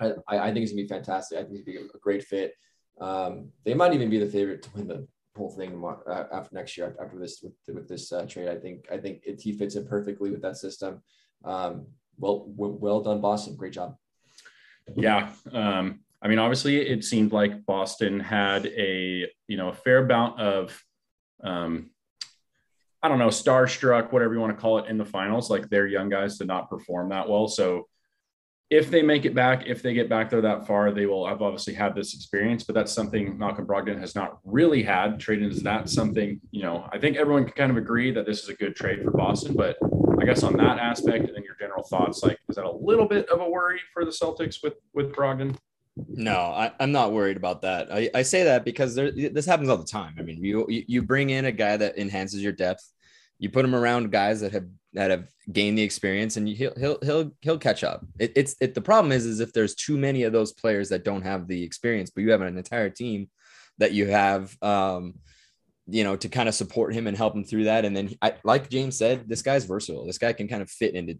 I, 0.00 0.12
I 0.28 0.52
think 0.52 0.62
it's 0.62 0.72
gonna 0.72 0.82
be 0.82 0.88
fantastic. 0.88 1.38
I 1.38 1.42
think 1.42 1.56
it's 1.56 1.66
gonna 1.66 1.78
be 1.78 1.90
a 1.94 1.98
great 1.98 2.24
fit. 2.24 2.54
Um, 3.00 3.50
they 3.64 3.74
might 3.74 3.94
even 3.94 4.10
be 4.10 4.18
the 4.18 4.26
favorite 4.26 4.62
to 4.62 4.70
win 4.74 4.88
the 4.88 5.08
whole 5.36 5.50
thing 5.50 5.82
uh, 5.84 6.24
after 6.32 6.54
next 6.54 6.76
year 6.76 6.96
after 7.02 7.18
this 7.18 7.42
with, 7.42 7.54
with 7.74 7.88
this 7.88 8.12
uh, 8.12 8.26
trade. 8.26 8.48
I 8.48 8.56
think 8.56 8.86
I 8.92 8.98
think 8.98 9.22
it, 9.24 9.40
he 9.40 9.52
fits 9.52 9.76
in 9.76 9.86
perfectly 9.86 10.30
with 10.30 10.42
that 10.42 10.56
system. 10.56 11.02
Um, 11.44 11.86
well 12.18 12.44
well 12.46 13.00
done, 13.00 13.20
Boston. 13.20 13.56
Great 13.56 13.72
job. 13.72 13.96
Yeah. 14.94 15.30
Um, 15.52 16.00
I 16.22 16.28
mean, 16.28 16.38
obviously, 16.38 16.76
it 16.76 17.04
seemed 17.04 17.32
like 17.32 17.66
Boston 17.66 18.20
had 18.20 18.66
a 18.66 19.26
you 19.48 19.56
know 19.56 19.68
a 19.68 19.74
fair 19.74 19.98
amount 19.98 20.40
of 20.40 20.82
um, 21.42 21.90
I 23.02 23.08
don't 23.08 23.18
know, 23.18 23.28
starstruck, 23.28 24.12
whatever 24.12 24.34
you 24.34 24.40
want 24.40 24.56
to 24.56 24.60
call 24.60 24.78
it, 24.78 24.86
in 24.88 24.98
the 24.98 25.04
finals. 25.04 25.50
Like 25.50 25.68
their 25.68 25.86
young 25.86 26.08
guys 26.08 26.38
did 26.38 26.48
not 26.48 26.70
perform 26.70 27.10
that 27.10 27.28
well. 27.28 27.48
So 27.48 27.86
if 28.68 28.90
they 28.90 29.02
make 29.02 29.24
it 29.24 29.34
back, 29.34 29.66
if 29.66 29.80
they 29.80 29.94
get 29.94 30.08
back 30.08 30.28
there 30.28 30.40
that 30.40 30.66
far, 30.66 30.90
they 30.90 31.06
will 31.06 31.26
have 31.28 31.40
obviously 31.40 31.74
had 31.74 31.94
this 31.94 32.14
experience. 32.14 32.64
But 32.64 32.74
that's 32.74 32.92
something 32.92 33.38
Malcolm 33.38 33.66
Brogdon 33.66 34.00
has 34.00 34.14
not 34.14 34.38
really 34.44 34.82
had. 34.82 35.20
Trading 35.20 35.48
is 35.48 35.62
not 35.62 35.88
something, 35.88 36.40
you 36.50 36.62
know, 36.62 36.88
I 36.92 36.98
think 36.98 37.16
everyone 37.16 37.44
can 37.44 37.52
kind 37.52 37.70
of 37.70 37.76
agree 37.76 38.10
that 38.10 38.26
this 38.26 38.42
is 38.42 38.48
a 38.48 38.54
good 38.54 38.74
trade 38.74 39.04
for 39.04 39.12
Boston. 39.12 39.54
But 39.54 39.76
I 40.20 40.24
guess 40.24 40.42
on 40.42 40.56
that 40.56 40.78
aspect, 40.78 41.26
and 41.28 41.36
then 41.36 41.44
your 41.44 41.56
general 41.60 41.84
thoughts, 41.84 42.24
like, 42.24 42.40
is 42.48 42.56
that 42.56 42.64
a 42.64 42.72
little 42.72 43.06
bit 43.06 43.28
of 43.28 43.40
a 43.40 43.48
worry 43.48 43.80
for 43.92 44.04
the 44.04 44.10
Celtics 44.10 44.62
with 44.62 44.74
with 44.94 45.12
Brogdon? 45.12 45.56
No, 46.08 46.34
I, 46.34 46.72
am 46.78 46.92
not 46.92 47.12
worried 47.12 47.36
about 47.36 47.62
that. 47.62 47.90
I, 47.90 48.10
I 48.14 48.22
say 48.22 48.44
that 48.44 48.64
because 48.64 48.94
there, 48.94 49.10
this 49.10 49.46
happens 49.46 49.68
all 49.70 49.78
the 49.78 49.84
time. 49.84 50.14
I 50.18 50.22
mean, 50.22 50.42
you 50.44 50.66
you 50.68 51.02
bring 51.02 51.30
in 51.30 51.46
a 51.46 51.52
guy 51.52 51.76
that 51.76 51.96
enhances 51.98 52.42
your 52.42 52.52
depth 52.52 52.82
you 53.38 53.50
put 53.50 53.64
him 53.64 53.74
around 53.74 54.10
guys 54.10 54.40
that 54.40 54.52
have 54.52 54.66
that 54.94 55.10
have 55.10 55.28
gained 55.52 55.76
the 55.76 55.82
experience, 55.82 56.36
and 56.36 56.48
he'll 56.48 56.72
he'll 56.76 56.98
he'll 57.02 57.32
he'll 57.42 57.58
catch 57.58 57.84
up. 57.84 58.04
It, 58.18 58.32
it's 58.34 58.56
it. 58.60 58.74
The 58.74 58.80
problem 58.80 59.12
is 59.12 59.26
is 59.26 59.40
if 59.40 59.52
there's 59.52 59.74
too 59.74 59.98
many 59.98 60.22
of 60.22 60.32
those 60.32 60.52
players 60.52 60.88
that 60.88 61.04
don't 61.04 61.22
have 61.22 61.46
the 61.46 61.62
experience, 61.62 62.10
but 62.10 62.22
you 62.22 62.30
have 62.30 62.40
an 62.40 62.56
entire 62.56 62.90
team 62.90 63.28
that 63.78 63.92
you 63.92 64.06
have, 64.06 64.56
um, 64.62 65.14
you 65.86 66.02
know, 66.02 66.16
to 66.16 66.28
kind 66.28 66.48
of 66.48 66.54
support 66.54 66.94
him 66.94 67.06
and 67.06 67.16
help 67.16 67.34
him 67.34 67.44
through 67.44 67.64
that. 67.64 67.84
And 67.84 67.94
then, 67.94 68.14
I, 68.22 68.34
like 68.42 68.70
James 68.70 68.96
said, 68.96 69.28
this 69.28 69.42
guy's 69.42 69.66
versatile. 69.66 70.06
This 70.06 70.18
guy 70.18 70.32
can 70.32 70.48
kind 70.48 70.62
of 70.62 70.70
fit 70.70 70.94
into 70.94 71.18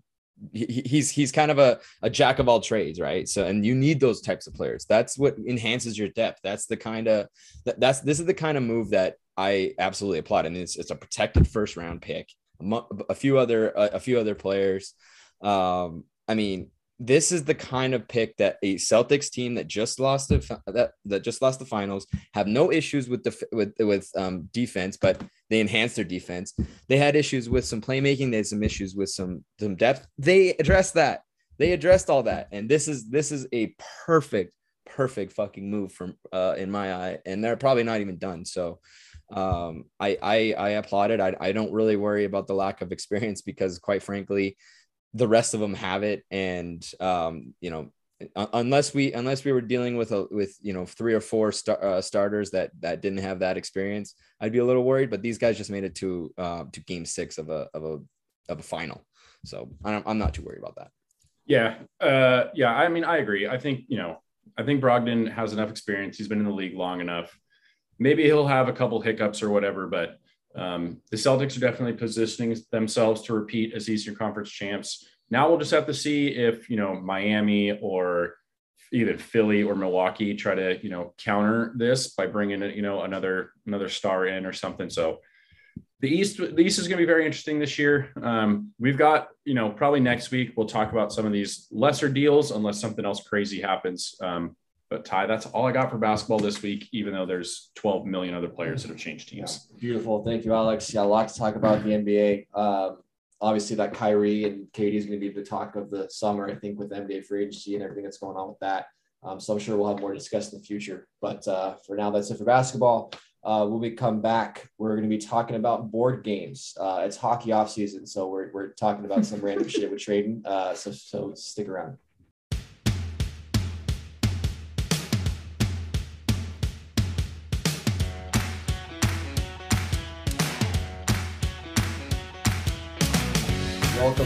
he's 0.53 1.11
he's 1.11 1.33
kind 1.33 1.51
of 1.51 1.59
a, 1.59 1.81
a 2.03 2.11
jack 2.11 2.39
of 2.39 2.49
all 2.49 2.61
trades 2.61 3.01
right 3.01 3.27
so 3.27 3.47
and 3.47 3.65
you 3.65 3.75
need 3.75 3.99
those 3.99 4.21
types 4.21 4.47
of 4.47 4.53
players 4.53 4.85
that's 4.85 5.17
what 5.17 5.35
enhances 5.49 5.99
your 5.99 6.09
depth 6.09 6.41
that's 6.43 6.67
the 6.67 6.77
kind 6.77 7.09
of 7.09 7.27
that, 7.65 7.81
that's 7.81 8.01
this 8.01 8.21
is 8.21 8.27
the 8.27 8.35
kind 8.35 8.59
of 8.59 8.63
move 8.63 8.91
that 8.91 9.15
I 9.37 9.75
absolutely 9.79 10.19
applaud. 10.19 10.47
And 10.47 10.57
it's, 10.57 10.77
it's 10.77 10.91
a 10.91 10.97
protected 10.97 11.47
first 11.47 11.77
round 11.77 12.03
pick. 12.03 12.31
A 13.11 13.15
few 13.15 13.37
other 13.37 13.71
a 13.77 14.01
few 14.01 14.19
other 14.19 14.35
players. 14.35 14.95
Um, 15.43 16.05
I 16.27 16.35
mean, 16.35 16.71
this 16.99 17.31
is 17.33 17.45
the 17.45 17.55
kind 17.55 17.95
of 17.95 18.09
pick 18.09 18.37
that 18.39 18.57
a 18.63 18.77
Celtics 18.77 19.31
team 19.31 19.55
that 19.55 19.67
just 19.67 20.01
lost 20.01 20.29
the 20.29 20.61
that 20.67 20.93
that 21.05 21.23
just 21.23 21.43
lost 21.43 21.59
the 21.59 21.67
finals 21.67 22.07
have 22.33 22.47
no 22.47 22.73
issues 22.73 23.09
with 23.09 23.23
the 23.23 23.47
with 23.53 23.75
with 23.79 24.11
um, 24.17 24.49
defense, 24.53 24.97
but 24.97 25.23
they 25.51 25.61
enhanced 25.61 25.97
their 25.97 26.05
defense. 26.05 26.55
They 26.89 26.97
had 26.97 27.17
issues 27.17 27.49
with 27.49 27.65
some 27.65 27.81
playmaking. 27.81 28.31
They 28.31 28.39
had 28.39 28.47
some 28.47 28.63
issues 28.63 28.95
with 28.95 29.11
some 29.11 29.45
some 29.61 29.77
depth. 29.77 30.07
They 30.19 30.51
addressed 30.51 30.95
that. 30.95 31.23
They 31.59 31.73
addressed 31.73 32.11
all 32.11 32.23
that, 32.25 32.49
and 32.53 32.69
this 32.69 32.89
is 32.89 33.09
this 33.09 33.31
is 33.33 33.47
a 33.53 33.75
perfect 34.07 34.53
perfect 34.87 35.33
fucking 35.33 35.69
move 35.69 35.93
from 35.93 36.17
uh, 36.33 36.55
in 36.57 36.71
my 36.71 36.95
eye. 36.95 37.19
And 37.27 37.45
they're 37.45 37.57
probably 37.57 37.83
not 37.83 38.01
even 38.01 38.19
done. 38.19 38.45
So 38.45 38.81
um, 39.31 39.85
I, 40.01 40.17
I, 40.23 40.55
I 40.57 40.69
applaud 40.71 41.11
it. 41.11 41.21
I, 41.21 41.35
I 41.41 41.53
don't 41.53 41.73
really 41.73 41.97
worry 41.97 42.25
about 42.25 42.47
the 42.47 42.55
lack 42.55 42.81
of 42.81 42.93
experience 42.93 43.43
because, 43.43 43.79
quite 43.79 44.03
frankly, 44.03 44.57
the 45.17 45.29
rest 45.29 45.55
of 45.55 45.61
them 45.61 45.75
have 45.75 46.03
it. 46.03 46.25
And 46.31 46.89
um, 47.01 47.55
you 47.61 47.71
know, 47.71 47.93
unless 48.53 48.95
we 48.95 49.13
unless 49.13 49.45
we 49.45 49.53
were 49.53 49.61
dealing 49.61 49.97
with 49.97 50.13
a 50.13 50.27
with 50.31 50.57
you 50.61 50.73
know 50.73 50.87
three 50.87 51.15
or 51.15 51.21
four 51.21 51.53
star, 51.53 51.83
uh, 51.83 52.01
starters 52.01 52.51
that 52.51 52.71
that 52.81 53.01
didn't 53.01 53.19
have 53.19 53.41
that 53.41 53.57
experience, 53.57 54.15
I'd 54.41 54.53
be 54.53 54.59
a 54.59 54.65
little 54.65 54.85
worried. 54.85 55.11
But 55.11 55.23
these 55.23 55.39
guys 55.39 55.57
just 55.57 55.71
made 55.71 55.85
it 55.85 55.95
to 55.97 56.33
uh, 56.39 56.65
to 56.73 56.81
game 56.81 57.05
six 57.05 57.39
of 57.39 57.51
a 57.51 57.69
of 57.75 57.85
a 57.85 57.99
of 58.53 58.61
a 58.61 58.63
final, 58.63 59.05
so 59.45 59.71
I'm, 59.85 60.03
I'm 60.07 60.19
not 60.19 60.35
too 60.35 60.43
worried 60.43 60.61
about 60.61 60.77
that. 60.77 60.91
Yeah, 61.47 61.77
uh, 62.01 62.51
yeah. 62.55 62.75
I 62.75 62.89
mean, 62.89 63.05
I 63.05 63.19
agree. 63.19 63.49
I 63.49 63.59
think 63.59 63.85
you 63.89 63.99
know, 63.99 64.23
I 64.57 64.65
think 64.65 64.83
Brogdon 64.83 65.31
has 65.33 65.53
enough 65.53 65.71
experience. 65.71 66.17
He's 66.17 66.29
been 66.29 66.41
in 66.41 66.47
the 66.47 66.51
league 66.51 66.77
long 66.77 67.01
enough 67.01 67.37
maybe 67.99 68.25
he'll 68.25 68.47
have 68.47 68.69
a 68.69 68.73
couple 68.73 69.01
hiccups 69.01 69.43
or 69.43 69.51
whatever, 69.51 69.87
but 69.87 70.19
um, 70.57 71.03
the 71.11 71.17
Celtics 71.17 71.57
are 71.57 71.61
definitely 71.61 71.99
positioning 71.99 72.57
themselves 72.73 73.23
to 73.23 73.35
repeat 73.35 73.75
as 73.75 73.89
Eastern 73.89 74.17
Conference 74.17 74.51
champs. 74.51 75.07
Now 75.31 75.49
we'll 75.49 75.59
just 75.59 75.73
have 75.73 75.87
to 75.87 75.95
see 75.95 76.29
if 76.29 76.71
you 76.71 76.77
know 76.77 76.95
Miami 76.95 77.79
or 77.81 78.35
either 78.93 79.19
Philly 79.19 79.63
or 79.63 79.75
Milwaukee 79.75 80.35
try 80.35 80.55
to 80.55 80.83
you 80.83 80.91
know 80.91 81.15
counter 81.19 81.73
this 81.77 82.15
by 82.15 82.27
bringing 82.27 82.63
you 82.63 82.83
know 82.83 83.03
another 83.03 83.51
another 83.67 83.89
star 83.89 84.27
in 84.27 84.47
or 84.47 84.53
something. 84.53 84.89
So 84.89 85.21
the 86.01 86.09
East 86.09 86.39
the 86.39 86.61
East 86.61 86.79
is 86.79 86.89
going 86.89 86.99
to 86.99 87.03
be 87.03 87.07
very 87.07 87.27
interesting 87.27 87.59
this 87.59 87.79
year. 87.79 88.11
Um, 88.23 88.73
we've 88.79 88.99
got 88.99 89.29
you 89.45 89.55
know 89.55 89.71
probably 89.71 90.01
next 90.01 90.31
week 90.31 90.53
we'll 90.57 90.67
talk 90.67 90.93
about 90.93 91.13
some 91.13 91.27
of 91.27 91.33
these 91.33 91.67
lesser 91.71 92.09
deals 92.09 92.51
unless 92.51 92.81
something 92.81 93.05
else 93.05 93.23
crazy 93.27 93.61
happens. 93.61 94.15
Um, 94.21 94.57
but 94.89 95.05
Ty, 95.05 95.27
that's 95.27 95.47
all 95.47 95.67
I 95.67 95.73
got 95.73 95.91
for 95.91 95.99
basketball 95.99 96.39
this 96.39 96.63
week, 96.63 96.89
even 96.93 97.13
though 97.13 97.27
there's 97.27 97.71
12 97.75 98.07
million 98.07 98.35
other 98.35 98.49
players 98.49 98.83
that 98.83 98.89
have 98.89 98.99
changed 98.99 99.29
teams. 99.29 99.69
Yeah, 99.71 99.81
beautiful. 99.81 100.25
Thank 100.25 100.45
you, 100.45 100.55
Alex. 100.55 100.93
Yeah, 100.93 101.03
a 101.03 101.05
lot 101.05 101.29
to 101.29 101.35
talk 101.35 101.57
about 101.57 101.83
the 101.83 101.91
NBA. 101.91 102.47
Um, 102.55 102.99
obviously, 103.41 103.77
that 103.77 103.95
Kyrie 103.95 104.45
and 104.45 104.67
KD 104.73 104.95
is 104.95 105.07
going 105.07 105.21
to 105.21 105.29
be 105.29 105.33
the 105.33 105.45
talk 105.45 105.77
of 105.77 105.91
the 105.91 106.09
summer, 106.09 106.49
I 106.49 106.55
think, 106.55 106.79
with 106.79 106.91
NBA 106.91 107.27
free 107.27 107.43
agency 107.43 107.75
and 107.75 107.83
everything 107.83 108.05
that's 108.05 108.19
going 108.19 108.37
on 108.37 108.49
with 108.49 108.59
that. 108.61 108.87
Um, 109.23 109.41
so 109.41 109.53
I'm 109.53 109.59
sure 109.59 109.77
we'll 109.77 109.89
have 109.89 110.01
more 110.01 110.13
to 110.13 110.19
discuss 110.19 110.53
in 110.53 110.59
the 110.59 110.65
future. 110.65 111.09
But 111.21 111.47
uh, 111.49 111.77
for 111.87 111.97
now, 111.97 112.11
that's 112.11 112.31
it 112.31 112.39
for 112.39 112.45
basketball. 112.45 113.13
Uh, 113.43 113.65
when 113.67 113.81
we 113.81 113.93
come 113.93 114.21
back, 114.21 114.69
we're 114.79 114.91
going 114.91 115.09
to 115.09 115.09
be 115.09 115.19
talking 115.19 115.57
about 115.57 115.91
board 115.91 116.25
games. 116.25 116.75
Uh, 116.81 117.03
it's 117.05 117.17
hockey 117.17 117.53
off 117.53 117.71
season, 117.71 118.07
so 118.07 118.29
we're, 118.29 118.51
we're 118.53 118.73
talking 118.73 119.05
about 119.05 119.25
some 119.25 119.41
random 119.41 119.69
shit 119.69 119.91
with 119.91 120.01
trading. 120.01 120.43
Uh, 120.45 120.75
so 120.75 120.91
so 120.91 121.33
stick 121.35 121.69
around. 121.69 121.97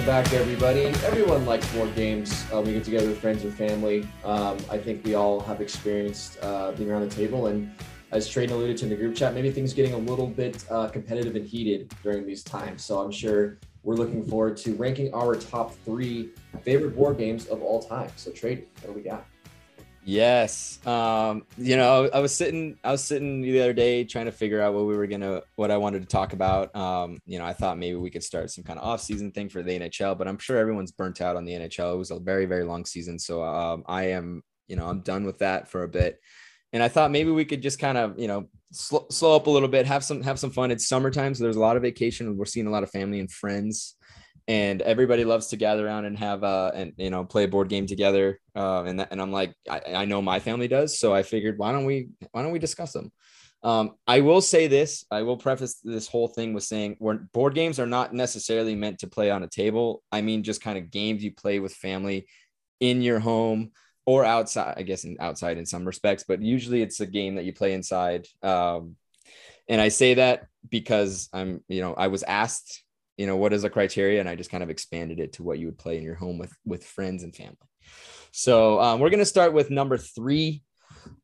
Welcome 0.01 0.25
back, 0.25 0.33
everybody. 0.33 0.85
Everyone 1.05 1.45
likes 1.45 1.71
board 1.75 1.95
games. 1.95 2.47
Uh, 2.51 2.63
we 2.63 2.73
get 2.73 2.85
together 2.85 3.07
with 3.09 3.21
friends 3.21 3.45
or 3.45 3.51
family. 3.51 4.09
Um, 4.25 4.57
I 4.71 4.79
think 4.79 5.05
we 5.05 5.15
all 5.15 5.41
have 5.41 5.61
experienced 5.61 6.39
uh, 6.41 6.73
being 6.73 6.91
around 6.91 7.07
the 7.07 7.15
table. 7.15 7.49
And 7.49 7.71
as 8.11 8.27
Tradon 8.27 8.53
alluded 8.53 8.79
to 8.79 8.85
in 8.85 8.89
the 8.89 8.97
group 8.97 9.15
chat, 9.15 9.35
maybe 9.35 9.51
things 9.51 9.75
getting 9.75 9.93
a 9.93 9.99
little 9.99 10.27
bit 10.27 10.65
uh, 10.71 10.89
competitive 10.89 11.37
and 11.37 11.47
heated 11.47 11.93
during 12.03 12.27
these 12.27 12.43
times. 12.43 12.83
So 12.83 12.99
I'm 12.99 13.11
sure 13.11 13.59
we're 13.83 13.97
looking 13.97 14.25
forward 14.25 14.57
to 14.59 14.75
ranking 14.77 15.13
our 15.13 15.35
top 15.35 15.75
three 15.85 16.31
favorite 16.63 16.97
board 16.97 17.19
games 17.19 17.49
of 17.49 17.61
all 17.61 17.83
time. 17.83 18.11
So, 18.17 18.31
Tradon, 18.31 18.65
what 18.81 18.87
do 18.87 18.93
we 18.95 19.03
got? 19.03 19.27
Yes. 20.05 20.85
Um, 20.87 21.45
you 21.59 21.77
know, 21.77 22.09
I 22.13 22.21
was 22.21 22.35
sitting, 22.35 22.79
I 22.83 22.93
was 22.93 23.05
sitting 23.05 23.43
the 23.43 23.61
other 23.61 23.73
day 23.73 24.05
trying 24.05 24.25
to 24.25 24.33
figure 24.33 24.61
out 24.61 24.73
what 24.75 24.87
we 24.87 24.97
were 24.97 25.07
gonna, 25.07 25.43
what 25.57 25.71
I 25.71 25.77
wanted 25.77 26.01
to 26.01 26.09
talk 26.09 26.33
about. 26.33 26.75
Um, 26.75 27.19
you 27.27 27.39
know, 27.39 27.45
I 27.45 27.53
thought 27.53 27.79
maybe 27.79 27.97
we 27.97 28.11
could 28.11 28.25
start 28.25 28.51
some 28.51 28.65
kind 28.65 28.79
of 28.79 28.85
off-season 28.85 29.33
thing 29.33 29.49
for 29.49 29.63
the 29.63 29.79
NHL, 29.79 30.17
but 30.17 30.27
I'm 30.27 30.39
sure 30.39 30.57
everyone's 30.57 30.93
burnt 30.93 31.21
out 31.21 31.37
on 31.37 31.45
the 31.45 31.53
NHL. 31.53 31.95
It 31.95 31.99
was 31.99 32.11
a 32.11 32.19
very, 32.19 32.47
very 32.47 32.65
long 32.65 32.85
season, 32.87 33.19
so 33.19 33.43
um, 33.43 33.85
I 33.87 34.05
am, 34.05 34.43
you 34.69 34.77
know, 34.77 34.87
I'm 34.87 35.01
done 35.01 35.25
with 35.25 35.39
that 35.39 35.69
for 35.69 35.83
a 35.83 35.89
bit. 35.89 36.19
And 36.73 36.83
I 36.83 36.89
thought 36.89 37.11
maybe 37.11 37.31
we 37.31 37.45
could 37.45 37.63
just 37.63 37.79
kind 37.79 37.99
of, 37.99 38.19
you 38.19 38.29
know, 38.29 38.49
slow, 38.73 39.07
slow 39.11 39.37
up 39.37 39.49
a 39.49 39.51
little 39.51 39.69
bit, 39.69 39.87
have 39.87 40.05
some, 40.05 40.23
have 40.23 40.39
some 40.39 40.51
fun. 40.51 40.71
It's 40.71 40.89
summertime, 40.89 41.35
so 41.35 41.45
there's 41.45 41.57
a 41.57 41.61
lot 41.61 41.77
of 41.77 41.83
vacation. 41.83 42.37
We're 42.37 42.45
seeing 42.47 42.67
a 42.67 42.71
lot 42.71 42.85
of 42.85 42.91
family 42.91 43.21
and 43.21 43.31
friends 43.31 43.97
and 44.51 44.83
everybody 44.83 45.25
loves 45.25 45.47
to 45.47 45.57
gather 45.57 45.87
around 45.87 46.07
and 46.07 46.19
have 46.19 46.43
uh 46.43 46.73
and 46.75 46.93
you 46.97 47.09
know 47.09 47.25
play 47.25 47.45
a 47.45 47.49
board 47.49 47.69
game 47.69 47.87
together 47.87 48.41
uh, 48.57 48.83
and 48.83 48.99
that, 48.99 49.09
and 49.13 49.23
I'm 49.23 49.31
like 49.31 49.55
I, 49.71 49.81
I 49.95 50.05
know 50.07 50.21
my 50.21 50.41
family 50.41 50.67
does 50.67 50.99
so 50.99 51.15
I 51.15 51.23
figured 51.23 51.57
why 51.57 51.71
don't 51.71 51.85
we 51.85 52.09
why 52.33 52.43
don't 52.43 52.51
we 52.51 52.59
discuss 52.59 52.93
them? 52.93 53.13
Um, 53.63 53.93
I 54.09 54.23
will 54.23 54.41
say 54.41 54.67
this 54.67 55.05
I 55.09 55.23
will 55.23 55.37
preface 55.37 55.79
this 55.85 56.09
whole 56.09 56.27
thing 56.27 56.53
with 56.53 56.65
saying 56.65 56.97
board 57.33 57.55
games 57.55 57.79
are 57.79 57.87
not 57.87 58.13
necessarily 58.13 58.75
meant 58.75 58.99
to 59.01 59.07
play 59.07 59.31
on 59.31 59.45
a 59.45 59.49
table. 59.49 60.03
I 60.11 60.21
mean 60.21 60.43
just 60.43 60.63
kind 60.63 60.77
of 60.77 60.91
games 60.91 61.23
you 61.23 61.33
play 61.33 61.61
with 61.61 61.73
family 61.73 62.27
in 62.81 63.03
your 63.03 63.21
home 63.21 63.71
or 64.05 64.25
outside 64.25 64.75
I 64.77 64.83
guess 64.83 65.05
in 65.05 65.17
outside 65.21 65.59
in 65.59 65.67
some 65.67 65.85
respects 65.85 66.25
but 66.27 66.43
usually 66.43 66.83
it's 66.83 66.99
a 66.99 67.07
game 67.07 67.37
that 67.37 67.45
you 67.45 67.53
play 67.53 67.73
inside. 67.73 68.27
Um, 68.43 68.97
and 69.69 69.81
I 69.81 69.91
say 69.91 70.15
that 70.15 70.47
because 70.69 71.29
I'm 71.33 71.63
you 71.69 71.83
know 71.83 71.95
I 71.95 72.09
was 72.09 72.25
asked 72.25 72.83
you 73.21 73.27
know 73.27 73.37
what 73.37 73.53
is 73.53 73.65
a 73.65 73.71
criteria? 73.71 74.19
And 74.19 74.29
i 74.31 74.35
just 74.35 74.51
kind 74.51 74.63
of 74.63 74.71
expanded 74.71 75.21
it 75.21 75.35
to 75.35 75.43
what 75.43 75.59
you 75.59 75.67
would 75.67 75.77
play 75.77 75.99
in 75.99 76.03
your 76.03 76.15
home 76.15 76.39
with 76.39 76.57
with 76.65 76.83
friends 76.83 77.23
and 77.23 77.37
family. 77.37 77.59
So 78.33 78.81
um, 78.81 78.99
we're 78.99 79.11
going 79.11 79.19
to 79.19 79.27
start 79.27 79.53
with 79.53 79.71
number 79.71 79.99
three. 79.99 80.63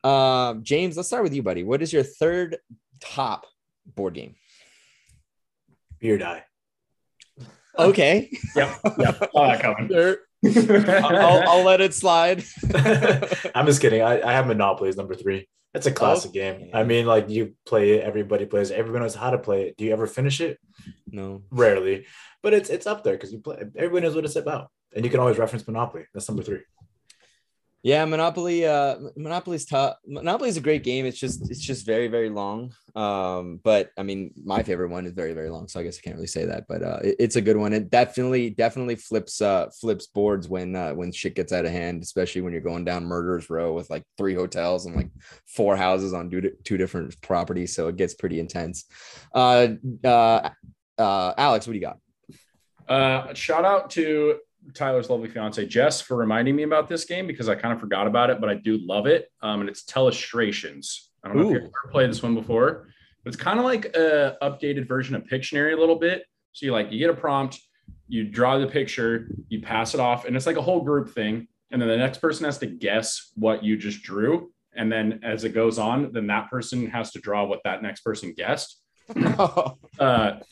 Um, 0.04 0.62
james 0.62 0.96
let's 0.98 1.08
start 1.08 1.22
with 1.22 1.32
you 1.32 1.42
buddy. 1.42 1.64
What 1.64 1.80
is 1.80 1.94
your 1.94 2.02
third 2.02 2.58
top 3.00 3.46
board 3.86 4.12
game? 4.12 4.34
Beer 5.98 6.18
die. 6.18 6.44
Okay. 7.78 8.30
Yep 8.56 8.78
yep. 8.98 9.18
That 9.32 9.60
coming. 9.62 9.90
I'll, 11.04 11.48
I'll, 11.48 11.64
let 11.64 11.80
it 11.80 11.94
slide. 11.94 12.44
I'm 13.54 13.64
just 13.64 13.80
kidding. 13.80 14.02
I, 14.02 14.20
I 14.20 14.32
have 14.32 14.46
monopoly 14.46 14.90
as 14.90 14.98
number 14.98 15.14
three 15.14 15.48
it's 15.76 15.86
a 15.86 15.90
oh, 15.90 15.94
classic 15.94 16.30
oh, 16.30 16.32
game. 16.32 16.70
I 16.72 16.82
mean, 16.82 17.06
like 17.06 17.28
you 17.28 17.54
play 17.64 17.92
it, 17.92 18.04
everybody 18.04 18.46
plays. 18.46 18.70
It, 18.70 18.78
everyone 18.78 19.02
knows 19.02 19.14
how 19.14 19.30
to 19.30 19.38
play 19.38 19.68
it. 19.68 19.76
Do 19.76 19.84
you 19.84 19.92
ever 19.92 20.06
finish 20.06 20.40
it? 20.40 20.58
No, 21.06 21.42
rarely. 21.50 22.06
But 22.42 22.54
it's 22.54 22.70
it's 22.70 22.86
up 22.86 23.04
there 23.04 23.14
because 23.14 23.32
you 23.32 23.38
play. 23.38 23.58
Everybody 23.76 24.06
knows 24.06 24.14
what 24.14 24.24
it's 24.24 24.36
about, 24.36 24.70
and 24.94 25.04
you 25.04 25.10
can 25.10 25.20
always 25.20 25.38
reference 25.38 25.66
Monopoly. 25.66 26.04
That's 26.12 26.28
number 26.28 26.42
three. 26.42 26.60
Yeah, 27.86 28.04
Monopoly. 28.04 28.66
Uh, 28.66 28.96
Monopoly's 29.16 29.64
tough. 29.64 29.98
Monopoly 30.04 30.48
is 30.48 30.56
a 30.56 30.60
great 30.60 30.82
game. 30.82 31.06
It's 31.06 31.20
just 31.20 31.48
it's 31.48 31.60
just 31.60 31.86
very 31.86 32.08
very 32.08 32.28
long. 32.28 32.74
Um, 32.96 33.60
but 33.62 33.90
I 33.96 34.02
mean, 34.02 34.34
my 34.44 34.64
favorite 34.64 34.90
one 34.90 35.06
is 35.06 35.12
very 35.12 35.34
very 35.34 35.50
long, 35.50 35.68
so 35.68 35.78
I 35.78 35.84
guess 35.84 35.96
I 35.96 36.00
can't 36.00 36.16
really 36.16 36.26
say 36.26 36.46
that. 36.46 36.64
But 36.68 36.82
uh, 36.82 36.98
it, 37.04 37.14
it's 37.20 37.36
a 37.36 37.40
good 37.40 37.56
one. 37.56 37.72
It 37.72 37.88
definitely 37.88 38.50
definitely 38.50 38.96
flips 38.96 39.40
uh 39.40 39.70
flips 39.80 40.08
boards 40.08 40.48
when 40.48 40.74
uh 40.74 40.94
when 40.94 41.12
shit 41.12 41.36
gets 41.36 41.52
out 41.52 41.64
of 41.64 41.70
hand, 41.70 42.02
especially 42.02 42.40
when 42.40 42.52
you're 42.52 42.60
going 42.60 42.84
down 42.84 43.04
Murderers 43.04 43.48
Row 43.48 43.72
with 43.72 43.88
like 43.88 44.02
three 44.18 44.34
hotels 44.34 44.86
and 44.86 44.96
like 44.96 45.10
four 45.46 45.76
houses 45.76 46.12
on 46.12 46.28
two, 46.28 46.50
two 46.64 46.76
different 46.76 47.14
properties. 47.22 47.72
So 47.72 47.86
it 47.86 47.94
gets 47.94 48.14
pretty 48.14 48.40
intense. 48.40 48.86
Uh, 49.32 49.68
uh, 50.02 50.50
uh, 50.98 51.34
Alex, 51.38 51.68
what 51.68 51.74
do 51.74 51.78
you 51.78 51.86
got? 51.86 51.98
Uh, 52.88 53.32
shout 53.34 53.64
out 53.64 53.90
to 53.90 54.40
Tyler's 54.74 55.10
lovely 55.10 55.28
fiance 55.28 55.64
Jess 55.66 56.00
for 56.00 56.16
reminding 56.16 56.56
me 56.56 56.62
about 56.62 56.88
this 56.88 57.04
game 57.04 57.26
because 57.26 57.48
I 57.48 57.54
kind 57.54 57.72
of 57.72 57.80
forgot 57.80 58.06
about 58.06 58.30
it, 58.30 58.40
but 58.40 58.48
I 58.48 58.54
do 58.54 58.78
love 58.78 59.06
it. 59.06 59.30
Um, 59.42 59.60
and 59.60 59.68
it's 59.68 59.84
Telestrations. 59.84 61.08
I 61.22 61.28
don't 61.28 61.36
know 61.36 61.48
if 61.48 61.54
you've 61.54 61.62
ever 61.62 61.90
played 61.90 62.10
this 62.10 62.22
one 62.22 62.34
before, 62.34 62.88
but 63.24 63.34
it's 63.34 63.42
kind 63.42 63.58
of 63.58 63.64
like 63.64 63.86
a 63.96 64.36
updated 64.42 64.86
version 64.86 65.14
of 65.14 65.24
Pictionary 65.24 65.76
a 65.76 65.80
little 65.80 65.96
bit. 65.96 66.24
So 66.52 66.66
you 66.66 66.72
like 66.72 66.90
you 66.92 66.98
get 66.98 67.10
a 67.10 67.14
prompt, 67.14 67.60
you 68.08 68.24
draw 68.24 68.58
the 68.58 68.66
picture, 68.66 69.28
you 69.48 69.60
pass 69.60 69.94
it 69.94 70.00
off, 70.00 70.24
and 70.24 70.36
it's 70.36 70.46
like 70.46 70.56
a 70.56 70.62
whole 70.62 70.82
group 70.82 71.14
thing. 71.14 71.48
And 71.70 71.82
then 71.82 71.88
the 71.88 71.96
next 71.96 72.18
person 72.18 72.44
has 72.44 72.58
to 72.58 72.66
guess 72.66 73.32
what 73.34 73.64
you 73.64 73.76
just 73.76 74.02
drew. 74.02 74.52
And 74.74 74.92
then 74.92 75.20
as 75.22 75.44
it 75.44 75.50
goes 75.50 75.78
on, 75.78 76.12
then 76.12 76.26
that 76.28 76.48
person 76.48 76.86
has 76.86 77.10
to 77.12 77.20
draw 77.20 77.44
what 77.44 77.60
that 77.64 77.82
next 77.82 78.02
person 78.02 78.32
guessed. 78.36 78.80
uh, 79.16 79.72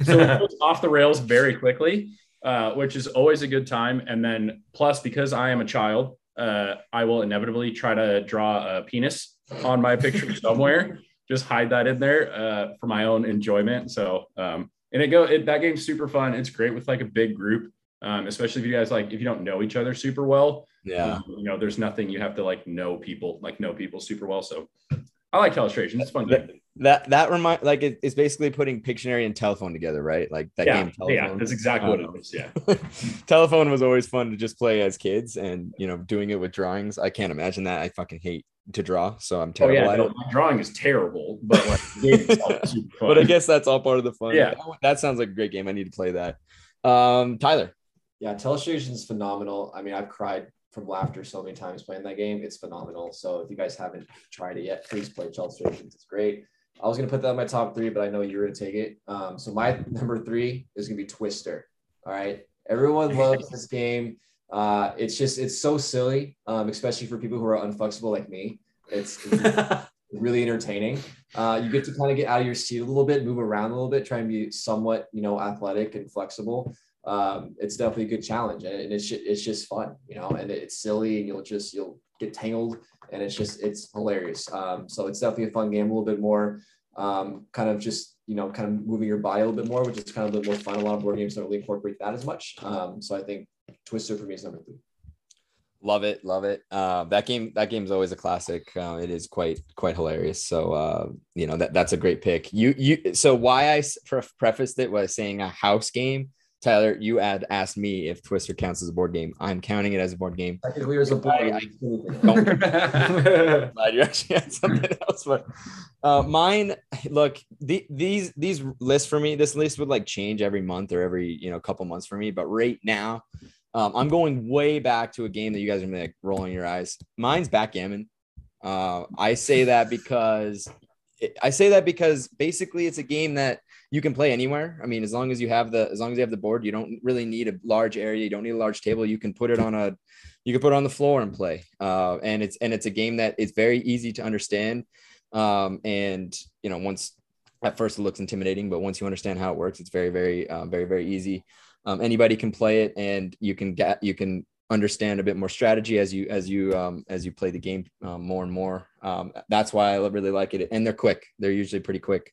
so 0.02 0.18
it 0.18 0.38
goes 0.38 0.56
off 0.60 0.80
the 0.80 0.88
rails 0.88 1.18
very 1.20 1.56
quickly 1.56 2.12
uh, 2.44 2.72
which 2.72 2.94
is 2.94 3.06
always 3.06 3.42
a 3.42 3.48
good 3.48 3.66
time. 3.66 4.02
And 4.06 4.24
then 4.24 4.62
plus, 4.74 5.00
because 5.00 5.32
I 5.32 5.50
am 5.50 5.60
a 5.60 5.64
child, 5.64 6.16
uh, 6.36 6.74
I 6.92 7.04
will 7.04 7.22
inevitably 7.22 7.72
try 7.72 7.94
to 7.94 8.22
draw 8.22 8.78
a 8.78 8.82
penis 8.82 9.36
on 9.64 9.80
my 9.80 9.96
picture 9.96 10.34
somewhere. 10.46 10.98
Just 11.26 11.46
hide 11.46 11.70
that 11.70 11.86
in 11.86 11.98
there 11.98 12.32
uh, 12.34 12.68
for 12.78 12.86
my 12.86 13.04
own 13.04 13.24
enjoyment. 13.24 13.90
So, 13.90 14.26
um, 14.36 14.70
and 14.92 15.02
it 15.02 15.08
go 15.08 15.24
it, 15.24 15.46
that 15.46 15.62
game's 15.62 15.84
super 15.84 16.06
fun. 16.06 16.34
It's 16.34 16.50
great 16.50 16.74
with 16.74 16.86
like 16.86 17.00
a 17.00 17.06
big 17.06 17.34
group, 17.34 17.72
um, 18.02 18.26
especially 18.26 18.60
if 18.60 18.66
you 18.66 18.72
guys 18.72 18.90
like 18.90 19.06
if 19.06 19.20
you 19.20 19.24
don't 19.24 19.42
know 19.42 19.62
each 19.62 19.76
other 19.76 19.94
super 19.94 20.24
well. 20.24 20.68
Yeah, 20.84 21.14
um, 21.14 21.24
you 21.38 21.44
know, 21.44 21.56
there's 21.56 21.78
nothing 21.78 22.10
you 22.10 22.20
have 22.20 22.34
to 22.36 22.44
like 22.44 22.66
know 22.66 22.98
people 22.98 23.40
like 23.42 23.58
know 23.58 23.72
people 23.72 24.00
super 24.00 24.26
well. 24.26 24.42
So, 24.42 24.68
I 25.34 25.38
like 25.38 25.54
Telestration. 25.54 26.00
It's 26.00 26.10
fun. 26.10 26.26
Game 26.26 26.48
that 26.76 27.08
that 27.10 27.30
remind 27.30 27.62
like 27.62 27.82
it, 27.82 28.00
it's 28.02 28.14
basically 28.14 28.50
putting 28.50 28.82
Pictionary 28.82 29.26
and 29.26 29.34
telephone 29.34 29.72
together, 29.72 30.02
right? 30.02 30.30
Like 30.30 30.50
that 30.56 30.66
yeah, 30.66 30.82
game. 30.82 30.92
Telephone. 30.92 31.14
Yeah, 31.14 31.34
that's 31.34 31.52
exactly 31.52 31.92
um, 31.92 32.02
what 32.02 32.16
it 32.16 32.20
is. 32.20 32.34
Yeah, 32.34 32.74
telephone 33.26 33.70
was 33.70 33.82
always 33.82 34.06
fun 34.08 34.30
to 34.30 34.36
just 34.36 34.58
play 34.58 34.82
as 34.82 34.96
kids, 34.96 35.36
and 35.36 35.72
you 35.78 35.86
know, 35.86 35.96
doing 35.96 36.30
it 36.30 36.40
with 36.40 36.52
drawings. 36.52 36.98
I 36.98 37.10
can't 37.10 37.30
imagine 37.30 37.64
that. 37.64 37.80
I 37.80 37.90
fucking 37.90 38.20
hate 38.22 38.44
to 38.72 38.82
draw, 38.82 39.16
so 39.18 39.40
I'm 39.40 39.52
terrible. 39.52 39.88
Oh, 39.88 39.90
yeah, 39.90 39.96
no, 39.96 40.12
drawing 40.30 40.58
is 40.58 40.72
terrible, 40.72 41.38
but 41.42 41.64
like, 41.68 41.80
but 43.00 43.18
I 43.18 43.24
guess 43.24 43.46
that's 43.46 43.68
all 43.68 43.80
part 43.80 43.98
of 43.98 44.04
the 44.04 44.12
fun. 44.12 44.34
Yeah, 44.34 44.54
that, 44.54 44.78
that 44.82 45.00
sounds 45.00 45.20
like 45.20 45.28
a 45.28 45.32
great 45.32 45.52
game. 45.52 45.68
I 45.68 45.72
need 45.72 45.84
to 45.84 45.96
play 45.96 46.12
that. 46.12 46.38
Um, 46.82 47.38
Tyler. 47.38 47.72
Yeah, 48.20 48.34
Telestration 48.34 48.92
is 48.92 49.04
phenomenal. 49.04 49.72
I 49.76 49.82
mean, 49.82 49.94
I've 49.94 50.08
cried 50.08 50.46
from 50.74 50.88
laughter 50.88 51.24
so 51.24 51.42
many 51.42 51.54
times 51.54 51.84
playing 51.84 52.02
that 52.02 52.16
game. 52.16 52.42
It's 52.42 52.56
phenomenal. 52.56 53.12
So 53.12 53.40
if 53.40 53.50
you 53.50 53.56
guys 53.56 53.76
haven't 53.76 54.06
tried 54.30 54.58
it 54.58 54.64
yet, 54.64 54.88
please 54.88 55.08
play 55.08 55.28
Telestrations. 55.28 55.94
It's 55.94 56.04
great. 56.04 56.44
I 56.82 56.88
was 56.88 56.96
gonna 56.96 57.08
put 57.08 57.22
that 57.22 57.30
in 57.30 57.36
my 57.36 57.44
top 57.44 57.74
three, 57.74 57.88
but 57.88 58.02
I 58.02 58.10
know 58.10 58.22
you're 58.22 58.44
gonna 58.44 58.54
take 58.54 58.74
it. 58.74 58.98
Um, 59.06 59.38
so 59.38 59.52
my 59.52 59.78
number 59.90 60.18
three 60.24 60.66
is 60.74 60.88
gonna 60.88 60.96
be 60.96 61.06
Twister. 61.06 61.66
All 62.04 62.12
right, 62.12 62.42
everyone 62.68 63.16
loves 63.16 63.48
this 63.48 63.66
game. 63.66 64.16
Uh, 64.52 64.92
it's 64.98 65.16
just 65.16 65.38
it's 65.38 65.60
so 65.60 65.78
silly, 65.78 66.36
um, 66.46 66.68
especially 66.68 67.06
for 67.06 67.18
people 67.18 67.38
who 67.38 67.46
are 67.46 67.58
unflexible 67.58 68.10
like 68.10 68.28
me. 68.28 68.58
It's, 68.90 69.24
it's 69.26 69.86
really 70.12 70.42
entertaining. 70.42 70.98
Uh, 71.34 71.60
you 71.62 71.70
get 71.70 71.84
to 71.84 71.94
kind 71.94 72.10
of 72.10 72.16
get 72.16 72.28
out 72.28 72.40
of 72.40 72.46
your 72.46 72.54
seat 72.54 72.78
a 72.78 72.84
little 72.84 73.04
bit, 73.04 73.24
move 73.24 73.38
around 73.38 73.70
a 73.70 73.74
little 73.74 73.88
bit, 73.88 74.04
try 74.04 74.18
and 74.18 74.28
be 74.28 74.50
somewhat 74.50 75.06
you 75.12 75.22
know 75.22 75.40
athletic 75.40 75.94
and 75.94 76.10
flexible. 76.10 76.74
Um, 77.06 77.54
it's 77.58 77.76
definitely 77.76 78.04
a 78.04 78.16
good 78.16 78.24
challenge, 78.24 78.64
and 78.64 78.92
it's 78.92 79.10
it's 79.10 79.42
just 79.42 79.68
fun, 79.68 79.96
you 80.08 80.16
know, 80.16 80.30
and 80.30 80.50
it's 80.50 80.78
silly, 80.78 81.18
and 81.18 81.26
you'll 81.26 81.42
just 81.42 81.74
you'll 81.74 82.00
get 82.20 82.32
tangled 82.32 82.78
and 83.10 83.22
it's 83.22 83.34
just 83.34 83.62
it's 83.62 83.90
hilarious. 83.92 84.50
Um, 84.52 84.88
so 84.88 85.06
it's 85.06 85.20
definitely 85.20 85.44
a 85.44 85.50
fun 85.50 85.70
game, 85.70 85.86
a 85.86 85.88
little 85.88 86.04
bit 86.04 86.20
more 86.20 86.60
um, 86.96 87.46
kind 87.52 87.68
of 87.68 87.80
just 87.80 88.16
you 88.26 88.34
know 88.34 88.50
kind 88.50 88.68
of 88.68 88.86
moving 88.86 89.08
your 89.08 89.18
body 89.18 89.42
a 89.42 89.46
little 89.46 89.62
bit 89.62 89.70
more, 89.70 89.84
which 89.84 89.98
is 89.98 90.12
kind 90.12 90.26
of 90.26 90.32
bit 90.32 90.46
more 90.46 90.56
fun. 90.56 90.76
A 90.76 90.80
lot 90.80 90.94
of 90.94 91.02
board 91.02 91.16
games 91.16 91.34
don't 91.34 91.44
really 91.44 91.58
incorporate 91.58 91.96
that 92.00 92.14
as 92.14 92.24
much. 92.24 92.56
Um, 92.62 93.00
so 93.00 93.16
I 93.16 93.22
think 93.22 93.48
Twister 93.86 94.16
for 94.16 94.24
me 94.24 94.34
is 94.34 94.44
number 94.44 94.62
three. 94.64 94.78
Love 95.82 96.02
it, 96.02 96.24
love 96.24 96.44
it. 96.44 96.62
Uh, 96.70 97.04
that 97.04 97.26
game, 97.26 97.52
that 97.56 97.68
game 97.68 97.84
is 97.84 97.90
always 97.90 98.10
a 98.10 98.16
classic. 98.16 98.74
Uh, 98.74 98.98
it 99.02 99.10
is 99.10 99.26
quite, 99.26 99.60
quite 99.76 99.94
hilarious. 99.94 100.42
So, 100.42 100.72
uh, 100.72 101.08
you 101.34 101.46
know 101.46 101.58
that 101.58 101.74
that's 101.74 101.92
a 101.92 101.98
great 101.98 102.22
pick. 102.22 102.54
You, 102.54 102.74
you. 102.78 103.14
So 103.14 103.34
why 103.34 103.74
I 103.74 103.82
prefaced 104.38 104.78
it 104.78 104.90
was 104.90 105.14
saying 105.14 105.42
a 105.42 105.48
house 105.50 105.90
game 105.90 106.30
Tyler, 106.64 106.96
you 106.98 107.18
had 107.18 107.44
asked 107.50 107.76
me 107.76 108.08
if 108.08 108.22
Twister 108.22 108.54
counts 108.54 108.82
as 108.82 108.88
a 108.88 108.92
board 108.92 109.12
game. 109.12 109.34
I'm 109.38 109.60
counting 109.60 109.92
it 109.92 110.00
as 110.00 110.14
a 110.14 110.16
board 110.16 110.36
game. 110.36 110.58
Technically, 110.64 110.96
as 110.96 111.10
a 111.10 111.16
board. 111.16 111.34
I, 111.34 111.58
I 111.58 111.60
glad 113.74 113.94
you 113.94 114.00
actually 114.00 114.36
had 114.36 114.50
something 114.50 114.96
else, 115.08 115.24
but 115.24 115.46
uh, 116.02 116.22
mine. 116.22 116.74
Look, 117.10 117.38
the, 117.60 117.86
these 117.90 118.32
these 118.32 118.64
lists 118.80 119.06
for 119.06 119.20
me. 119.20 119.34
This 119.34 119.54
list 119.54 119.78
would 119.78 119.88
like 119.88 120.06
change 120.06 120.40
every 120.40 120.62
month 120.62 120.92
or 120.92 121.02
every 121.02 121.38
you 121.40 121.50
know 121.50 121.60
couple 121.60 121.84
months 121.84 122.06
for 122.06 122.16
me. 122.16 122.30
But 122.30 122.46
right 122.46 122.78
now, 122.82 123.24
um, 123.74 123.94
I'm 123.94 124.08
going 124.08 124.48
way 124.48 124.78
back 124.78 125.12
to 125.14 125.26
a 125.26 125.28
game 125.28 125.52
that 125.52 125.60
you 125.60 125.70
guys 125.70 125.82
are 125.82 125.86
like 125.86 126.16
rolling 126.22 126.54
your 126.54 126.66
eyes. 126.66 126.96
Mine's 127.18 127.48
backgammon. 127.48 128.08
Uh, 128.62 129.04
I 129.18 129.34
say 129.34 129.64
that 129.64 129.90
because 129.90 130.66
I 131.42 131.50
say 131.50 131.70
that 131.70 131.84
because 131.84 132.28
basically 132.28 132.86
it's 132.86 132.98
a 132.98 133.02
game 133.02 133.34
that 133.34 133.60
you 133.94 134.00
can 134.00 134.12
play 134.12 134.32
anywhere. 134.32 134.80
I 134.82 134.86
mean, 134.86 135.04
as 135.04 135.12
long 135.12 135.30
as 135.30 135.40
you 135.40 135.48
have 135.50 135.70
the 135.70 135.88
as 135.92 136.00
long 136.00 136.10
as 136.10 136.18
you 136.18 136.22
have 136.22 136.32
the 136.32 136.44
board, 136.46 136.64
you 136.64 136.72
don't 136.72 136.98
really 137.04 137.24
need 137.24 137.46
a 137.46 137.54
large 137.62 137.96
area. 137.96 138.24
You 138.24 138.30
don't 138.34 138.42
need 138.42 138.56
a 138.58 138.64
large 138.66 138.80
table. 138.80 139.06
You 139.06 139.18
can 139.18 139.32
put 139.32 139.52
it 139.52 139.60
on 139.60 139.72
a 139.72 139.96
you 140.44 140.52
can 140.52 140.60
put 140.60 140.72
it 140.72 140.76
on 140.76 140.82
the 140.82 140.96
floor 140.98 141.22
and 141.22 141.32
play. 141.32 141.62
Uh, 141.78 142.16
and 142.16 142.42
it's 142.42 142.56
and 142.56 142.74
it's 142.74 142.86
a 142.86 142.90
game 142.90 143.18
that 143.18 143.36
it's 143.38 143.52
very 143.52 143.78
easy 143.78 144.12
to 144.14 144.22
understand. 144.24 144.82
Um, 145.32 145.80
and 145.84 146.34
you 146.64 146.70
know, 146.70 146.78
once 146.78 147.12
at 147.62 147.78
first 147.78 148.00
it 148.00 148.02
looks 148.02 148.18
intimidating, 148.18 148.68
but 148.68 148.80
once 148.80 149.00
you 149.00 149.06
understand 149.06 149.38
how 149.38 149.52
it 149.52 149.58
works, 149.58 149.78
it's 149.78 149.90
very, 149.90 150.10
very, 150.10 150.50
uh, 150.50 150.64
very, 150.66 150.86
very 150.86 151.06
easy. 151.14 151.44
Um, 151.86 152.00
anybody 152.00 152.36
can 152.36 152.50
play 152.50 152.82
it, 152.82 152.94
and 152.96 153.36
you 153.38 153.54
can 153.54 153.74
get 153.74 154.02
you 154.02 154.14
can 154.14 154.44
understand 154.74 155.20
a 155.20 155.22
bit 155.22 155.36
more 155.36 155.48
strategy 155.48 155.98
as 155.98 156.12
you 156.12 156.26
as 156.28 156.48
you 156.50 156.76
um, 156.76 157.04
as 157.08 157.24
you 157.24 157.32
play 157.32 157.50
the 157.50 157.58
game 157.58 157.86
um, 158.02 158.22
more 158.26 158.42
and 158.42 158.52
more. 158.52 158.86
Um, 159.02 159.32
that's 159.48 159.72
why 159.72 159.94
I 159.94 160.06
really 160.08 160.30
like 160.30 160.52
it, 160.54 160.68
and 160.70 160.84
they're 160.86 160.92
quick. 160.92 161.24
They're 161.38 161.50
usually 161.62 161.80
pretty 161.80 162.00
quick. 162.00 162.32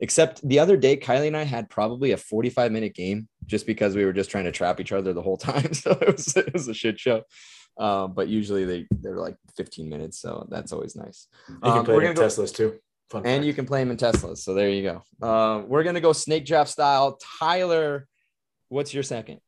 Except 0.00 0.46
the 0.48 0.58
other 0.58 0.76
day, 0.76 0.96
Kylie 0.96 1.28
and 1.28 1.36
I 1.36 1.44
had 1.44 1.70
probably 1.70 2.10
a 2.10 2.16
45 2.16 2.72
minute 2.72 2.94
game 2.94 3.28
just 3.46 3.66
because 3.66 3.94
we 3.94 4.04
were 4.04 4.12
just 4.12 4.30
trying 4.30 4.44
to 4.44 4.52
trap 4.52 4.80
each 4.80 4.90
other 4.90 5.12
the 5.12 5.22
whole 5.22 5.36
time. 5.50 5.72
So 5.74 5.92
it 5.92 6.16
was 6.16 6.36
it 6.36 6.52
was 6.52 6.66
a 6.68 6.74
shit 6.74 6.98
show. 6.98 7.22
Um, 7.78 8.12
but 8.14 8.28
usually 8.28 8.64
they 8.64 8.86
they're 8.90 9.18
like 9.18 9.36
15 9.56 9.88
minutes, 9.88 10.18
so 10.20 10.46
that's 10.50 10.72
always 10.72 10.96
nice. 10.96 11.28
You 11.48 11.58
can 11.62 11.70
Um, 11.78 11.84
play 11.84 11.94
we're 11.94 12.02
in 12.10 12.14
go- 12.14 12.22
Teslas 12.26 12.52
too. 12.54 12.78
Fun 13.10 13.26
and 13.26 13.36
fact. 13.40 13.44
you 13.46 13.54
can 13.54 13.66
play 13.66 13.80
them 13.80 13.90
in 13.90 13.96
Teslas. 13.98 14.38
So 14.38 14.54
there 14.54 14.70
you 14.70 14.82
go. 14.82 15.02
Uh, 15.26 15.62
we're 15.66 15.82
gonna 15.84 16.00
go 16.00 16.12
snake 16.12 16.46
draft 16.46 16.70
style. 16.70 17.18
Tyler, 17.38 18.06
what's 18.70 18.92
your 18.94 19.02
second? 19.02 19.40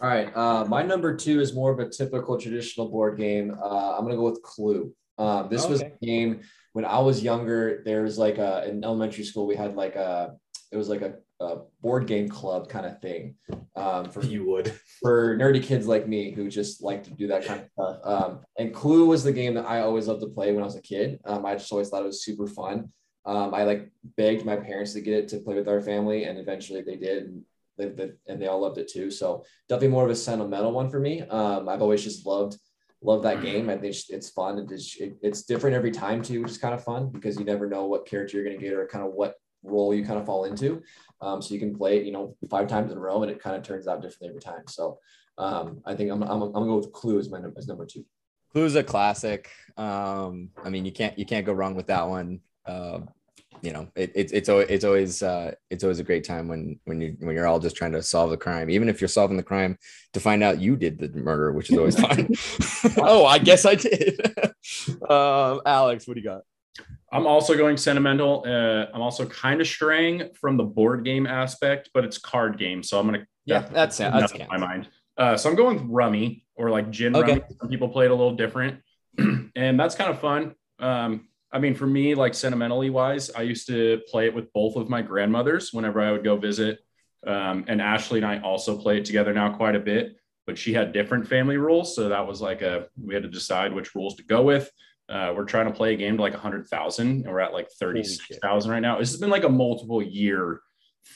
All 0.00 0.08
right. 0.08 0.34
Uh, 0.36 0.64
my 0.66 0.82
number 0.82 1.16
two 1.16 1.40
is 1.40 1.54
more 1.54 1.72
of 1.72 1.78
a 1.78 1.88
typical 1.88 2.38
traditional 2.38 2.88
board 2.88 3.16
game. 3.16 3.56
Uh, 3.62 3.96
I'm 3.96 4.04
gonna 4.04 4.16
go 4.16 4.30
with 4.30 4.42
Clue. 4.42 4.92
Um, 5.18 5.48
this 5.48 5.66
was 5.66 5.80
a 5.80 5.92
game 6.02 6.42
when 6.74 6.84
I 6.84 6.98
was 6.98 7.22
younger. 7.22 7.82
There 7.84 8.02
was 8.02 8.18
like 8.18 8.36
a 8.36 8.68
in 8.68 8.84
elementary 8.84 9.24
school. 9.24 9.46
We 9.46 9.56
had 9.56 9.74
like 9.74 9.96
a 9.96 10.36
it 10.70 10.76
was 10.76 10.90
like 10.90 11.00
a, 11.00 11.14
a 11.40 11.60
board 11.80 12.06
game 12.06 12.28
club 12.28 12.68
kind 12.68 12.84
of 12.84 13.00
thing 13.00 13.36
um, 13.74 14.10
for 14.10 14.22
you 14.22 14.44
would. 14.50 14.78
for 15.00 15.38
nerdy 15.38 15.62
kids 15.62 15.86
like 15.86 16.06
me 16.06 16.30
who 16.30 16.50
just 16.50 16.82
like 16.82 17.04
to 17.04 17.10
do 17.10 17.28
that 17.28 17.46
kind 17.46 17.60
of 17.60 17.68
stuff. 17.72 17.98
Um, 18.04 18.40
and 18.58 18.74
Clue 18.74 19.06
was 19.06 19.24
the 19.24 19.32
game 19.32 19.54
that 19.54 19.66
I 19.66 19.80
always 19.80 20.08
loved 20.08 20.20
to 20.20 20.28
play 20.28 20.52
when 20.52 20.62
I 20.62 20.66
was 20.66 20.76
a 20.76 20.82
kid. 20.82 21.20
Um, 21.24 21.46
I 21.46 21.54
just 21.54 21.72
always 21.72 21.88
thought 21.88 22.02
it 22.02 22.06
was 22.06 22.22
super 22.22 22.46
fun. 22.46 22.92
Um, 23.24 23.54
I 23.54 23.64
like 23.64 23.90
begged 24.16 24.44
my 24.44 24.56
parents 24.56 24.92
to 24.92 25.00
get 25.00 25.14
it 25.14 25.28
to 25.28 25.38
play 25.38 25.54
with 25.54 25.68
our 25.68 25.80
family, 25.80 26.24
and 26.24 26.38
eventually 26.38 26.82
they 26.82 26.96
did, 26.96 27.24
and 27.24 27.42
they, 27.76 27.88
they 27.88 28.10
and 28.26 28.40
they 28.40 28.46
all 28.46 28.60
loved 28.60 28.78
it 28.78 28.88
too. 28.88 29.10
So 29.10 29.44
definitely 29.68 29.88
more 29.88 30.04
of 30.04 30.10
a 30.10 30.16
sentimental 30.16 30.72
one 30.72 30.88
for 30.90 31.00
me. 31.00 31.22
Um, 31.22 31.68
I've 31.68 31.82
always 31.82 32.02
just 32.02 32.26
loved 32.26 32.58
loved 33.02 33.24
that 33.24 33.42
game. 33.42 33.68
I 33.68 33.76
think 33.76 33.94
it's- 34.10 34.30
fun. 34.30 34.58
It's 34.70 34.96
it, 34.96 35.16
it's 35.22 35.42
different 35.42 35.76
every 35.76 35.90
time 35.90 36.22
too, 36.22 36.42
which 36.42 36.50
is 36.52 36.58
kind 36.58 36.74
of 36.74 36.82
fun 36.82 37.10
because 37.10 37.38
you 37.38 37.44
never 37.44 37.68
know 37.68 37.86
what 37.86 38.06
character 38.06 38.36
you're 38.36 38.44
going 38.44 38.58
to 38.58 38.62
get 38.64 38.72
or 38.72 38.86
kind 38.86 39.04
of 39.04 39.12
what 39.12 39.34
role 39.62 39.94
you 39.94 40.04
kind 40.04 40.18
of 40.18 40.26
fall 40.26 40.44
into. 40.44 40.82
Um, 41.20 41.40
so 41.40 41.54
you 41.54 41.60
can 41.60 41.74
play 41.76 41.98
it, 41.98 42.06
you 42.06 42.12
know, 42.12 42.36
five 42.50 42.68
times 42.68 42.92
in 42.92 42.98
a 42.98 43.00
row, 43.00 43.22
and 43.22 43.30
it 43.30 43.42
kind 43.42 43.56
of 43.56 43.62
turns 43.62 43.86
out 43.88 44.02
differently 44.02 44.28
every 44.28 44.40
time. 44.40 44.66
So 44.68 44.98
um, 45.38 45.80
I 45.84 45.94
think 45.94 46.10
I'm, 46.10 46.22
I'm, 46.22 46.42
I'm 46.42 46.52
gonna 46.52 46.66
go 46.66 46.76
with 46.76 46.92
Clue 46.92 47.18
as 47.18 47.30
my 47.30 47.40
as 47.56 47.66
number 47.68 47.86
two. 47.86 48.04
Clue's 48.52 48.74
a 48.74 48.82
classic. 48.82 49.50
Um, 49.76 50.50
I 50.64 50.70
mean, 50.70 50.84
you 50.84 50.92
can't 50.92 51.18
you 51.18 51.26
can't 51.26 51.44
go 51.46 51.52
wrong 51.52 51.74
with 51.74 51.86
that 51.88 52.08
one. 52.08 52.40
Uh, 52.64 53.00
you 53.62 53.72
know, 53.72 53.88
it, 53.96 54.12
it's 54.14 54.32
it's 54.32 54.48
always 54.48 54.68
it's 54.68 54.84
always 54.84 55.22
uh, 55.22 55.52
it's 55.70 55.82
always 55.84 55.98
a 55.98 56.04
great 56.04 56.24
time 56.24 56.48
when 56.48 56.78
when 56.84 57.00
you 57.00 57.16
when 57.20 57.34
you're 57.34 57.46
all 57.46 57.58
just 57.58 57.76
trying 57.76 57.92
to 57.92 58.02
solve 58.02 58.30
the 58.30 58.36
crime, 58.36 58.70
even 58.70 58.88
if 58.88 59.00
you're 59.00 59.08
solving 59.08 59.36
the 59.36 59.42
crime 59.42 59.78
to 60.12 60.20
find 60.20 60.42
out 60.42 60.60
you 60.60 60.76
did 60.76 60.98
the 60.98 61.08
murder, 61.18 61.52
which 61.52 61.70
is 61.70 61.76
always 61.76 61.98
fun. 61.98 62.28
oh, 62.98 63.24
I 63.24 63.38
guess 63.38 63.64
I 63.64 63.74
did. 63.74 64.20
um, 65.08 65.60
Alex, 65.66 66.06
what 66.06 66.14
do 66.14 66.20
you 66.20 66.26
got? 66.26 66.42
I'm 67.12 67.26
also 67.26 67.56
going 67.56 67.76
sentimental. 67.76 68.44
Uh, 68.46 68.86
I'm 68.92 69.00
also 69.00 69.26
kind 69.26 69.60
of 69.60 69.66
straying 69.66 70.30
from 70.38 70.56
the 70.56 70.64
board 70.64 71.04
game 71.04 71.26
aspect, 71.26 71.90
but 71.94 72.04
it's 72.04 72.18
card 72.18 72.58
game. 72.58 72.82
So 72.82 72.98
I'm 72.98 73.06
gonna 73.06 73.26
Yeah, 73.44 73.60
that's 73.60 73.98
that's 73.98 73.98
that's 73.98 74.32
in 74.32 74.46
my 74.48 74.58
mind. 74.58 74.88
Uh, 75.16 75.36
so 75.36 75.48
I'm 75.48 75.56
going 75.56 75.76
with 75.76 75.86
rummy 75.88 76.44
or 76.56 76.70
like 76.70 76.90
gin 76.90 77.16
Okay. 77.16 77.32
rummy. 77.32 77.42
Some 77.60 77.70
people 77.70 77.88
play 77.88 78.04
it 78.04 78.10
a 78.10 78.14
little 78.14 78.36
different, 78.36 78.80
and 79.18 79.80
that's 79.80 79.94
kind 79.94 80.10
of 80.10 80.20
fun. 80.20 80.54
Um, 80.78 81.28
I 81.52 81.58
mean, 81.58 81.74
for 81.74 81.86
me, 81.86 82.14
like 82.14 82.34
sentimentally 82.34 82.90
wise, 82.90 83.30
I 83.30 83.42
used 83.42 83.66
to 83.68 84.00
play 84.08 84.26
it 84.26 84.34
with 84.34 84.52
both 84.52 84.76
of 84.76 84.88
my 84.88 85.02
grandmothers 85.02 85.72
whenever 85.72 86.00
I 86.00 86.12
would 86.12 86.24
go 86.24 86.36
visit. 86.36 86.80
Um, 87.26 87.64
and 87.68 87.80
Ashley 87.80 88.18
and 88.18 88.26
I 88.26 88.40
also 88.40 88.76
play 88.76 88.98
it 88.98 89.04
together 89.04 89.32
now 89.32 89.52
quite 89.54 89.74
a 89.74 89.80
bit, 89.80 90.16
but 90.46 90.58
she 90.58 90.72
had 90.72 90.92
different 90.92 91.26
family 91.26 91.56
rules. 91.56 91.94
So 91.94 92.08
that 92.08 92.26
was 92.26 92.40
like 92.40 92.62
a, 92.62 92.88
we 93.00 93.14
had 93.14 93.22
to 93.22 93.28
decide 93.28 93.72
which 93.72 93.94
rules 93.94 94.16
to 94.16 94.24
go 94.24 94.42
with. 94.42 94.70
Uh, 95.08 95.32
we're 95.36 95.44
trying 95.44 95.66
to 95.66 95.72
play 95.72 95.94
a 95.94 95.96
game 95.96 96.16
to 96.16 96.22
like 96.22 96.32
100,000 96.32 97.06
and 97.06 97.24
we're 97.24 97.40
at 97.40 97.52
like 97.52 97.70
36,000 97.78 98.70
right 98.70 98.80
now. 98.80 98.98
This 98.98 99.10
has 99.12 99.20
been 99.20 99.30
like 99.30 99.44
a 99.44 99.48
multiple 99.48 100.02
year 100.02 100.60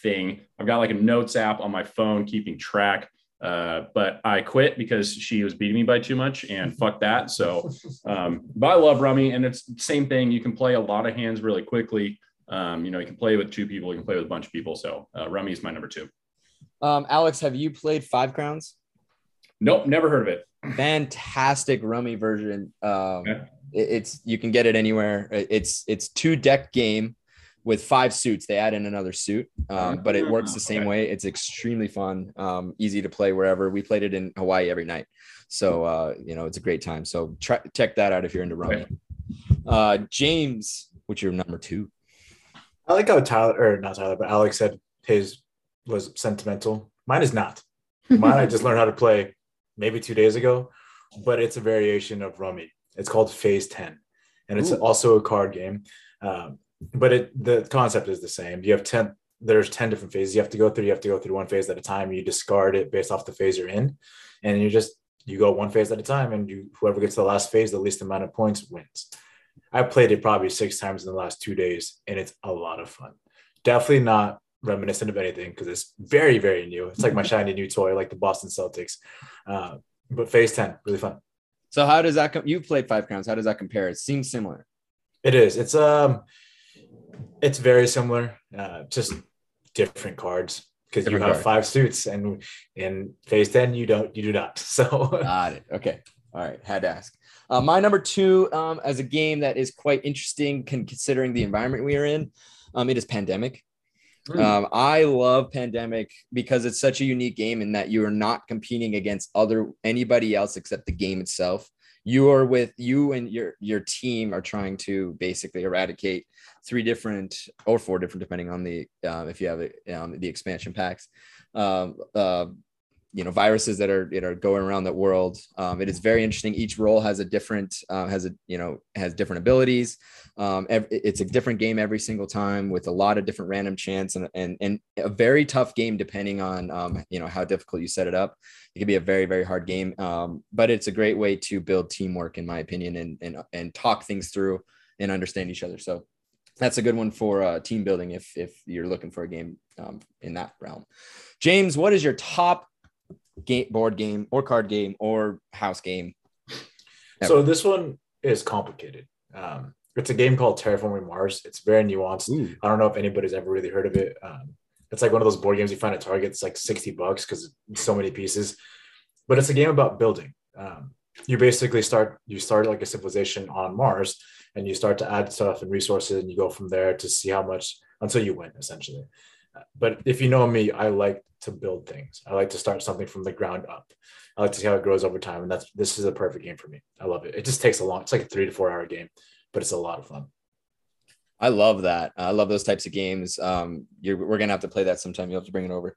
thing. 0.03 0.41
I've 0.59 0.67
got 0.67 0.79
like 0.79 0.91
a 0.91 0.95
notes 0.95 1.35
app 1.35 1.61
on 1.61 1.73
my 1.73 1.83
phone 1.83 2.25
keeping 2.25 2.57
track. 2.57 3.09
Uh, 3.41 3.85
but 3.95 4.21
I 4.25 4.43
quit 4.43 4.77
because 4.77 5.13
she 5.15 5.43
was 5.45 5.55
beating 5.55 5.75
me 5.77 5.83
by 5.83 5.99
too 5.99 6.15
much 6.17 6.45
and 6.45 6.77
fuck 6.79 7.01
that. 7.01 7.31
So, 7.31 7.71
um, 8.05 8.43
but 8.55 8.67
I 8.69 8.75
love 8.75 9.01
Rummy 9.01 9.31
and 9.33 9.45
it's 9.45 9.63
the 9.65 9.81
same 9.81 10.07
thing. 10.09 10.31
You 10.31 10.41
can 10.41 10.53
play 10.53 10.75
a 10.75 10.81
lot 10.81 11.07
of 11.07 11.15
hands 11.17 11.41
really 11.41 11.63
quickly. 11.63 12.19
Um, 12.49 12.85
you 12.85 12.91
know, 12.91 12.99
you 12.99 13.07
can 13.07 13.17
play 13.17 13.37
with 13.37 13.51
two 13.51 13.67
people, 13.67 13.93
you 13.95 14.01
can 14.01 14.05
play 14.07 14.17
with 14.17 14.25
a 14.25 14.29
bunch 14.29 14.45
of 14.47 14.53
people. 14.53 14.77
So, 14.77 15.09
uh, 15.19 15.29
Rummy 15.31 15.53
is 15.53 15.63
my 15.63 15.71
number 15.71 15.89
two. 15.89 16.09
Um, 16.83 17.07
Alex, 17.09 17.41
have 17.41 17.55
you 17.55 17.71
played 17.71 18.05
Five 18.05 18.35
Crowns? 18.35 18.75
Nope, 19.61 19.87
never 19.87 20.09
heard 20.11 20.23
of 20.23 20.29
it. 20.29 20.45
fantastic 20.77 21.81
rummy 21.83 22.17
version 22.17 22.71
um 22.83 23.25
Yeah. 23.27 23.45
it- 23.73 23.89
it's 23.97 24.21
you 24.27 24.37
can 24.37 24.51
get 24.51 24.67
it 24.67 24.77
anywhere 24.77 25.27
It- 25.33 25.47
it's 25.51 25.85
it's 25.89 26.09
two 26.09 26.37
deck 26.37 26.71
game 26.73 27.17
with 27.65 27.83
five 27.83 28.13
suits 28.15 28.47
they 28.47 28.57
add 28.57 28.75
in 28.75 28.87
another 28.87 29.13
suit 29.13 29.49
um, 29.69 29.99
but 30.03 30.17
it 30.17 30.29
works 30.29 30.55
the 30.55 30.61
same 30.61 30.81
Okay. 30.83 30.89
way 30.89 31.09
it's 31.11 31.25
extremely 31.25 31.89
fun 31.89 32.33
um, 32.37 32.75
easy 32.79 33.03
to 33.03 33.09
play 33.09 33.33
wherever 33.33 33.69
we 33.71 33.83
played 33.83 34.03
it 34.03 34.15
in 34.15 34.33
hawaii 34.37 34.71
every 34.71 34.85
night 34.85 35.07
so 35.49 35.85
uh, 35.85 36.15
you 36.25 36.35
know 36.35 36.47
it's 36.47 36.57
a 36.57 36.61
great 36.61 36.81
time 36.83 37.05
so 37.05 37.37
try 37.41 37.61
check 37.75 37.95
that 37.97 38.13
out 38.13 38.25
if 38.25 38.33
you're 38.35 38.43
into 38.43 38.57
rummy 38.57 38.87
uh, 39.67 39.99
james 40.11 40.89
what's 41.07 41.23
your 41.23 41.33
number 41.33 41.59
two 41.59 41.91
I 42.89 42.95
like 42.95 43.07
how 43.07 43.21
Tyler 43.21 43.55
or 43.77 43.81
not 43.81 43.95
Tyler, 43.95 44.17
but 44.17 44.29
Alex 44.29 44.59
said 44.59 44.81
his 45.07 45.43
was 45.87 46.11
sentimental. 46.17 46.91
Mine 47.07 47.23
is 47.23 47.33
not. 47.33 47.63
Mine 48.09 48.33
I 48.39 48.47
just 48.47 48.65
learned 48.65 48.79
how 48.81 48.85
to 48.87 48.91
play 48.93 49.37
maybe 49.77 50.01
two 50.01 50.15
days 50.15 50.35
ago, 50.35 50.71
but 51.25 51.41
it's 51.41 51.57
a 51.57 51.61
variation 51.61 52.21
of 52.21 52.41
Rummy. 52.41 52.73
It's 52.97 53.09
called 53.09 53.31
Phase 53.31 53.69
10. 53.69 53.97
And 54.49 54.59
it's 54.59 54.73
Ooh. 54.73 54.77
also 54.81 55.17
a 55.17 55.23
card 55.23 55.53
game. 55.53 55.85
Um, 56.21 56.59
but 56.81 57.13
it 57.13 57.45
the 57.45 57.67
concept 57.71 58.09
is 58.09 58.21
the 58.21 58.29
same. 58.29 58.63
You 58.65 58.73
have 58.73 58.85
10, 58.85 59.15
there's 59.41 59.71
10 59.71 59.91
different 59.91 60.13
phases 60.13 60.35
you 60.35 60.41
have 60.41 60.51
to 60.51 60.59
go 60.59 60.71
through. 60.71 60.85
You 60.85 60.91
have 60.91 61.01
to 61.01 61.09
go 61.09 61.19
through 61.19 61.35
one 61.35 61.47
phase 61.47 61.69
at 61.69 61.79
a 61.79 61.83
time. 61.83 62.13
You 62.13 62.25
discard 62.25 62.77
it 62.77 62.91
based 62.91 63.11
off 63.11 63.27
the 63.27 63.33
phase 63.33 63.59
you're 63.59 63.69
in. 63.69 63.97
And 64.43 64.61
you 64.61 64.71
just 64.71 64.93
you 65.27 65.39
go 65.39 65.53
one 65.53 65.71
phase 65.71 65.93
at 65.93 65.99
a 65.99 66.03
time, 66.03 66.33
and 66.33 66.49
you 66.49 66.71
whoever 66.81 67.01
gets 67.01 67.15
to 67.15 67.21
the 67.21 67.27
last 67.27 67.53
phase, 67.53 67.71
the 67.71 67.79
least 67.79 68.03
amount 68.03 68.25
of 68.25 68.33
points 68.33 68.67
wins. 68.71 69.11
I 69.73 69.83
played 69.83 70.11
it 70.13 70.23
probably 70.23 70.49
six 70.49 70.79
times 70.79 71.05
in 71.05 71.13
the 71.13 71.17
last 71.19 71.43
two 71.43 71.55
days, 71.55 72.01
and 72.07 72.19
it's 72.19 72.35
a 72.43 72.53
lot 72.53 72.81
of 72.81 72.89
fun. 72.89 73.13
Definitely 73.63 74.01
not 74.01 74.39
reminiscent 74.63 75.11
of 75.11 75.17
anything 75.17 75.51
because 75.51 75.69
it's 75.69 75.95
very, 75.99 76.39
very 76.39 76.67
new. 76.67 76.89
It's 76.89 77.03
like 77.03 77.15
my 77.15 77.23
shiny 77.31 77.53
new 77.53 77.69
toy, 77.69 77.95
like 77.95 78.11
the 78.11 78.17
Boston 78.17 78.49
Celtics. 78.49 78.97
Uh, 79.47 79.77
but 80.11 80.29
Phase 80.29 80.53
10, 80.55 80.79
really 80.87 80.99
fun. 80.99 81.19
so 81.69 81.87
how 81.87 82.03
does 82.03 82.17
that 82.17 82.33
come 82.33 82.43
you 82.45 82.61
played 82.61 82.89
five 82.89 83.07
crowns 83.07 83.27
how 83.27 83.35
does 83.35 83.45
that 83.45 83.59
compare 83.59 83.89
it 83.89 83.97
seems 83.97 84.31
similar 84.31 84.67
It 85.23 85.35
is. 85.35 85.57
It's 85.57 85.75
um, 85.75 86.23
it's 87.41 87.59
very 87.59 87.87
similar, 87.87 88.37
uh, 88.57 88.85
just 88.85 89.13
different 89.75 90.17
cards 90.17 90.67
because 90.89 91.11
you 91.11 91.19
have 91.19 91.33
card. 91.33 91.45
five 91.45 91.67
suits, 91.67 92.07
and 92.07 92.43
in 92.77 93.15
Phase 93.27 93.51
10 93.51 93.75
you 93.75 93.87
don't. 93.87 94.15
You 94.17 94.23
do 94.23 94.33
not. 94.33 94.59
So 94.67 95.09
Got 95.11 95.55
it. 95.55 95.65
Okay. 95.73 96.01
All 96.33 96.43
right. 96.43 96.61
Had 96.65 96.83
to 96.83 96.89
ask. 96.89 97.17
Uh, 97.49 97.61
my 97.61 97.81
number 97.81 97.99
two, 97.99 98.53
um, 98.53 98.81
as 98.85 99.01
a 99.01 99.03
game 99.03 99.41
that 99.41 99.57
is 99.57 99.73
quite 99.73 100.05
interesting, 100.05 100.65
con- 100.65 100.87
considering 100.87 101.33
the 101.33 101.43
environment 101.43 101.85
we 101.85 101.97
are 101.97 102.05
in, 102.05 102.31
um, 102.75 102.89
it 102.89 102.97
is 102.97 103.05
Pandemic. 103.05 103.65
Hmm. 104.29 104.41
Um, 104.41 104.69
I 104.73 105.05
love 105.05 105.51
Pandemic 105.51 106.13
because 106.33 106.65
it's 106.65 106.81
such 106.81 107.01
a 107.01 107.05
unique 107.05 107.37
game 107.37 107.63
in 107.63 107.73
that 107.73 107.89
you 107.89 108.05
are 108.05 108.11
not 108.11 108.47
competing 108.47 108.95
against 108.95 109.31
other 109.35 109.73
anybody 109.83 110.37
else 110.37 110.57
except 110.57 110.87
the 110.87 110.93
game 110.93 111.21
itself. 111.21 111.69
You 112.05 112.31
are 112.31 112.47
with 112.47 112.73
you 112.77 113.13
and 113.13 113.29
your 113.29 113.55
your 113.61 113.81
team 113.81 114.33
are 114.33 114.41
trying 114.41 114.79
to 114.79 115.13
basically 115.21 115.65
eradicate 115.65 116.27
three 116.67 116.83
different 116.83 117.37
or 117.67 117.79
four 117.79 117.99
different, 117.99 118.21
depending 118.21 118.51
on 118.51 118.65
the 118.65 118.87
um, 119.07 119.29
if 119.29 119.41
you 119.41 119.49
have 119.49 119.61
um, 119.95 120.19
the 120.19 120.29
expansion 120.29 120.73
packs. 120.73 121.09
Um, 121.55 121.97
uh, 122.15 122.47
you 123.13 123.25
know 123.25 123.31
viruses 123.31 123.79
that 123.79 123.91
are 123.91 124.09
that 124.13 124.23
are 124.23 124.35
going 124.35 124.63
around 124.63 124.85
the 124.85 124.93
world. 124.93 125.39
Um, 125.59 125.81
it 125.81 125.89
is 125.89 125.99
very 125.99 126.23
interesting. 126.23 126.55
Each 126.55 126.79
role 126.79 127.01
has 127.01 127.19
a 127.19 127.25
different 127.25 127.77
uh, 127.89 128.07
has 128.07 128.25
a 128.25 128.31
you 128.47 128.57
know 128.59 128.79
has 128.95 129.15
different 129.15 129.39
abilities. 129.39 129.99
Um, 130.37 130.67
it's 130.71 131.21
a 131.21 131.25
different 131.25 131.59
game 131.59 131.79
every 131.79 131.99
single 131.99 132.27
time 132.27 132.71
with 132.71 132.87
a 132.87 132.93
lot 132.93 133.19
of 133.19 133.27
different 133.27 133.51
random 133.51 133.75
chance 133.75 134.15
and 134.17 134.29
and 134.35 134.57
and 134.61 134.81
a 134.97 135.09
very 135.09 135.45
tough 135.45 135.75
game 135.75 135.97
depending 135.97 136.41
on 136.41 136.71
um, 136.71 137.05
you 137.11 137.19
know 137.19 137.27
how 137.27 137.45
difficult 137.45 137.83
you 137.83 137.89
set 137.89 138.07
it 138.07 138.15
up. 138.15 138.37
It 138.75 138.79
can 138.79 138.87
be 138.87 138.95
a 138.95 139.01
very 139.01 139.27
very 139.27 139.45
hard 139.45 139.67
game, 139.67 139.95
um, 139.99 140.45
but 140.53 140.71
it's 140.71 140.87
a 140.87 140.93
great 140.93 141.19
way 141.19 141.37
to 141.37 141.61
build 141.61 141.91
teamwork 141.91 142.39
in 142.39 142.47
my 142.47 142.61
opinion 142.61 142.97
and 142.97 143.19
and 143.21 143.37
and 143.53 143.75
talk 143.75 144.05
things 144.05 144.31
through 144.31 144.61
and 145.01 145.11
understand 145.11 145.51
each 145.51 145.65
other. 145.65 145.79
So 145.79 146.05
that's 146.59 146.79
a 146.79 146.83
good 146.83 146.95
one 146.95 147.11
for 147.11 147.43
uh, 147.43 147.59
team 147.59 147.83
building 147.83 148.13
if 148.13 148.31
if 148.37 148.63
you're 148.67 148.87
looking 148.87 149.11
for 149.11 149.25
a 149.25 149.29
game 149.29 149.57
um, 149.79 150.01
in 150.21 150.35
that 150.35 150.55
realm. 150.61 150.85
James, 151.41 151.77
what 151.77 151.93
is 151.93 152.05
your 152.05 152.13
top 152.13 152.69
game 153.45 153.67
board 153.71 153.97
game 153.97 154.27
or 154.31 154.43
card 154.43 154.69
game 154.69 154.97
or 154.99 155.39
house 155.53 155.81
game? 155.81 156.15
So 157.23 157.43
this 157.43 157.65
one 157.65 157.99
is 158.23 158.43
complicated. 158.43 159.07
Um, 159.35 159.75
it's 159.97 160.11
a 160.11 160.15
game 160.15 160.37
called 160.37 160.59
Terraforming 160.59 161.07
Mars. 161.07 161.43
It's 161.45 161.61
very 161.61 161.85
nuanced. 161.85 162.31
Ooh. 162.31 162.57
I 162.63 162.69
don't 162.69 162.79
know 162.79 162.87
if 162.87 162.97
anybody's 162.97 163.35
ever 163.35 163.51
really 163.51 163.69
heard 163.69 163.87
of 163.87 163.97
it. 163.97 164.17
Um, 164.23 164.55
it's 164.91 165.03
like 165.03 165.13
one 165.13 165.21
of 165.21 165.27
those 165.27 165.37
board 165.37 165.57
games 165.57 165.71
you 165.71 165.77
find 165.77 165.95
at 165.95 166.01
Target. 166.01 166.31
It's 166.31 166.43
like 166.43 166.57
60 166.57 166.93
bucks 166.93 167.25
because 167.25 167.55
so 167.75 167.95
many 167.95 168.11
pieces. 168.11 168.57
But 169.29 169.39
it's 169.39 169.51
a 169.51 169.55
game 169.55 169.71
about 169.71 169.99
building. 169.99 170.35
Um, 170.57 170.95
you 171.27 171.37
basically 171.39 171.83
start 171.83 172.19
you 172.27 172.39
start 172.41 172.67
like 172.67 172.83
a 172.83 172.87
civilization 172.87 173.49
on 173.51 173.77
Mars 173.77 174.17
and 174.55 174.67
you 174.67 174.75
start 174.75 174.99
to 174.99 175.13
add 175.13 175.33
stuff 175.33 175.63
and 175.63 175.71
resources 175.71 176.19
and 176.19 176.31
you 176.31 176.37
go 176.37 176.49
from 176.49 176.69
there 176.69 176.97
to 176.97 177.09
see 177.09 177.29
how 177.29 177.43
much 177.43 177.79
until 178.01 178.25
you 178.25 178.35
win 178.35 178.53
essentially. 178.59 179.05
But 179.79 180.01
if 180.05 180.21
you 180.21 180.29
know 180.29 180.47
me, 180.47 180.71
I 180.71 180.89
like 180.89 181.23
to 181.43 181.51
build 181.51 181.87
things. 181.89 182.23
I 182.27 182.35
like 182.35 182.51
to 182.51 182.59
start 182.59 182.83
something 182.83 183.07
from 183.07 183.25
the 183.25 183.33
ground 183.33 183.65
up. 183.69 183.93
I 184.37 184.43
like 184.43 184.53
to 184.53 184.61
see 184.61 184.67
how 184.67 184.75
it 184.77 184.83
grows 184.83 185.05
over 185.05 185.19
time. 185.19 185.43
And 185.43 185.51
that's 185.51 185.71
this 185.73 185.99
is 185.99 186.05
a 186.05 186.13
perfect 186.13 186.45
game 186.45 186.57
for 186.57 186.69
me. 186.69 186.81
I 187.01 187.07
love 187.07 187.25
it. 187.27 187.35
It 187.35 187.45
just 187.45 187.61
takes 187.63 187.81
a 187.81 187.85
long, 187.85 188.03
it's 188.03 188.13
like 188.13 188.23
a 188.23 188.27
three 188.27 188.47
to 188.47 188.53
four 188.53 188.71
hour 188.71 188.87
game, 188.87 189.09
but 189.53 189.63
it's 189.63 189.73
a 189.73 189.77
lot 189.77 189.99
of 189.99 190.07
fun. 190.07 190.27
I 191.39 191.49
love 191.49 191.83
that. 191.83 192.13
I 192.17 192.33
love 192.33 192.49
those 192.51 192.63
types 192.65 192.85
of 192.87 192.93
games. 192.93 193.39
Um, 193.39 193.87
you're, 194.01 194.17
we're 194.19 194.37
gonna 194.39 194.53
have 194.53 194.61
to 194.61 194.69
play 194.69 194.85
that 194.85 195.01
sometime. 195.01 195.31
You 195.31 195.37
have 195.37 195.47
to 195.47 195.53
bring 195.53 195.65
it 195.65 195.71
over. 195.71 195.97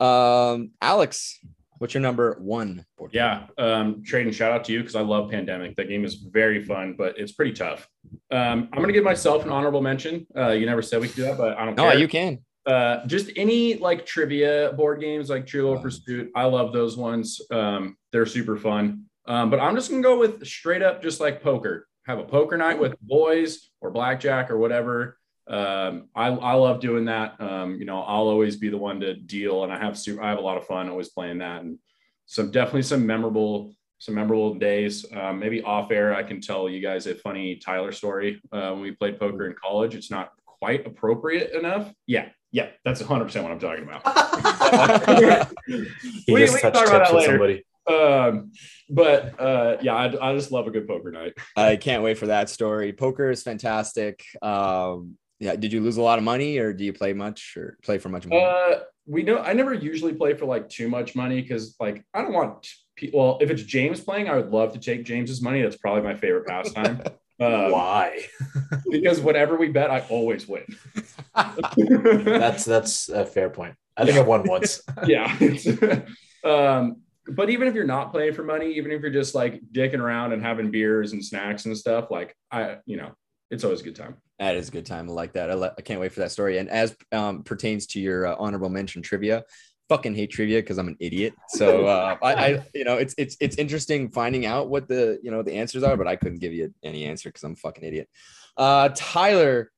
Um, 0.00 0.70
Alex, 0.80 1.38
what's 1.78 1.94
your 1.94 2.00
number 2.00 2.36
one 2.40 2.84
board? 2.96 3.10
game? 3.12 3.18
Yeah, 3.20 3.46
um, 3.58 4.02
Tradon 4.04 4.32
shout 4.32 4.52
out 4.52 4.64
to 4.66 4.72
you 4.72 4.78
because 4.80 4.94
I 4.94 5.00
love 5.00 5.30
Pandemic. 5.30 5.74
That 5.76 5.88
game 5.88 6.04
is 6.04 6.14
very 6.14 6.62
fun, 6.64 6.94
but 6.96 7.18
it's 7.18 7.32
pretty 7.32 7.52
tough. 7.52 7.88
Um, 8.30 8.68
I'm 8.72 8.80
gonna 8.80 8.92
give 8.92 9.02
myself 9.04 9.44
an 9.44 9.50
honorable 9.50 9.82
mention. 9.82 10.26
Uh, 10.36 10.50
you 10.50 10.66
never 10.66 10.82
said 10.82 11.00
we 11.00 11.08
could 11.08 11.16
do 11.16 11.22
that, 11.22 11.36
but 11.38 11.58
I 11.58 11.64
don't 11.64 11.74
No, 11.76 11.90
care. 11.90 11.98
you 11.98 12.06
can. 12.06 12.38
Uh, 12.68 13.06
just 13.06 13.30
any 13.36 13.76
like 13.76 14.04
trivia 14.04 14.74
board 14.76 15.00
games 15.00 15.30
like 15.30 15.46
Trivial. 15.46 15.78
Pursuit. 15.80 16.30
I 16.34 16.44
love 16.44 16.72
those 16.72 16.98
ones. 16.98 17.40
Um, 17.50 17.96
they're 18.12 18.26
super 18.26 18.58
fun. 18.58 19.06
Um, 19.26 19.48
but 19.48 19.58
I'm 19.58 19.74
just 19.74 19.90
gonna 19.90 20.02
go 20.02 20.18
with 20.18 20.46
straight 20.46 20.82
up 20.82 21.02
just 21.02 21.18
like 21.18 21.42
poker. 21.42 21.88
Have 22.06 22.18
a 22.18 22.24
poker 22.24 22.58
night 22.58 22.78
with 22.78 23.00
boys 23.00 23.70
or 23.80 23.90
blackjack 23.90 24.50
or 24.50 24.58
whatever. 24.58 25.18
Um, 25.46 26.08
I, 26.14 26.26
I 26.26 26.52
love 26.54 26.80
doing 26.80 27.06
that. 27.06 27.40
Um, 27.40 27.76
you 27.76 27.86
know, 27.86 28.02
I'll 28.02 28.28
always 28.28 28.56
be 28.56 28.68
the 28.68 28.76
one 28.76 29.00
to 29.00 29.14
deal, 29.14 29.64
and 29.64 29.72
I 29.72 29.78
have 29.78 29.98
super, 29.98 30.22
I 30.22 30.28
have 30.28 30.38
a 30.38 30.42
lot 30.42 30.58
of 30.58 30.66
fun 30.66 30.90
always 30.90 31.08
playing 31.08 31.38
that, 31.38 31.62
and 31.62 31.78
some 32.26 32.50
definitely 32.50 32.82
some 32.82 33.06
memorable 33.06 33.72
some 33.98 34.14
memorable 34.14 34.54
days. 34.54 35.06
Um, 35.12 35.38
maybe 35.38 35.62
off 35.62 35.90
air, 35.90 36.14
I 36.14 36.22
can 36.22 36.40
tell 36.40 36.68
you 36.68 36.80
guys 36.80 37.06
a 37.06 37.14
funny 37.14 37.56
Tyler 37.56 37.92
story 37.92 38.40
uh, 38.52 38.72
when 38.72 38.82
we 38.82 38.92
played 38.92 39.18
poker 39.18 39.46
in 39.46 39.54
college. 39.54 39.94
It's 39.94 40.10
not 40.10 40.32
quite 40.44 40.86
appropriate 40.86 41.52
enough. 41.52 41.92
Yeah, 42.06 42.28
yeah, 42.52 42.68
that's 42.84 43.00
100 43.00 43.24
percent 43.24 43.44
what 43.44 43.52
I'm 43.52 43.58
talking 43.58 43.84
about. 43.84 45.48
We- 45.68 46.40
just 46.40 46.54
we 46.54 46.60
can 46.60 46.72
talk 46.72 46.86
about 46.88 47.06
that 47.06 47.14
later. 47.14 47.32
somebody. 47.32 47.64
um, 47.86 48.52
but 48.90 49.40
uh, 49.40 49.76
yeah, 49.82 49.94
I, 49.94 50.30
I 50.30 50.34
just 50.34 50.50
love 50.52 50.66
a 50.66 50.70
good 50.70 50.86
poker 50.86 51.10
night. 51.10 51.34
I 51.56 51.76
can't 51.76 52.02
wait 52.02 52.18
for 52.18 52.26
that 52.26 52.48
story. 52.50 52.92
Poker 52.92 53.30
is 53.30 53.42
fantastic. 53.42 54.24
Um, 54.42 55.16
yeah, 55.40 55.56
did 55.56 55.72
you 55.72 55.80
lose 55.80 55.96
a 55.96 56.02
lot 56.02 56.18
of 56.18 56.24
money, 56.24 56.58
or 56.58 56.72
do 56.72 56.84
you 56.84 56.92
play 56.92 57.12
much, 57.12 57.54
or 57.56 57.78
play 57.82 57.98
for 57.98 58.08
much 58.08 58.26
money? 58.26 58.42
Uh, 58.42 58.80
we 59.06 59.22
know 59.22 59.38
I 59.38 59.52
never 59.54 59.72
usually 59.72 60.12
play 60.14 60.34
for 60.34 60.44
like 60.46 60.68
too 60.68 60.88
much 60.88 61.14
money 61.14 61.40
because 61.40 61.76
like 61.80 62.04
I 62.12 62.20
don't 62.22 62.32
want 62.34 62.66
pe- 62.96 63.10
well 63.12 63.38
if 63.40 63.48
it's 63.50 63.62
James 63.62 64.00
playing 64.00 64.28
I 64.28 64.36
would 64.36 64.50
love 64.50 64.72
to 64.74 64.78
take 64.78 65.04
James's 65.04 65.40
money 65.40 65.62
that's 65.62 65.76
probably 65.76 66.02
my 66.02 66.14
favorite 66.14 66.46
pastime 66.46 67.00
um, 67.40 67.70
Why? 67.72 68.24
because 68.90 69.20
whenever 69.20 69.56
we 69.56 69.68
bet 69.68 69.90
I 69.90 70.00
always 70.08 70.46
win. 70.48 70.64
That's 71.34 72.64
that's 72.64 73.08
a 73.08 73.24
fair 73.24 73.48
point. 73.48 73.76
I 73.96 74.04
think 74.04 74.16
I 74.16 74.22
won 74.22 74.42
once. 74.44 74.82
yeah. 75.06 75.32
um, 76.44 77.02
but 77.28 77.50
even 77.50 77.68
if 77.68 77.74
you're 77.74 77.84
not 77.84 78.10
playing 78.10 78.32
for 78.34 78.42
money, 78.42 78.74
even 78.74 78.90
if 78.90 79.02
you're 79.02 79.10
just 79.10 79.34
like 79.34 79.60
dicking 79.72 80.00
around 80.00 80.32
and 80.32 80.42
having 80.42 80.70
beers 80.70 81.12
and 81.12 81.24
snacks 81.24 81.66
and 81.66 81.76
stuff, 81.76 82.10
like 82.10 82.34
I, 82.50 82.78
you 82.86 82.96
know, 82.96 83.12
it's 83.50 83.64
always 83.64 83.80
a 83.80 83.84
good 83.84 83.96
time. 83.96 84.16
That 84.38 84.56
is 84.56 84.68
a 84.68 84.72
good 84.72 84.86
time. 84.86 85.08
I 85.08 85.12
like 85.12 85.32
that. 85.32 85.50
I, 85.50 85.54
le- 85.54 85.74
I 85.76 85.82
can't 85.82 86.00
wait 86.00 86.12
for 86.12 86.20
that 86.20 86.30
story. 86.30 86.58
And 86.58 86.68
as 86.70 86.96
um, 87.12 87.42
pertains 87.42 87.86
to 87.88 88.00
your 88.00 88.26
uh, 88.26 88.36
honorable 88.38 88.68
mention 88.68 89.02
trivia, 89.02 89.44
fucking 89.88 90.14
hate 90.14 90.30
trivia 90.30 90.60
because 90.60 90.78
I'm 90.78 90.88
an 90.88 90.96
idiot. 91.00 91.34
So 91.48 91.86
uh, 91.86 92.16
I, 92.22 92.34
I, 92.34 92.66
you 92.74 92.84
know, 92.84 92.96
it's 92.96 93.14
it's 93.18 93.36
it's 93.40 93.56
interesting 93.56 94.10
finding 94.10 94.46
out 94.46 94.68
what 94.68 94.88
the 94.88 95.18
you 95.22 95.30
know 95.30 95.42
the 95.42 95.54
answers 95.54 95.82
are, 95.82 95.96
but 95.96 96.06
I 96.06 96.16
couldn't 96.16 96.38
give 96.38 96.52
you 96.52 96.72
any 96.82 97.04
answer 97.04 97.28
because 97.28 97.42
I'm 97.42 97.52
a 97.52 97.56
fucking 97.56 97.84
idiot. 97.84 98.08
Uh, 98.56 98.90
Tyler, 98.94 99.70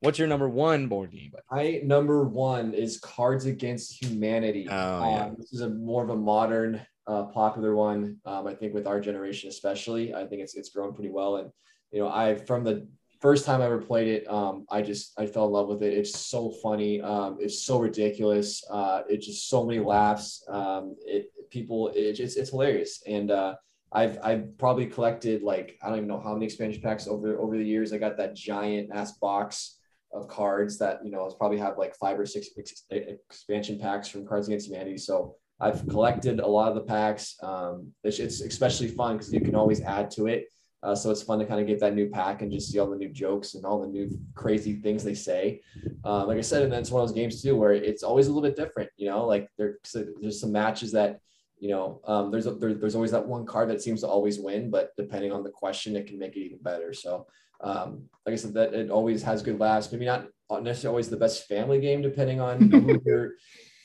what's 0.00 0.18
your 0.18 0.28
number 0.28 0.48
one 0.48 0.88
board 0.88 1.10
game? 1.10 1.30
bud? 1.32 1.42
My 1.50 1.80
number 1.84 2.24
one 2.24 2.74
is 2.74 2.98
Cards 2.98 3.46
Against 3.46 4.02
Humanity. 4.02 4.66
Oh, 4.68 4.72
yeah. 4.72 5.24
Um, 5.24 5.36
this 5.38 5.52
is 5.52 5.60
a 5.60 5.68
more 5.68 6.02
of 6.02 6.10
a 6.10 6.16
modern, 6.16 6.80
uh, 7.06 7.24
popular 7.24 7.74
one. 7.74 8.18
Um, 8.24 8.46
I 8.46 8.54
think 8.54 8.74
with 8.74 8.86
our 8.86 9.00
generation, 9.00 9.48
especially, 9.48 10.14
I 10.14 10.26
think 10.26 10.42
it's 10.42 10.54
it's 10.54 10.70
grown 10.70 10.94
pretty 10.94 11.10
well. 11.10 11.36
And 11.36 11.50
you 11.92 12.00
know, 12.00 12.08
I 12.08 12.34
from 12.34 12.64
the 12.64 12.88
first 13.20 13.44
time 13.44 13.60
I 13.60 13.66
ever 13.66 13.80
played 13.80 14.08
it, 14.08 14.30
um, 14.30 14.66
I 14.70 14.82
just 14.82 15.12
I 15.18 15.26
fell 15.26 15.46
in 15.46 15.52
love 15.52 15.68
with 15.68 15.82
it. 15.82 15.94
It's 15.94 16.18
so 16.18 16.50
funny. 16.62 17.00
Um, 17.00 17.38
it's 17.40 17.64
so 17.64 17.78
ridiculous. 17.78 18.62
Uh, 18.70 19.02
it's 19.08 19.26
just 19.26 19.48
so 19.48 19.64
many 19.64 19.80
laughs. 19.80 20.44
Um, 20.48 20.96
it 21.04 21.30
people, 21.50 21.88
it, 21.88 22.18
it's 22.20 22.36
it's 22.36 22.50
hilarious. 22.50 23.02
And 23.06 23.30
uh, 23.30 23.54
I've 23.92 24.18
I've 24.22 24.58
probably 24.58 24.86
collected 24.86 25.42
like 25.42 25.78
I 25.82 25.88
don't 25.88 25.98
even 25.98 26.08
know 26.08 26.20
how 26.20 26.32
many 26.34 26.46
expansion 26.46 26.82
packs 26.82 27.06
over 27.06 27.38
over 27.38 27.56
the 27.56 27.64
years. 27.64 27.92
I 27.92 27.98
got 27.98 28.16
that 28.18 28.34
giant 28.34 28.90
ass 28.92 29.12
box 29.18 29.78
of 30.12 30.28
cards 30.28 30.78
that 30.78 31.04
you 31.04 31.10
know 31.10 31.24
it's 31.26 31.34
probably 31.34 31.58
have 31.58 31.78
like 31.78 31.94
five 31.96 32.18
or 32.18 32.26
six 32.26 32.48
ex- 32.58 32.84
expansion 32.90 33.78
packs 33.78 34.08
from 34.08 34.26
Cards 34.26 34.48
Against 34.48 34.68
Humanity. 34.68 34.98
So 34.98 35.36
I've 35.60 35.86
collected 35.88 36.40
a 36.40 36.46
lot 36.46 36.68
of 36.68 36.74
the 36.74 36.82
packs. 36.82 37.36
Um, 37.42 37.92
it's, 38.04 38.18
it's 38.18 38.40
especially 38.42 38.88
fun 38.88 39.16
because 39.16 39.32
you 39.32 39.40
can 39.40 39.54
always 39.54 39.80
add 39.80 40.10
to 40.12 40.26
it. 40.26 40.46
Uh, 40.82 40.94
so 40.94 41.10
it's 41.10 41.22
fun 41.22 41.38
to 41.38 41.46
kind 41.46 41.60
of 41.60 41.66
get 41.66 41.80
that 41.80 41.94
new 41.94 42.08
pack 42.08 42.42
and 42.42 42.52
just 42.52 42.70
see 42.70 42.78
all 42.78 42.88
the 42.88 42.96
new 42.96 43.08
jokes 43.08 43.54
and 43.54 43.64
all 43.64 43.80
the 43.80 43.88
new 43.88 44.08
crazy 44.34 44.74
things 44.74 45.02
they 45.02 45.14
say. 45.14 45.60
Um, 46.04 46.28
like 46.28 46.38
I 46.38 46.42
said, 46.42 46.62
and 46.62 46.72
then 46.72 46.80
it's 46.80 46.90
one 46.90 47.02
of 47.02 47.08
those 47.08 47.16
games 47.16 47.42
too 47.42 47.56
where 47.56 47.72
it's 47.72 48.02
always 48.02 48.26
a 48.26 48.32
little 48.32 48.48
bit 48.48 48.56
different. 48.56 48.90
You 48.96 49.08
know, 49.08 49.26
like 49.26 49.48
there, 49.58 49.78
there's 50.20 50.40
some 50.40 50.52
matches 50.52 50.92
that 50.92 51.20
you 51.58 51.70
know 51.70 52.00
um, 52.06 52.30
there's 52.30 52.46
a, 52.46 52.52
there, 52.52 52.74
there's 52.74 52.94
always 52.94 53.10
that 53.12 53.26
one 53.26 53.46
card 53.46 53.70
that 53.70 53.82
seems 53.82 54.02
to 54.02 54.08
always 54.08 54.38
win, 54.38 54.70
but 54.70 54.90
depending 54.96 55.32
on 55.32 55.42
the 55.42 55.50
question, 55.50 55.96
it 55.96 56.06
can 56.06 56.18
make 56.18 56.36
it 56.36 56.40
even 56.40 56.58
better. 56.58 56.92
So 56.92 57.26
um, 57.60 58.04
like 58.24 58.34
I 58.34 58.36
said, 58.36 58.54
that 58.54 58.74
it 58.74 58.90
always 58.90 59.22
has 59.22 59.42
good 59.42 59.58
laughs. 59.58 59.90
Maybe 59.90 60.04
not 60.04 60.28
necessarily 60.62 60.92
always 60.92 61.08
the 61.08 61.16
best 61.16 61.48
family 61.48 61.80
game, 61.80 62.02
depending 62.02 62.40
on 62.40 62.60
who 62.70 63.00
your 63.04 63.32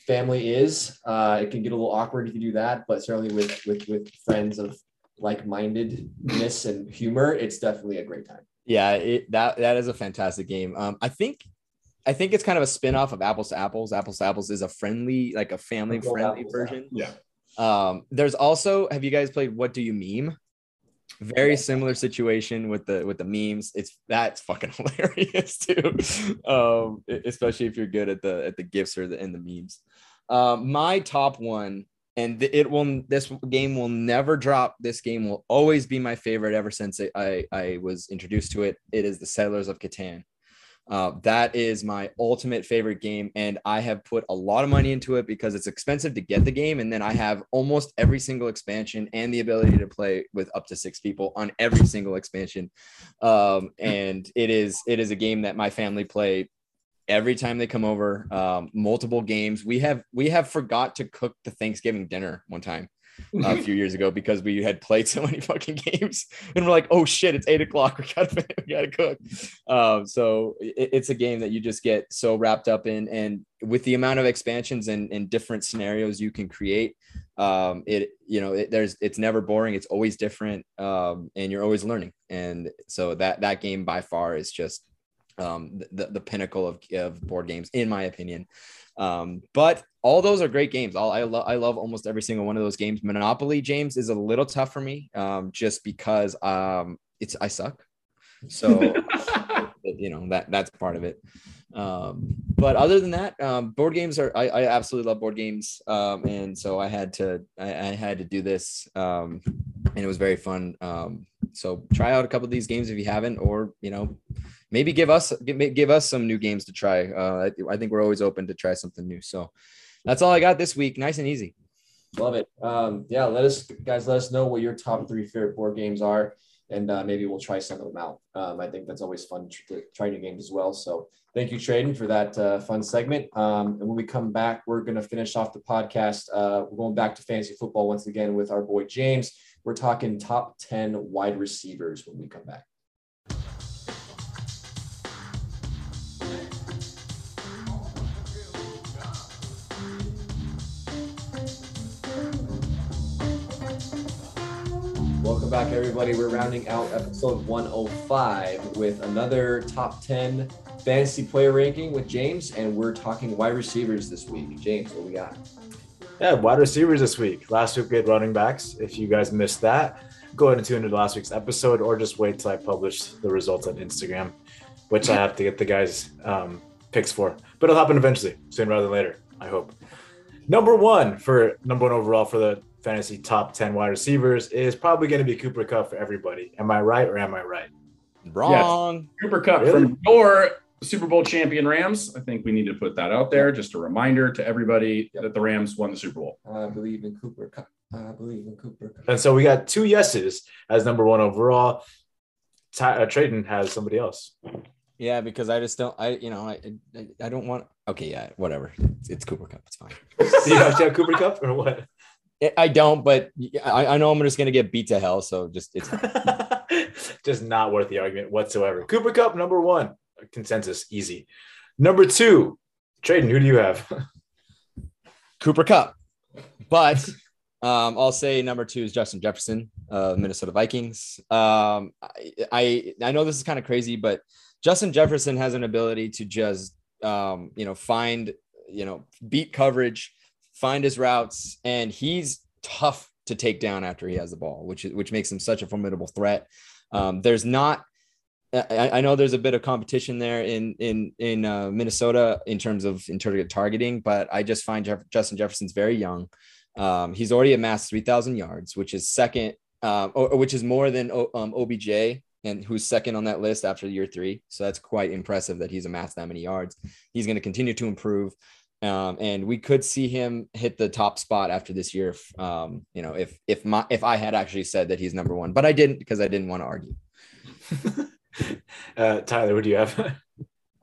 family 0.06 0.54
is. 0.54 0.98
Uh, 1.04 1.40
it 1.42 1.50
can 1.50 1.62
get 1.62 1.72
a 1.72 1.76
little 1.76 1.92
awkward 1.92 2.28
if 2.28 2.34
you 2.34 2.40
do 2.40 2.52
that, 2.52 2.84
but 2.86 3.02
certainly 3.02 3.34
with 3.34 3.64
with 3.66 3.88
with 3.88 4.10
friends 4.24 4.58
of 4.58 4.76
like-mindedness 5.18 6.64
and 6.64 6.92
humor, 6.92 7.32
it's 7.32 7.58
definitely 7.58 7.98
a 7.98 8.04
great 8.04 8.26
time. 8.26 8.40
Yeah, 8.64 8.92
it, 8.92 9.30
that 9.32 9.58
that 9.58 9.76
is 9.76 9.88
a 9.88 9.94
fantastic 9.94 10.46
game. 10.48 10.74
Um, 10.76 10.96
I 11.00 11.08
think 11.08 11.40
I 12.06 12.12
think 12.12 12.32
it's 12.32 12.44
kind 12.44 12.56
of 12.56 12.62
a 12.62 12.66
spin-off 12.66 13.12
of 13.12 13.22
Apples 13.22 13.50
to 13.50 13.58
Apples. 13.58 13.92
Apples 13.92 14.18
to 14.18 14.24
Apples 14.24 14.50
is 14.50 14.62
a 14.62 14.68
friendly, 14.68 15.32
like 15.34 15.52
a 15.52 15.58
family-friendly 15.58 16.40
Apples, 16.40 16.52
version. 16.52 16.88
Yeah. 16.90 17.10
Um, 17.58 18.06
there's 18.10 18.34
also 18.34 18.88
have 18.90 19.04
you 19.04 19.10
guys 19.10 19.30
played 19.30 19.54
What 19.54 19.74
Do 19.74 19.82
You 19.82 19.92
Meme? 19.92 20.36
Very 21.20 21.56
similar 21.56 21.94
situation 21.94 22.68
with 22.68 22.86
the 22.86 23.04
with 23.04 23.18
the 23.18 23.24
memes. 23.24 23.72
It's 23.74 23.98
that's 24.08 24.40
fucking 24.40 24.72
hilarious 24.96 25.58
too. 25.58 25.96
Um, 26.50 27.04
especially 27.24 27.66
if 27.66 27.76
you're 27.76 27.86
good 27.86 28.08
at 28.08 28.22
the 28.22 28.46
at 28.46 28.56
the 28.56 28.62
gifts 28.62 28.96
or 28.96 29.06
the 29.06 29.20
and 29.20 29.34
the 29.34 29.38
memes. 29.38 29.80
Um, 30.28 30.72
my 30.72 31.00
top 31.00 31.38
one, 31.38 31.84
and 32.16 32.42
it 32.42 32.70
will 32.70 33.02
this 33.08 33.32
game 33.48 33.76
will 33.76 33.88
never 33.88 34.36
drop. 34.36 34.76
This 34.80 35.00
game 35.00 35.28
will 35.28 35.44
always 35.48 35.86
be 35.86 35.98
my 35.98 36.14
favorite 36.14 36.54
ever 36.54 36.70
since 36.70 37.00
I 37.14 37.44
I 37.52 37.78
was 37.80 38.08
introduced 38.10 38.52
to 38.52 38.62
it. 38.62 38.76
It 38.92 39.04
is 39.04 39.18
the 39.18 39.26
Settlers 39.26 39.68
of 39.68 39.78
Catan. 39.78 40.24
Uh, 40.90 41.12
that 41.22 41.54
is 41.54 41.84
my 41.84 42.10
ultimate 42.18 42.66
favorite 42.66 43.00
game, 43.00 43.30
and 43.36 43.58
I 43.64 43.78
have 43.80 44.04
put 44.04 44.24
a 44.28 44.34
lot 44.34 44.64
of 44.64 44.70
money 44.70 44.90
into 44.90 45.14
it 45.14 45.28
because 45.28 45.54
it's 45.54 45.68
expensive 45.68 46.14
to 46.14 46.20
get 46.20 46.44
the 46.44 46.50
game, 46.50 46.80
and 46.80 46.92
then 46.92 47.02
I 47.02 47.12
have 47.12 47.44
almost 47.52 47.92
every 47.96 48.18
single 48.18 48.48
expansion 48.48 49.08
and 49.12 49.32
the 49.32 49.40
ability 49.40 49.78
to 49.78 49.86
play 49.86 50.26
with 50.34 50.50
up 50.56 50.66
to 50.66 50.76
six 50.76 50.98
people 50.98 51.32
on 51.36 51.52
every 51.58 51.86
single 51.86 52.16
expansion. 52.16 52.70
Um, 53.22 53.70
and 53.78 54.28
it 54.34 54.50
is 54.50 54.80
it 54.88 54.98
is 54.98 55.12
a 55.12 55.16
game 55.16 55.42
that 55.42 55.56
my 55.56 55.70
family 55.70 56.04
play 56.04 56.50
every 57.08 57.34
time 57.34 57.58
they 57.58 57.66
come 57.66 57.84
over. 57.84 58.26
Um, 58.30 58.70
multiple 58.72 59.22
games. 59.22 59.64
We 59.64 59.80
have 59.80 60.02
we 60.12 60.30
have 60.30 60.48
forgot 60.48 60.96
to 60.96 61.04
cook 61.04 61.36
the 61.44 61.50
Thanksgiving 61.50 62.08
dinner 62.08 62.44
one 62.48 62.60
time 62.60 62.88
a 63.44 63.56
few 63.62 63.74
years 63.74 63.94
ago 63.94 64.10
because 64.10 64.42
we 64.42 64.62
had 64.62 64.80
played 64.80 65.08
so 65.08 65.22
many 65.22 65.40
fucking 65.40 65.76
games 65.76 66.26
and 66.54 66.64
we're 66.64 66.70
like, 66.70 66.86
oh 66.90 67.04
shit, 67.04 67.34
it's 67.34 67.48
eight 67.48 67.60
o'clock. 67.60 67.98
We 68.02 68.12
gotta 68.14 68.46
we 68.66 68.72
gotta 68.72 68.90
cook. 68.90 69.18
Um, 69.68 70.06
so 70.06 70.56
it, 70.60 70.90
it's 70.92 71.10
a 71.10 71.14
game 71.14 71.40
that 71.40 71.50
you 71.50 71.60
just 71.60 71.82
get 71.82 72.12
so 72.12 72.36
wrapped 72.36 72.68
up 72.68 72.86
in, 72.86 73.08
and 73.08 73.44
with 73.62 73.84
the 73.84 73.94
amount 73.94 74.18
of 74.18 74.26
expansions 74.26 74.88
and, 74.88 75.12
and 75.12 75.30
different 75.30 75.64
scenarios 75.64 76.20
you 76.20 76.30
can 76.30 76.48
create, 76.48 76.96
um, 77.36 77.84
it 77.86 78.10
you 78.26 78.40
know 78.40 78.52
it, 78.54 78.70
there's 78.70 78.96
it's 79.00 79.18
never 79.18 79.40
boring. 79.40 79.74
It's 79.74 79.86
always 79.86 80.16
different, 80.16 80.66
um, 80.78 81.30
and 81.36 81.52
you're 81.52 81.62
always 81.62 81.84
learning. 81.84 82.12
And 82.28 82.70
so 82.88 83.14
that 83.16 83.42
that 83.42 83.60
game 83.60 83.84
by 83.84 84.00
far 84.00 84.36
is 84.36 84.50
just 84.50 84.84
um, 85.38 85.80
the, 85.92 86.06
the 86.06 86.20
pinnacle 86.20 86.66
of, 86.66 86.80
of 86.92 87.20
board 87.20 87.48
games, 87.48 87.70
in 87.72 87.88
my 87.88 88.04
opinion. 88.04 88.46
Um, 88.96 89.42
but 89.54 89.84
all 90.02 90.20
those 90.20 90.42
are 90.42 90.48
great 90.48 90.70
games. 90.70 90.96
All 90.96 91.12
I 91.12 91.22
love, 91.22 91.44
I 91.46 91.56
love 91.56 91.78
almost 91.78 92.06
every 92.06 92.22
single 92.22 92.44
one 92.44 92.56
of 92.56 92.62
those 92.62 92.76
games. 92.76 93.02
Monopoly, 93.02 93.60
James, 93.60 93.96
is 93.96 94.08
a 94.08 94.14
little 94.14 94.46
tough 94.46 94.72
for 94.72 94.80
me, 94.80 95.10
um, 95.14 95.50
just 95.52 95.84
because 95.84 96.36
um, 96.42 96.98
it's 97.20 97.36
I 97.40 97.48
suck. 97.48 97.82
So 98.48 98.80
you 99.84 100.10
know 100.10 100.26
that 100.28 100.50
that's 100.50 100.70
part 100.70 100.96
of 100.96 101.04
it. 101.04 101.22
Um, 101.74 102.34
but 102.56 102.76
other 102.76 103.00
than 103.00 103.12
that, 103.12 103.40
um, 103.40 103.70
board 103.70 103.94
games 103.94 104.18
are 104.18 104.32
I, 104.34 104.48
I 104.48 104.62
absolutely 104.66 105.08
love 105.08 105.20
board 105.20 105.36
games, 105.36 105.80
um, 105.86 106.24
and 106.24 106.56
so 106.58 106.78
I 106.78 106.88
had 106.88 107.12
to 107.14 107.42
I, 107.58 107.68
I 107.68 107.94
had 107.94 108.18
to 108.18 108.24
do 108.24 108.42
this, 108.42 108.88
um, 108.94 109.40
and 109.46 109.98
it 109.98 110.06
was 110.06 110.18
very 110.18 110.36
fun. 110.36 110.74
Um, 110.80 111.26
so 111.52 111.84
try 111.94 112.12
out 112.12 112.24
a 112.24 112.28
couple 112.28 112.46
of 112.46 112.50
these 112.50 112.66
games 112.66 112.90
if 112.90 112.98
you 112.98 113.04
haven't, 113.04 113.38
or 113.38 113.72
you 113.80 113.90
know, 113.90 114.16
maybe 114.72 114.92
give 114.92 115.10
us 115.10 115.32
give, 115.44 115.90
us 115.90 116.10
some 116.10 116.26
new 116.26 116.38
games 116.38 116.64
to 116.64 116.72
try. 116.72 117.12
Uh, 117.12 117.50
I, 117.50 117.74
I 117.74 117.76
think 117.76 117.92
we're 117.92 118.02
always 118.02 118.22
open 118.22 118.46
to 118.48 118.54
try 118.54 118.74
something 118.74 119.06
new. 119.06 119.20
So 119.20 119.52
that's 120.04 120.22
all 120.22 120.32
I 120.32 120.40
got 120.40 120.58
this 120.58 120.74
week. 120.74 120.98
Nice 120.98 121.18
and 121.18 121.28
easy. 121.28 121.54
Love 122.18 122.34
it. 122.34 122.48
Um, 122.60 123.06
yeah, 123.08 123.26
let 123.26 123.44
us 123.44 123.62
guys 123.62 124.08
let 124.08 124.16
us 124.16 124.32
know 124.32 124.46
what 124.46 124.62
your 124.62 124.74
top 124.74 125.06
three 125.08 125.26
favorite 125.26 125.56
board 125.56 125.76
games 125.76 126.02
are, 126.02 126.34
and 126.68 126.90
uh, 126.90 127.04
maybe 127.04 127.24
we'll 127.24 127.38
try 127.38 127.58
some 127.58 127.80
of 127.80 127.86
them 127.86 127.96
out. 127.96 128.20
Um, 128.34 128.60
I 128.60 128.66
think 128.66 128.86
that's 128.86 129.00
always 129.00 129.24
fun 129.24 129.48
to 129.68 129.82
try 129.94 130.10
new 130.10 130.18
games 130.18 130.44
as 130.44 130.50
well. 130.50 130.74
So 130.74 131.08
thank 131.32 131.50
you, 131.50 131.58
Tradon, 131.58 131.96
for 131.96 132.06
that 132.08 132.36
uh, 132.36 132.60
fun 132.60 132.82
segment. 132.82 133.34
Um, 133.36 133.78
and 133.80 133.88
when 133.88 133.96
we 133.96 134.04
come 134.04 134.30
back, 134.30 134.62
we're 134.66 134.82
to 134.82 135.00
finish 135.00 135.36
off 135.36 135.54
the 135.54 135.60
podcast. 135.60 136.28
Uh, 136.32 136.66
we're 136.70 136.76
going 136.76 136.94
back 136.94 137.14
to 137.14 137.22
fantasy 137.22 137.54
football 137.58 137.88
once 137.88 138.06
again 138.06 138.34
with 138.34 138.50
our 138.50 138.62
boy 138.62 138.84
James. 138.84 139.32
We're 139.64 139.74
talking 139.74 140.18
top 140.18 140.58
10 140.58 141.10
wide 141.10 141.38
receivers 141.38 142.06
when 142.06 142.18
we 142.18 142.28
come 142.28 142.44
back. 142.44 142.64
Back, 155.52 155.70
everybody. 155.74 156.14
We're 156.14 156.30
rounding 156.30 156.66
out 156.70 156.90
episode 156.94 157.46
105 157.46 158.74
with 158.74 159.02
another 159.02 159.60
top 159.60 160.02
10 160.02 160.48
fantasy 160.82 161.26
player 161.26 161.52
ranking 161.52 161.92
with 161.92 162.08
James, 162.08 162.52
and 162.52 162.74
we're 162.74 162.94
talking 162.94 163.36
wide 163.36 163.52
receivers 163.52 164.08
this 164.08 164.26
week. 164.26 164.58
James, 164.58 164.94
what 164.94 165.04
we 165.04 165.12
got? 165.12 165.36
Yeah, 166.18 166.32
wide 166.32 166.58
receivers 166.58 167.00
this 167.00 167.18
week. 167.18 167.50
Last 167.50 167.76
week 167.76 167.90
we 167.90 167.98
had 167.98 168.08
running 168.08 168.32
backs. 168.32 168.76
If 168.80 168.96
you 168.96 169.08
guys 169.08 169.30
missed 169.30 169.60
that, 169.60 170.02
go 170.34 170.46
ahead 170.46 170.56
and 170.56 170.66
tune 170.66 170.84
into 170.84 170.96
last 170.96 171.16
week's 171.16 171.32
episode 171.32 171.82
or 171.82 171.98
just 171.98 172.18
wait 172.18 172.38
till 172.38 172.50
I 172.50 172.56
publish 172.56 173.02
the 173.02 173.28
results 173.28 173.66
on 173.66 173.74
Instagram, 173.74 174.32
which 174.88 175.10
I 175.10 175.16
have 175.16 175.36
to 175.36 175.42
get 175.42 175.58
the 175.58 175.66
guys' 175.66 176.12
um, 176.24 176.62
picks 176.92 177.12
for. 177.12 177.36
But 177.58 177.68
it'll 177.68 177.78
happen 177.78 177.98
eventually, 177.98 178.36
sooner 178.48 178.70
rather 178.70 178.84
than 178.84 178.92
later, 178.92 179.18
I 179.38 179.48
hope. 179.48 179.74
Number 180.48 180.76
one 180.76 181.18
for 181.18 181.58
number 181.62 181.84
one 181.84 181.92
overall 181.92 182.24
for 182.24 182.38
the 182.38 182.62
fantasy 182.82 183.18
top 183.18 183.52
10 183.52 183.74
wide 183.74 183.88
receivers 183.88 184.48
is 184.48 184.74
probably 184.74 185.08
going 185.08 185.20
to 185.20 185.24
be 185.24 185.36
Cooper 185.36 185.64
Kupp 185.64 185.90
for 185.90 185.96
everybody. 185.96 186.52
Am 186.58 186.70
I 186.70 186.80
right 186.80 187.08
or 187.08 187.18
am 187.18 187.34
I 187.34 187.42
right? 187.42 187.68
Wrong. 188.26 189.08
Cooper 189.20 189.40
Kupp 189.40 189.62
Really? 189.62 189.82
from 189.82 189.98
your 190.06 190.50
Super 190.82 191.06
Bowl 191.06 191.22
champion 191.24 191.66
Rams. 191.66 192.14
I 192.16 192.20
think 192.20 192.44
we 192.44 192.52
need 192.52 192.66
to 192.66 192.74
put 192.74 192.96
that 192.96 193.12
out 193.12 193.30
there. 193.30 193.52
Just 193.52 193.74
a 193.74 193.78
reminder 193.78 194.32
to 194.32 194.46
everybody 194.46 195.10
Yep. 195.14 195.22
that 195.22 195.34
the 195.34 195.40
Rams 195.40 195.76
won 195.76 195.90
the 195.92 195.96
Super 195.96 196.14
Bowl. 196.20 196.38
I 196.50 196.66
believe 196.68 197.04
in 197.04 197.16
Cooper 197.20 197.48
Kupp. 197.48 197.68
I 197.94 198.12
believe 198.12 198.46
in 198.46 198.56
Cooper 198.56 198.88
Kupp. 198.88 199.08
And 199.08 199.20
so 199.20 199.34
we 199.34 199.42
got 199.42 199.68
two 199.68 199.84
yeses 199.84 200.42
as 200.68 200.84
number 200.84 201.04
one 201.04 201.20
overall. 201.20 201.84
Ty, 202.74 203.02
uh, 203.02 203.06
Tradon 203.06 203.46
has 203.46 203.70
somebody 203.70 203.98
else. 203.98 204.32
Yeah, 204.98 205.20
because 205.20 205.50
I 205.50 205.60
just 205.60 205.76
don't. 205.78 205.94
I 205.98 206.10
you 206.10 206.30
know 206.30 206.48
I 206.48 206.60
I, 206.96 207.06
I 207.20 207.28
don't 207.28 207.46
want. 207.46 207.66
Okay, 207.88 208.10
yeah, 208.10 208.30
whatever. 208.36 208.72
It's, 208.78 209.10
it's 209.10 209.24
Cooper 209.24 209.46
Kupp. 209.46 209.62
It's 209.66 209.76
fine. 209.76 209.90
Do 210.18 210.24
you 210.46 210.56
have 210.56 210.94
Cooper 210.94 211.12
Kupp 211.12 211.42
or 211.42 211.52
what? 211.54 211.84
I- 212.56 212.68
don't, 212.68 213.04
but 213.04 213.30
I, 213.64 213.86
I 213.86 213.96
know 213.98 214.10
I'm 214.10 214.18
just 214.20 214.38
gonna 214.38 214.50
get 214.50 214.72
beat 214.72 214.88
to 214.88 214.98
hell. 214.98 215.22
So 215.22 215.48
just 215.48 215.70
it's 215.74 215.88
Just 217.24 217.42
not 217.42 217.72
worth 217.72 217.88
the 217.88 217.98
argument 217.98 218.30
whatsoever. 218.30 218.84
Cooper 218.84 219.12
Kupp, 219.12 219.36
number 219.36 219.60
one. 219.60 219.94
Consensus, 220.32 220.86
easy. 220.90 221.26
Number 221.78 222.04
two, 222.06 222.58
Tradon, 223.02 223.30
who 223.30 223.38
do 223.38 223.46
you 223.46 223.56
have? 223.56 223.90
Cooper 225.40 225.64
Kupp. 225.64 225.94
But 226.68 227.08
um, 227.62 227.98
I'll 227.98 228.12
say 228.12 228.42
number 228.42 228.64
two 228.64 228.82
is 228.82 228.92
Justin 228.92 229.20
Jefferson, 229.20 229.70
uh, 229.90 230.14
Minnesota 230.16 230.52
Vikings. 230.52 231.20
Um, 231.30 231.92
I, 232.02 232.32
I 232.50 232.94
I 233.02 233.12
know 233.12 233.24
this 233.24 233.36
is 233.36 233.42
kind 233.42 233.58
of 233.58 233.64
crazy, 233.64 233.96
but 233.96 234.20
Justin 234.62 234.92
Jefferson 234.92 235.36
has 235.36 235.54
an 235.54 235.64
ability 235.64 236.08
to 236.10 236.24
just 236.24 236.74
um, 237.02 237.50
you 237.56 237.64
know 237.64 237.74
find 237.74 238.32
you 238.68 238.84
know 238.84 239.04
beat 239.28 239.52
coverage, 239.52 240.14
find 240.54 240.84
his 240.84 240.98
routes, 240.98 241.58
and 241.64 241.90
he's 241.90 242.40
tough 242.62 243.10
to 243.26 243.34
take 243.34 243.60
down 243.60 243.84
after 243.84 244.08
he 244.08 244.16
has 244.16 244.30
the 244.30 244.36
ball, 244.36 244.66
which 244.66 244.84
which 244.84 245.12
makes 245.12 245.30
him 245.30 245.38
such 245.38 245.62
a 245.62 245.66
formidable 245.66 246.08
threat. 246.08 246.46
Um, 246.92 247.22
there's 247.22 247.44
not 247.44 247.84
I, 248.54 249.00
know 249.00 249.16
there's 249.16 249.32
a 249.32 249.38
bit 249.38 249.54
of 249.54 249.62
competition 249.62 250.18
there 250.18 250.42
in 250.42 250.74
in 250.78 251.12
in 251.18 251.44
uh, 251.46 251.70
Minnesota 251.70 252.40
in 252.46 252.58
terms 252.58 252.84
of 252.84 253.02
in 253.08 253.18
targeting, 253.18 254.00
but 254.00 254.28
I 254.30 254.42
just 254.42 254.64
find 254.64 254.84
Jeff, 254.84 255.00
Justin 255.10 255.38
Jefferson's 255.38 255.72
very 255.72 255.96
young. 255.96 256.28
Um, 256.76 257.14
he's 257.14 257.32
already 257.32 257.54
amassed 257.54 257.90
3,000 257.90 258.36
yards, 258.36 258.76
which 258.76 258.94
is 258.94 259.08
second, 259.08 259.54
or, 259.82 260.10
or 260.14 260.36
which 260.36 260.54
is 260.54 260.62
more 260.62 260.90
than 260.90 261.10
O- 261.10 261.30
um, 261.34 261.54
OBJ, 261.54 262.20
and 262.44 262.64
who's 262.64 262.86
second 262.86 263.16
on 263.16 263.24
that 263.24 263.40
list 263.40 263.64
after 263.64 263.86
year 263.86 264.06
three. 264.06 264.42
So 264.48 264.64
that's 264.64 264.78
quite 264.78 265.12
impressive 265.12 265.58
that 265.60 265.70
he's 265.70 265.86
amassed 265.86 266.16
that 266.16 266.28
many 266.28 266.40
yards. 266.40 266.76
He's 267.12 267.26
going 267.26 267.36
to 267.36 267.42
continue 267.42 267.74
to 267.74 267.86
improve. 267.86 268.34
Um, 268.82 269.16
and 269.20 269.44
we 269.46 269.58
could 269.58 269.84
see 269.84 270.08
him 270.08 270.48
hit 270.52 270.76
the 270.76 270.88
top 270.88 271.18
spot 271.18 271.50
after 271.50 271.72
this 271.72 271.94
year. 271.94 272.08
If, 272.10 272.38
um, 272.38 272.84
you 272.94 273.02
know, 273.02 273.14
if 273.14 273.38
if 273.46 273.64
my 273.64 273.86
if 273.90 274.02
I 274.02 274.16
had 274.16 274.34
actually 274.34 274.64
said 274.64 274.88
that 274.88 274.98
he's 274.98 275.14
number 275.14 275.34
one, 275.34 275.52
but 275.52 275.64
I 275.64 275.72
didn't 275.72 276.00
because 276.00 276.20
I 276.20 276.26
didn't 276.26 276.48
want 276.48 276.62
to 276.62 276.66
argue. 276.66 276.94
uh, 278.96 279.20
Tyler, 279.20 279.54
what 279.54 279.64
do 279.64 279.70
you 279.70 279.76
have? 279.76 280.16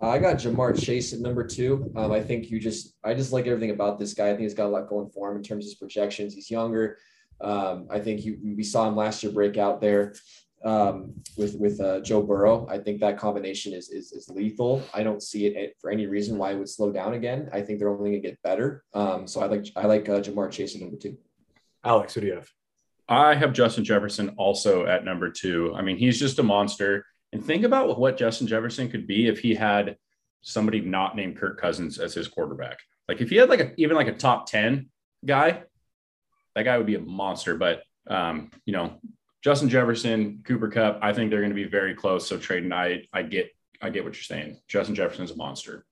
I 0.01 0.17
got 0.17 0.37
Ja'Marr 0.37 0.81
Chase 0.81 1.11
at 1.11 1.19
number 1.19 1.45
two. 1.45 1.91
Um, 1.95 2.13
I 2.13 2.21
think 2.21 2.49
you 2.49 2.57
just, 2.57 2.95
I 3.03 3.13
just 3.13 3.33
like 3.33 3.47
everything 3.47 3.71
about 3.71 3.99
this 3.99 4.13
guy. 4.13 4.27
I 4.27 4.29
think 4.29 4.43
he's 4.43 4.53
got 4.53 4.67
a 4.67 4.69
lot 4.69 4.87
going 4.87 5.09
for 5.09 5.29
him 5.29 5.35
in 5.35 5.43
terms 5.43 5.65
of 5.65 5.71
his 5.71 5.75
projections. 5.75 6.33
He's 6.33 6.49
younger. 6.49 6.97
Um, 7.41 7.87
I 7.91 7.99
think 7.99 8.23
you, 8.23 8.37
we 8.41 8.63
saw 8.63 8.87
him 8.87 8.95
last 8.95 9.23
year 9.23 9.31
break 9.33 9.57
out 9.57 9.81
there 9.81 10.13
um, 10.63 11.13
with 11.37 11.55
with 11.55 11.79
uh, 11.79 12.01
Joe 12.01 12.21
Burrow. 12.21 12.67
I 12.69 12.77
think 12.77 12.99
that 12.99 13.17
combination 13.17 13.73
is, 13.73 13.89
is 13.89 14.11
is 14.11 14.29
lethal. 14.29 14.83
I 14.93 15.03
don't 15.03 15.23
see 15.23 15.47
it 15.47 15.75
for 15.79 15.89
any 15.89 16.05
reason 16.07 16.37
why 16.37 16.51
it 16.51 16.57
would 16.57 16.69
slow 16.69 16.91
down 16.91 17.13
again. 17.13 17.49
I 17.53 17.61
think 17.61 17.79
they're 17.79 17.89
only 17.89 18.11
going 18.11 18.21
to 18.21 18.27
get 18.27 18.41
better. 18.41 18.83
Um, 18.93 19.27
so 19.27 19.41
I 19.41 19.47
like 19.47 19.65
I 19.75 19.85
like 19.85 20.07
uh, 20.09 20.19
Ja'Marr 20.19 20.51
Chase 20.51 20.75
at 20.75 20.81
number 20.81 20.97
two. 20.97 21.17
Alex, 21.83 22.13
who 22.13 22.21
do 22.21 22.27
you 22.27 22.33
have? 22.33 22.49
I 23.07 23.33
have 23.33 23.53
Justin 23.53 23.83
Jefferson 23.83 24.35
also 24.37 24.85
at 24.85 25.03
number 25.03 25.31
two. 25.31 25.73
I 25.75 25.81
mean, 25.81 25.97
he's 25.97 26.19
just 26.19 26.39
a 26.39 26.43
monster. 26.43 27.05
And 27.33 27.43
think 27.43 27.63
about 27.63 27.99
what 27.99 28.17
Justin 28.17 28.47
Jefferson 28.47 28.89
could 28.89 29.07
be 29.07 29.27
if 29.27 29.39
he 29.39 29.55
had 29.55 29.97
somebody 30.41 30.81
not 30.81 31.15
named 31.15 31.37
Kirk 31.37 31.59
Cousins 31.59 31.97
as 31.99 32.13
his 32.13 32.27
quarterback. 32.27 32.79
Like 33.07 33.21
if 33.21 33.29
he 33.29 33.37
had 33.37 33.49
like 33.49 33.59
a, 33.59 33.71
even 33.77 33.95
like 33.95 34.07
a 34.07 34.13
top 34.13 34.47
10 34.47 34.89
guy, 35.25 35.63
that 36.55 36.63
guy 36.63 36.77
would 36.77 36.85
be 36.85 36.95
a 36.95 37.01
monster. 37.01 37.55
But, 37.55 37.81
um, 38.07 38.51
you 38.65 38.73
know, 38.73 38.99
Justin 39.43 39.69
Jefferson, 39.69 40.41
Cooper 40.45 40.69
Kupp, 40.69 40.99
I 41.01 41.13
think 41.13 41.29
they're 41.29 41.39
going 41.39 41.51
to 41.51 41.55
be 41.55 41.65
very 41.65 41.95
close. 41.95 42.27
So 42.27 42.37
Tradon, 42.37 42.73
I, 42.73 43.03
I 43.13 43.23
get, 43.23 43.51
I 43.81 43.89
get 43.89 44.03
what 44.03 44.13
you're 44.13 44.23
saying. 44.23 44.59
Justin 44.67 44.95
Jefferson's 44.95 45.31
a 45.31 45.35
monster. 45.35 45.85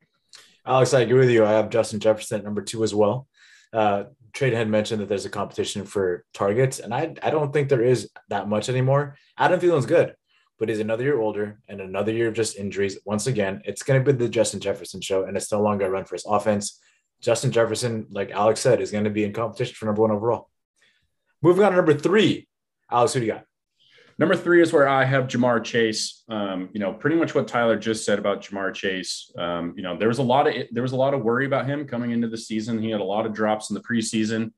Alex, 0.65 0.93
I 0.93 1.01
agree 1.01 1.19
with 1.19 1.29
you. 1.29 1.45
I 1.45 1.51
have 1.51 1.69
Justin 1.69 1.99
Jefferson 1.99 2.39
at 2.39 2.43
number 2.43 2.61
two 2.61 2.83
as 2.83 2.93
well. 2.93 3.27
Uh, 3.71 4.05
Trade 4.33 4.53
had 4.53 4.69
mentioned 4.69 5.01
that 5.01 5.09
there's 5.09 5.25
a 5.25 5.29
competition 5.29 5.85
for 5.85 6.25
targets, 6.33 6.79
and 6.79 6.93
I, 6.93 7.15
I 7.23 7.29
don't 7.29 7.53
think 7.53 7.69
there 7.69 7.83
is 7.83 8.09
that 8.29 8.49
much 8.49 8.69
anymore. 8.69 9.15
Adam 9.37 9.59
Thielen's 9.59 9.85
good, 9.85 10.13
but 10.59 10.69
he's 10.69 10.79
another 10.79 11.03
year 11.03 11.19
older 11.19 11.59
and 11.69 11.79
another 11.79 12.11
year 12.11 12.27
of 12.27 12.33
just 12.33 12.57
injuries. 12.57 12.99
Once 13.05 13.27
again, 13.27 13.61
it's 13.65 13.81
going 13.81 14.03
to 14.03 14.13
be 14.13 14.17
the 14.17 14.29
Justin 14.29 14.59
Jefferson 14.59 15.01
show, 15.01 15.23
and 15.23 15.37
it's 15.37 15.51
no 15.51 15.61
longer 15.61 15.85
a 15.85 15.89
run 15.89 16.05
for 16.05 16.15
his 16.15 16.25
offense. 16.27 16.79
Justin 17.21 17.51
Jefferson, 17.51 18.05
like 18.11 18.31
Alex 18.31 18.59
said, 18.59 18.81
is 18.81 18.91
going 18.91 19.05
to 19.05 19.09
be 19.09 19.23
in 19.23 19.33
competition 19.33 19.73
for 19.73 19.85
number 19.85 20.01
one 20.01 20.11
overall. 20.11 20.49
Moving 21.41 21.63
on 21.63 21.71
to 21.71 21.77
number 21.77 21.93
three, 21.93 22.47
Alex, 22.91 23.13
who 23.13 23.19
do 23.19 23.25
you 23.25 23.31
got? 23.33 23.43
Number 24.19 24.35
three 24.35 24.63
is 24.63 24.73
where 24.73 24.87
I 24.87 25.05
have 25.05 25.27
Ja'Marr 25.27 25.63
Chase. 25.63 26.23
Um, 26.27 26.69
you 26.73 26.79
know, 26.79 26.91
pretty 26.91 27.15
much 27.15 27.35
what 27.35 27.47
Tyler 27.47 27.77
just 27.77 28.03
said 28.03 28.17
about 28.17 28.41
Ja'Marr 28.41 28.73
Chase. 28.73 29.31
Um, 29.37 29.73
you 29.77 29.83
know, 29.83 29.95
there 29.95 30.07
was 30.07 30.17
a 30.17 30.23
lot 30.23 30.47
of 30.47 30.55
there 30.71 30.81
was 30.81 30.93
a 30.93 30.97
lot 30.97 31.13
of 31.13 31.21
worry 31.21 31.45
about 31.45 31.67
him 31.67 31.87
coming 31.87 32.11
into 32.11 32.27
the 32.27 32.37
season. 32.37 32.81
He 32.81 32.89
had 32.89 33.01
a 33.01 33.05
lot 33.05 33.27
of 33.27 33.33
drops 33.33 33.69
in 33.69 33.75
the 33.75 33.81
preseason. 33.81 34.51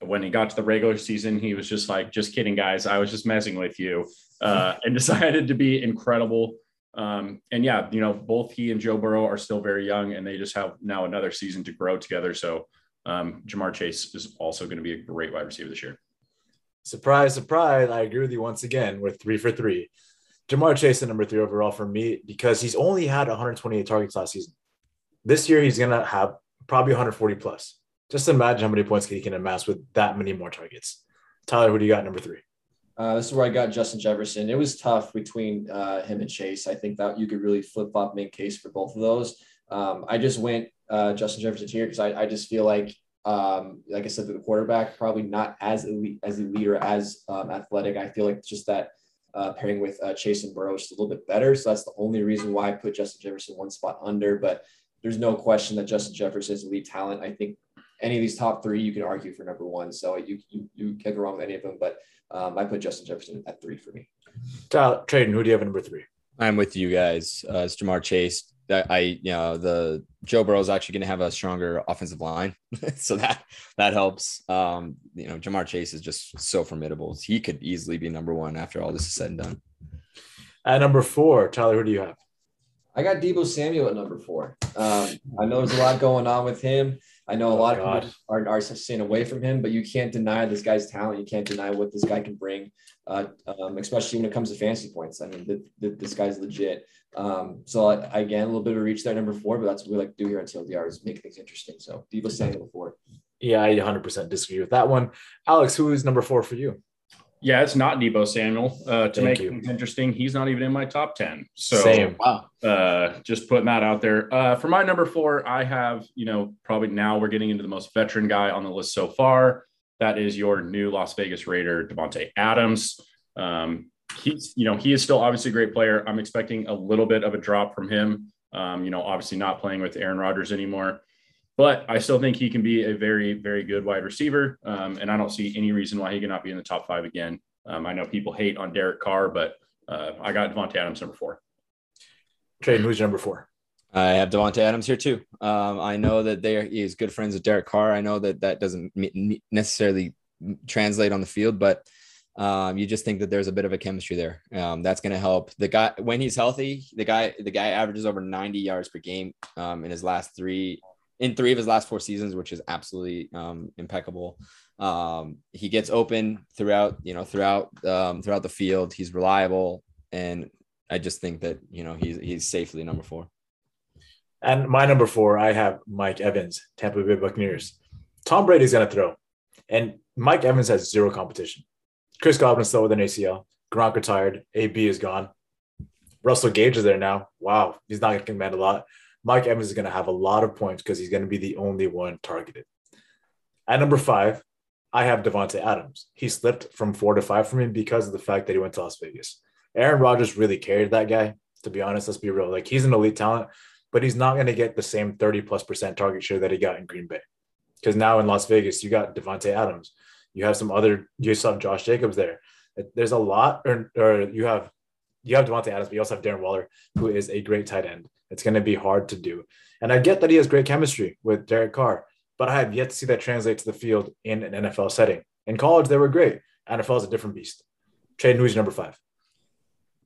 When 0.00 0.22
he 0.22 0.28
got 0.28 0.50
to 0.50 0.56
the 0.56 0.62
regular 0.62 0.98
season, 0.98 1.38
he 1.38 1.54
was 1.54 1.68
just 1.68 1.88
like, 1.88 2.10
"Just 2.10 2.34
kidding, 2.34 2.56
guys. 2.56 2.84
I 2.84 2.98
was 2.98 3.10
just 3.10 3.26
messing 3.26 3.54
with 3.54 3.78
you," 3.78 4.08
uh, 4.40 4.74
and 4.82 4.92
decided 4.94 5.48
to 5.48 5.54
be 5.54 5.82
incredible. 5.82 6.56
Um, 6.94 7.40
and 7.52 7.64
yeah, 7.64 7.88
you 7.92 8.00
know, 8.00 8.12
both 8.12 8.52
he 8.52 8.72
and 8.72 8.80
Joe 8.80 8.98
Burrow 8.98 9.24
are 9.26 9.38
still 9.38 9.60
very 9.60 9.86
young, 9.86 10.14
and 10.14 10.26
they 10.26 10.36
just 10.36 10.56
have 10.56 10.74
now 10.82 11.04
another 11.04 11.30
season 11.30 11.62
to 11.64 11.72
grow 11.72 11.96
together. 11.96 12.34
So 12.34 12.66
um, 13.04 13.42
Ja'Marr 13.46 13.72
Chase 13.72 14.14
is 14.14 14.34
also 14.40 14.64
going 14.64 14.78
to 14.78 14.82
be 14.82 14.94
a 14.94 15.02
great 15.02 15.32
wide 15.32 15.46
receiver 15.46 15.68
this 15.68 15.82
year. 15.82 16.00
Surprise, 16.86 17.34
surprise. 17.34 17.90
I 17.90 18.02
agree 18.02 18.20
with 18.20 18.30
you 18.30 18.40
once 18.40 18.62
again. 18.62 19.00
We're 19.00 19.10
three 19.10 19.38
for 19.38 19.50
three. 19.50 19.90
Ja'Marr 20.48 20.76
Chase 20.76 21.02
at 21.02 21.08
number 21.08 21.24
three 21.24 21.40
overall 21.40 21.72
for 21.72 21.84
me 21.84 22.22
because 22.24 22.60
he's 22.60 22.76
only 22.76 23.08
had 23.08 23.26
128 23.26 23.84
targets 23.84 24.14
last 24.14 24.34
season. 24.34 24.54
This 25.24 25.48
year 25.48 25.60
he's 25.60 25.80
gonna 25.80 26.04
have 26.04 26.36
probably 26.68 26.92
140 26.92 27.34
plus. 27.34 27.80
Just 28.08 28.28
imagine 28.28 28.62
how 28.62 28.68
many 28.68 28.84
points 28.84 29.06
he 29.06 29.20
can 29.20 29.34
amass 29.34 29.66
with 29.66 29.84
that 29.94 30.16
many 30.16 30.32
more 30.32 30.48
targets. 30.48 31.02
Tyler, 31.48 31.72
who 31.72 31.80
do 31.80 31.84
you 31.84 31.90
got 31.90 32.04
number 32.04 32.20
three? 32.20 32.38
Uh, 32.96 33.16
this 33.16 33.26
is 33.26 33.34
where 33.34 33.46
I 33.46 33.48
got 33.48 33.72
Justin 33.72 33.98
Jefferson. 33.98 34.48
It 34.48 34.56
was 34.56 34.78
tough 34.78 35.12
between 35.12 35.68
uh, 35.68 36.06
him 36.06 36.20
and 36.20 36.30
Chase. 36.30 36.68
I 36.68 36.76
think 36.76 36.98
that 36.98 37.18
you 37.18 37.26
could 37.26 37.40
really 37.42 37.62
flip 37.62 37.90
flop 37.90 38.14
make 38.14 38.30
case 38.30 38.58
for 38.58 38.70
both 38.70 38.94
of 38.94 39.02
those. 39.02 39.42
Um, 39.72 40.04
I 40.06 40.18
just 40.18 40.38
went 40.38 40.68
uh, 40.88 41.14
Justin 41.14 41.42
Jefferson 41.42 41.66
here 41.66 41.86
because 41.86 41.98
I, 41.98 42.12
I 42.12 42.26
just 42.26 42.48
feel 42.48 42.64
like, 42.64 42.94
um, 43.26 43.82
like 43.90 44.04
I 44.04 44.08
said, 44.08 44.28
the 44.28 44.38
quarterback 44.38 44.96
probably 44.96 45.24
not 45.24 45.56
as 45.60 45.84
elite 45.84 46.20
as 46.22 46.38
elite 46.38 46.68
or 46.68 46.76
as 46.76 47.24
um, 47.28 47.50
athletic. 47.50 47.96
I 47.96 48.08
feel 48.08 48.24
like 48.24 48.44
just 48.44 48.66
that 48.68 48.90
uh, 49.34 49.52
pairing 49.52 49.80
with 49.80 49.98
uh, 50.02 50.14
Chase 50.14 50.44
and 50.44 50.54
Burrow 50.54 50.76
is 50.76 50.92
a 50.92 50.94
little 50.94 51.08
bit 51.08 51.26
better. 51.26 51.54
So 51.56 51.70
that's 51.70 51.84
the 51.84 51.92
only 51.98 52.22
reason 52.22 52.52
why 52.52 52.68
I 52.68 52.72
put 52.72 52.94
Justin 52.94 53.20
Jefferson 53.20 53.56
one 53.56 53.70
spot 53.70 53.98
under. 54.00 54.38
But 54.38 54.64
there's 55.02 55.18
no 55.18 55.34
question 55.34 55.76
that 55.76 55.84
Justin 55.84 56.14
Jefferson 56.14 56.54
is 56.54 56.64
elite 56.64 56.86
talent. 56.86 57.20
I 57.20 57.32
think 57.32 57.58
any 58.00 58.16
of 58.16 58.20
these 58.20 58.36
top 58.36 58.62
three, 58.62 58.80
you 58.80 58.92
can 58.92 59.02
argue 59.02 59.32
for 59.32 59.42
number 59.42 59.66
one. 59.66 59.92
So 59.92 60.16
you 60.16 60.38
you, 60.48 60.70
you 60.76 60.94
can't 60.94 61.16
go 61.16 61.22
wrong 61.22 61.36
with 61.36 61.44
any 61.44 61.56
of 61.56 61.62
them. 61.62 61.78
But 61.80 61.98
um, 62.30 62.56
I 62.56 62.64
put 62.64 62.80
Justin 62.80 63.06
Jefferson 63.06 63.42
at 63.48 63.60
three 63.60 63.76
for 63.76 63.90
me. 63.90 64.08
Tyler, 64.70 65.02
Tradon, 65.08 65.32
who 65.32 65.42
do 65.42 65.48
you 65.48 65.52
have 65.52 65.62
at 65.62 65.66
number 65.66 65.82
three? 65.82 66.04
I'm 66.38 66.56
with 66.56 66.76
you 66.76 66.92
guys. 66.92 67.44
Uh, 67.48 67.58
it's 67.58 67.74
Ja'Marr 67.74 68.02
Chase. 68.02 68.52
I, 68.70 69.18
you 69.22 69.32
know, 69.32 69.56
the 69.56 70.04
Joe 70.24 70.44
Burrow 70.44 70.60
is 70.60 70.68
actually 70.68 70.94
going 70.94 71.02
to 71.02 71.06
have 71.08 71.20
a 71.20 71.30
stronger 71.30 71.82
offensive 71.88 72.20
line, 72.20 72.54
so 72.96 73.16
that 73.16 73.42
that 73.78 73.92
helps. 73.92 74.42
Um, 74.48 74.96
you 75.14 75.28
know, 75.28 75.38
Ja'Marr 75.38 75.66
Chase 75.66 75.94
is 75.94 76.00
just 76.00 76.38
so 76.40 76.64
formidable. 76.64 77.16
He 77.22 77.40
could 77.40 77.62
easily 77.62 77.98
be 77.98 78.08
number 78.08 78.34
one 78.34 78.56
after 78.56 78.82
all 78.82 78.92
this 78.92 79.02
is 79.06 79.12
said 79.14 79.30
and 79.30 79.38
done. 79.38 79.62
At 80.64 80.78
number 80.78 81.02
four, 81.02 81.48
Tyler, 81.48 81.74
who 81.74 81.84
do 81.84 81.90
you 81.92 82.00
have? 82.00 82.16
I 82.94 83.02
got 83.02 83.16
Deebo 83.16 83.44
Samuel 83.44 83.88
at 83.88 83.94
number 83.94 84.18
four. 84.18 84.56
Um, 84.74 85.10
I 85.38 85.44
know 85.44 85.58
there's 85.58 85.78
a 85.78 85.82
lot 85.82 86.00
going 86.00 86.26
on 86.26 86.44
with 86.46 86.62
him. 86.62 86.98
I 87.28 87.34
know 87.34 87.50
a 87.50 87.52
Oh, 87.52 87.56
lot 87.56 87.76
God. 87.76 88.04
of 88.04 88.10
people 88.10 88.14
are, 88.30 88.48
are 88.48 88.60
staying 88.60 89.00
away 89.02 89.24
from 89.24 89.42
him, 89.42 89.60
but 89.60 89.70
you 89.70 89.84
can't 89.84 90.10
deny 90.12 90.46
this 90.46 90.62
guy's 90.62 90.90
talent. 90.90 91.20
You 91.20 91.26
can't 91.26 91.46
deny 91.46 91.70
what 91.70 91.92
this 91.92 92.04
guy 92.04 92.20
can 92.20 92.36
bring, 92.36 92.72
uh, 93.06 93.26
um, 93.46 93.76
especially 93.78 94.20
when 94.20 94.26
it 94.26 94.32
comes 94.32 94.50
to 94.50 94.56
fantasy 94.56 94.90
points. 94.94 95.20
I 95.20 95.26
mean, 95.26 95.44
th- 95.44 95.60
th- 95.80 95.98
this 95.98 96.14
guy's 96.14 96.38
legit. 96.38 96.86
Um, 97.16 97.62
so 97.64 97.86
I, 97.86 98.20
again, 98.20 98.42
a 98.42 98.46
little 98.46 98.62
bit 98.62 98.72
of 98.72 98.78
a 98.78 98.82
reach 98.82 99.02
there, 99.02 99.14
number 99.14 99.32
four, 99.32 99.58
but 99.58 99.66
that's 99.66 99.82
what 99.84 99.92
we 99.92 99.96
like 99.96 100.16
to 100.16 100.24
do 100.24 100.28
here 100.28 100.38
on 100.38 100.44
TLDR 100.44 100.86
is 100.86 101.04
make 101.04 101.22
things 101.22 101.38
interesting. 101.38 101.76
So 101.78 102.06
Deebo 102.12 102.30
Samuel 102.30 102.68
four. 102.72 102.94
Yeah, 103.40 103.62
I 103.62 103.74
100% 103.74 104.28
disagree 104.28 104.60
with 104.60 104.70
that 104.70 104.88
one. 104.88 105.10
Alex, 105.46 105.74
who 105.76 105.92
is 105.92 106.04
number 106.04 106.22
four 106.22 106.42
for 106.42 106.54
you? 106.54 106.82
Yeah, 107.42 107.62
it's 107.62 107.76
not 107.76 107.98
Deebo 107.98 108.26
Samuel. 108.26 108.78
Uh, 108.86 109.08
to 109.08 109.12
Thank 109.12 109.24
make 109.24 109.38
you. 109.40 109.50
things 109.50 109.68
interesting, 109.68 110.12
he's 110.12 110.34
not 110.34 110.48
even 110.48 110.62
in 110.62 110.72
my 110.72 110.84
top 110.84 111.14
10. 111.16 111.46
So 111.54 111.76
Same. 111.76 112.16
Wow. 112.18 112.46
uh, 112.62 113.20
just 113.22 113.48
putting 113.48 113.66
that 113.66 113.82
out 113.82 114.00
there. 114.00 114.32
Uh, 114.32 114.56
for 114.56 114.68
my 114.68 114.82
number 114.82 115.04
four, 115.04 115.46
I 115.46 115.64
have, 115.64 116.06
you 116.14 116.24
know, 116.26 116.54
probably 116.64 116.88
now 116.88 117.18
we're 117.18 117.28
getting 117.28 117.50
into 117.50 117.62
the 117.62 117.68
most 117.68 117.92
veteran 117.92 118.26
guy 118.26 118.50
on 118.50 118.64
the 118.64 118.70
list 118.70 118.94
so 118.94 119.08
far. 119.08 119.64
That 120.00 120.18
is 120.18 120.36
your 120.36 120.62
new 120.62 120.90
Las 120.90 121.14
Vegas 121.14 121.46
Raider, 121.46 121.86
Davante 121.86 122.30
Adams. 122.36 122.98
Um, 123.36 123.90
he's, 124.16 124.52
you 124.56 124.64
know, 124.64 124.76
he 124.76 124.92
is 124.92 125.02
still 125.02 125.20
obviously 125.20 125.50
a 125.50 125.52
great 125.52 125.72
player. 125.72 126.04
I'm 126.08 126.18
expecting 126.18 126.68
a 126.68 126.74
little 126.74 127.06
bit 127.06 127.24
of 127.24 127.34
a 127.34 127.38
drop 127.38 127.74
from 127.74 127.88
him. 127.88 128.32
Um, 128.52 128.84
you 128.84 128.90
know, 128.90 129.02
obviously 129.02 129.38
not 129.38 129.60
playing 129.60 129.82
with 129.82 129.96
Aaron 129.96 130.18
Rodgers 130.18 130.52
anymore, 130.52 131.00
but 131.56 131.84
I 131.88 131.98
still 131.98 132.18
think 132.18 132.36
he 132.36 132.48
can 132.48 132.62
be 132.62 132.84
a 132.84 132.96
very, 132.96 133.34
very 133.34 133.64
good 133.64 133.84
wide 133.84 134.04
receiver. 134.04 134.58
Um, 134.64 134.98
and 134.98 135.10
I 135.10 135.16
don't 135.16 135.30
see 135.30 135.54
any 135.56 135.72
reason 135.72 135.98
why 135.98 136.14
he 136.14 136.20
cannot 136.20 136.42
be 136.42 136.50
in 136.50 136.56
the 136.56 136.62
top 136.62 136.86
five 136.86 137.04
again. 137.04 137.40
Um, 137.66 137.86
I 137.86 137.92
know 137.92 138.04
people 138.06 138.32
hate 138.32 138.56
on 138.56 138.72
Derek 138.72 139.00
Carr, 139.00 139.28
but 139.28 139.56
uh, 139.88 140.12
I 140.20 140.32
got 140.32 140.54
Davante 140.54 140.76
Adams 140.76 141.00
number 141.00 141.16
four. 141.16 141.40
Tradon, 142.62 142.80
who's 142.80 143.00
number 143.00 143.18
four? 143.18 143.48
I 143.92 144.12
have 144.12 144.30
Davante 144.30 144.58
Adams 144.58 144.86
here 144.86 144.96
too. 144.96 145.22
Um, 145.40 145.80
I 145.80 145.96
know 145.96 146.22
that 146.22 146.42
they 146.42 146.56
are, 146.56 146.64
he 146.64 146.80
is 146.80 146.94
good 146.94 147.12
friends 147.12 147.34
with 147.34 147.42
Derek 147.42 147.66
Carr. 147.66 147.92
I 147.92 148.00
know 148.00 148.18
that 148.18 148.40
that 148.40 148.60
doesn't 148.60 148.92
necessarily 149.50 150.14
translate 150.66 151.12
on 151.12 151.20
the 151.20 151.26
field, 151.26 151.58
but 151.58 151.86
um, 152.38 152.76
you 152.76 152.86
just 152.86 153.04
think 153.04 153.20
that 153.20 153.30
there's 153.30 153.48
a 153.48 153.52
bit 153.52 153.64
of 153.64 153.72
a 153.72 153.78
chemistry 153.78 154.16
there. 154.16 154.42
Um, 154.52 154.82
that's 154.82 155.00
going 155.00 155.12
to 155.12 155.18
help 155.18 155.52
the 155.58 155.68
guy 155.68 155.92
when 155.98 156.20
he's 156.20 156.36
healthy. 156.36 156.84
The 156.94 157.04
guy, 157.04 157.34
the 157.38 157.50
guy 157.50 157.68
averages 157.68 158.04
over 158.04 158.20
90 158.20 158.58
yards 158.58 158.88
per 158.88 158.98
game 158.98 159.32
um, 159.56 159.84
in 159.84 159.90
his 159.90 160.04
last 160.04 160.36
three, 160.36 160.80
in 161.18 161.34
three 161.34 161.52
of 161.52 161.58
his 161.58 161.66
last 161.66 161.88
four 161.88 162.00
seasons, 162.00 162.34
which 162.34 162.52
is 162.52 162.60
absolutely 162.68 163.30
um, 163.32 163.72
impeccable. 163.78 164.38
Um, 164.78 165.38
he 165.52 165.70
gets 165.70 165.88
open 165.88 166.44
throughout, 166.56 166.98
you 167.02 167.14
know, 167.14 167.24
throughout 167.24 167.70
um, 167.84 168.22
throughout 168.22 168.42
the 168.42 168.50
field. 168.50 168.92
He's 168.92 169.14
reliable, 169.14 169.82
and 170.12 170.50
I 170.90 170.98
just 170.98 171.22
think 171.22 171.40
that 171.40 171.58
you 171.70 171.84
know 171.84 171.94
he's 171.94 172.18
he's 172.18 172.46
safely 172.46 172.84
number 172.84 173.02
four. 173.02 173.28
And 174.42 174.68
my 174.68 174.84
number 174.84 175.06
four, 175.06 175.38
I 175.38 175.52
have 175.52 175.80
Mike 175.86 176.20
Evans, 176.20 176.68
Tampa 176.76 177.02
Bay 177.02 177.14
Buccaneers. 177.14 177.78
Tom 178.26 178.44
Brady's 178.44 178.72
going 178.72 178.86
to 178.86 178.92
throw, 178.92 179.14
and 179.70 179.94
Mike 180.16 180.44
Evans 180.44 180.68
has 180.68 180.90
zero 180.90 181.10
competition. 181.10 181.64
Chris 182.20 182.38
Godwin's 182.38 182.68
still 182.68 182.82
with 182.82 182.92
an 182.92 182.98
ACL. 182.98 183.44
Gronk 183.72 183.94
retired. 183.94 184.44
AB 184.54 184.86
is 184.86 184.98
gone. 184.98 185.28
Russell 186.22 186.50
Gage 186.50 186.76
is 186.76 186.84
there 186.84 186.98
now. 186.98 187.28
Wow, 187.38 187.76
he's 187.86 188.00
not 188.00 188.08
going 188.08 188.20
to 188.20 188.24
command 188.24 188.54
a 188.54 188.58
lot. 188.58 188.84
Mike 189.22 189.46
Evans 189.46 189.68
is 189.68 189.74
going 189.74 189.84
to 189.84 189.90
have 189.90 190.06
a 190.06 190.12
lot 190.12 190.44
of 190.44 190.56
points 190.56 190.82
because 190.82 190.98
he's 190.98 191.10
going 191.10 191.22
to 191.22 191.28
be 191.28 191.38
the 191.38 191.56
only 191.56 191.86
one 191.86 192.18
targeted. 192.22 192.64
At 193.68 193.80
number 193.80 193.96
five, 193.96 194.42
I 194.92 195.04
have 195.04 195.22
Davante 195.22 195.64
Adams. 195.64 196.06
He 196.14 196.28
slipped 196.28 196.72
from 196.72 196.94
four 196.94 197.14
to 197.14 197.22
five 197.22 197.48
for 197.48 197.56
me 197.56 197.66
because 197.66 198.06
of 198.06 198.12
the 198.12 198.18
fact 198.18 198.46
that 198.46 198.52
he 198.54 198.58
went 198.58 198.74
to 198.74 198.82
Las 198.82 198.98
Vegas. 199.00 199.40
Aaron 199.76 200.00
Rodgers 200.00 200.36
really 200.36 200.58
carried 200.58 200.92
that 200.92 201.08
guy. 201.08 201.34
To 201.64 201.70
be 201.70 201.82
honest, 201.82 202.08
let's 202.08 202.18
be 202.18 202.30
real. 202.30 202.50
Like 202.50 202.66
he's 202.66 202.84
an 202.84 202.94
elite 202.94 203.16
talent, 203.16 203.48
but 203.92 204.02
he's 204.02 204.14
not 204.14 204.34
going 204.34 204.46
to 204.46 204.54
get 204.54 204.76
the 204.76 204.82
same 204.82 205.16
30 205.16 205.42
plus 205.42 205.64
percent 205.64 205.96
target 205.96 206.22
share 206.22 206.38
that 206.40 206.52
he 206.52 206.58
got 206.58 206.78
in 206.78 206.86
Green 206.86 207.06
Bay. 207.06 207.20
Because 207.80 207.96
now 207.96 208.20
in 208.20 208.26
Las 208.26 208.46
Vegas, 208.46 208.82
you 208.82 208.90
got 208.90 209.14
Davante 209.14 209.52
Adams. 209.52 209.92
You 210.36 210.44
have 210.44 210.56
some 210.56 210.70
other, 210.70 211.08
you 211.18 211.34
still 211.34 211.52
have 211.52 211.60
Josh 211.60 211.84
Jacobs 211.84 212.14
there. 212.14 212.40
There's 212.94 213.12
a 213.12 213.18
lot, 213.18 213.62
or, 213.64 213.90
or 213.96 214.20
you 214.20 214.44
have 214.44 214.70
you 215.24 215.34
have 215.34 215.46
Davante 215.46 215.68
Adams, 215.68 215.88
but 215.88 215.94
you 215.94 216.00
also 216.00 216.14
have 216.14 216.22
Darren 216.22 216.40
Waller, 216.40 216.68
who 216.98 217.08
is 217.08 217.30
a 217.30 217.40
great 217.40 217.66
tight 217.66 217.86
end. 217.86 218.06
It's 218.30 218.44
going 218.44 218.54
to 218.54 218.60
be 218.60 218.74
hard 218.74 219.08
to 219.08 219.16
do. 219.16 219.44
And 219.80 219.92
I 219.92 219.98
get 219.98 220.20
that 220.20 220.30
he 220.30 220.36
has 220.36 220.46
great 220.46 220.66
chemistry 220.66 221.18
with 221.24 221.46
Derek 221.46 221.72
Carr, 221.72 222.04
but 222.38 222.48
I 222.48 222.60
have 222.60 222.74
yet 222.74 222.90
to 222.90 222.96
see 222.96 223.06
that 223.06 223.20
translate 223.20 223.58
to 223.58 223.64
the 223.64 223.72
field 223.72 224.10
in 224.24 224.44
an 224.44 224.52
NFL 224.64 224.92
setting. 224.92 225.22
In 225.46 225.56
college, 225.56 225.88
they 225.88 225.96
were 225.96 226.08
great. 226.08 226.40
NFL 226.68 226.98
is 226.98 227.04
a 227.04 227.10
different 227.10 227.34
beast. 227.34 227.64
Trade 228.18 228.36
who's 228.36 228.54
number 228.54 228.70
five? 228.70 228.96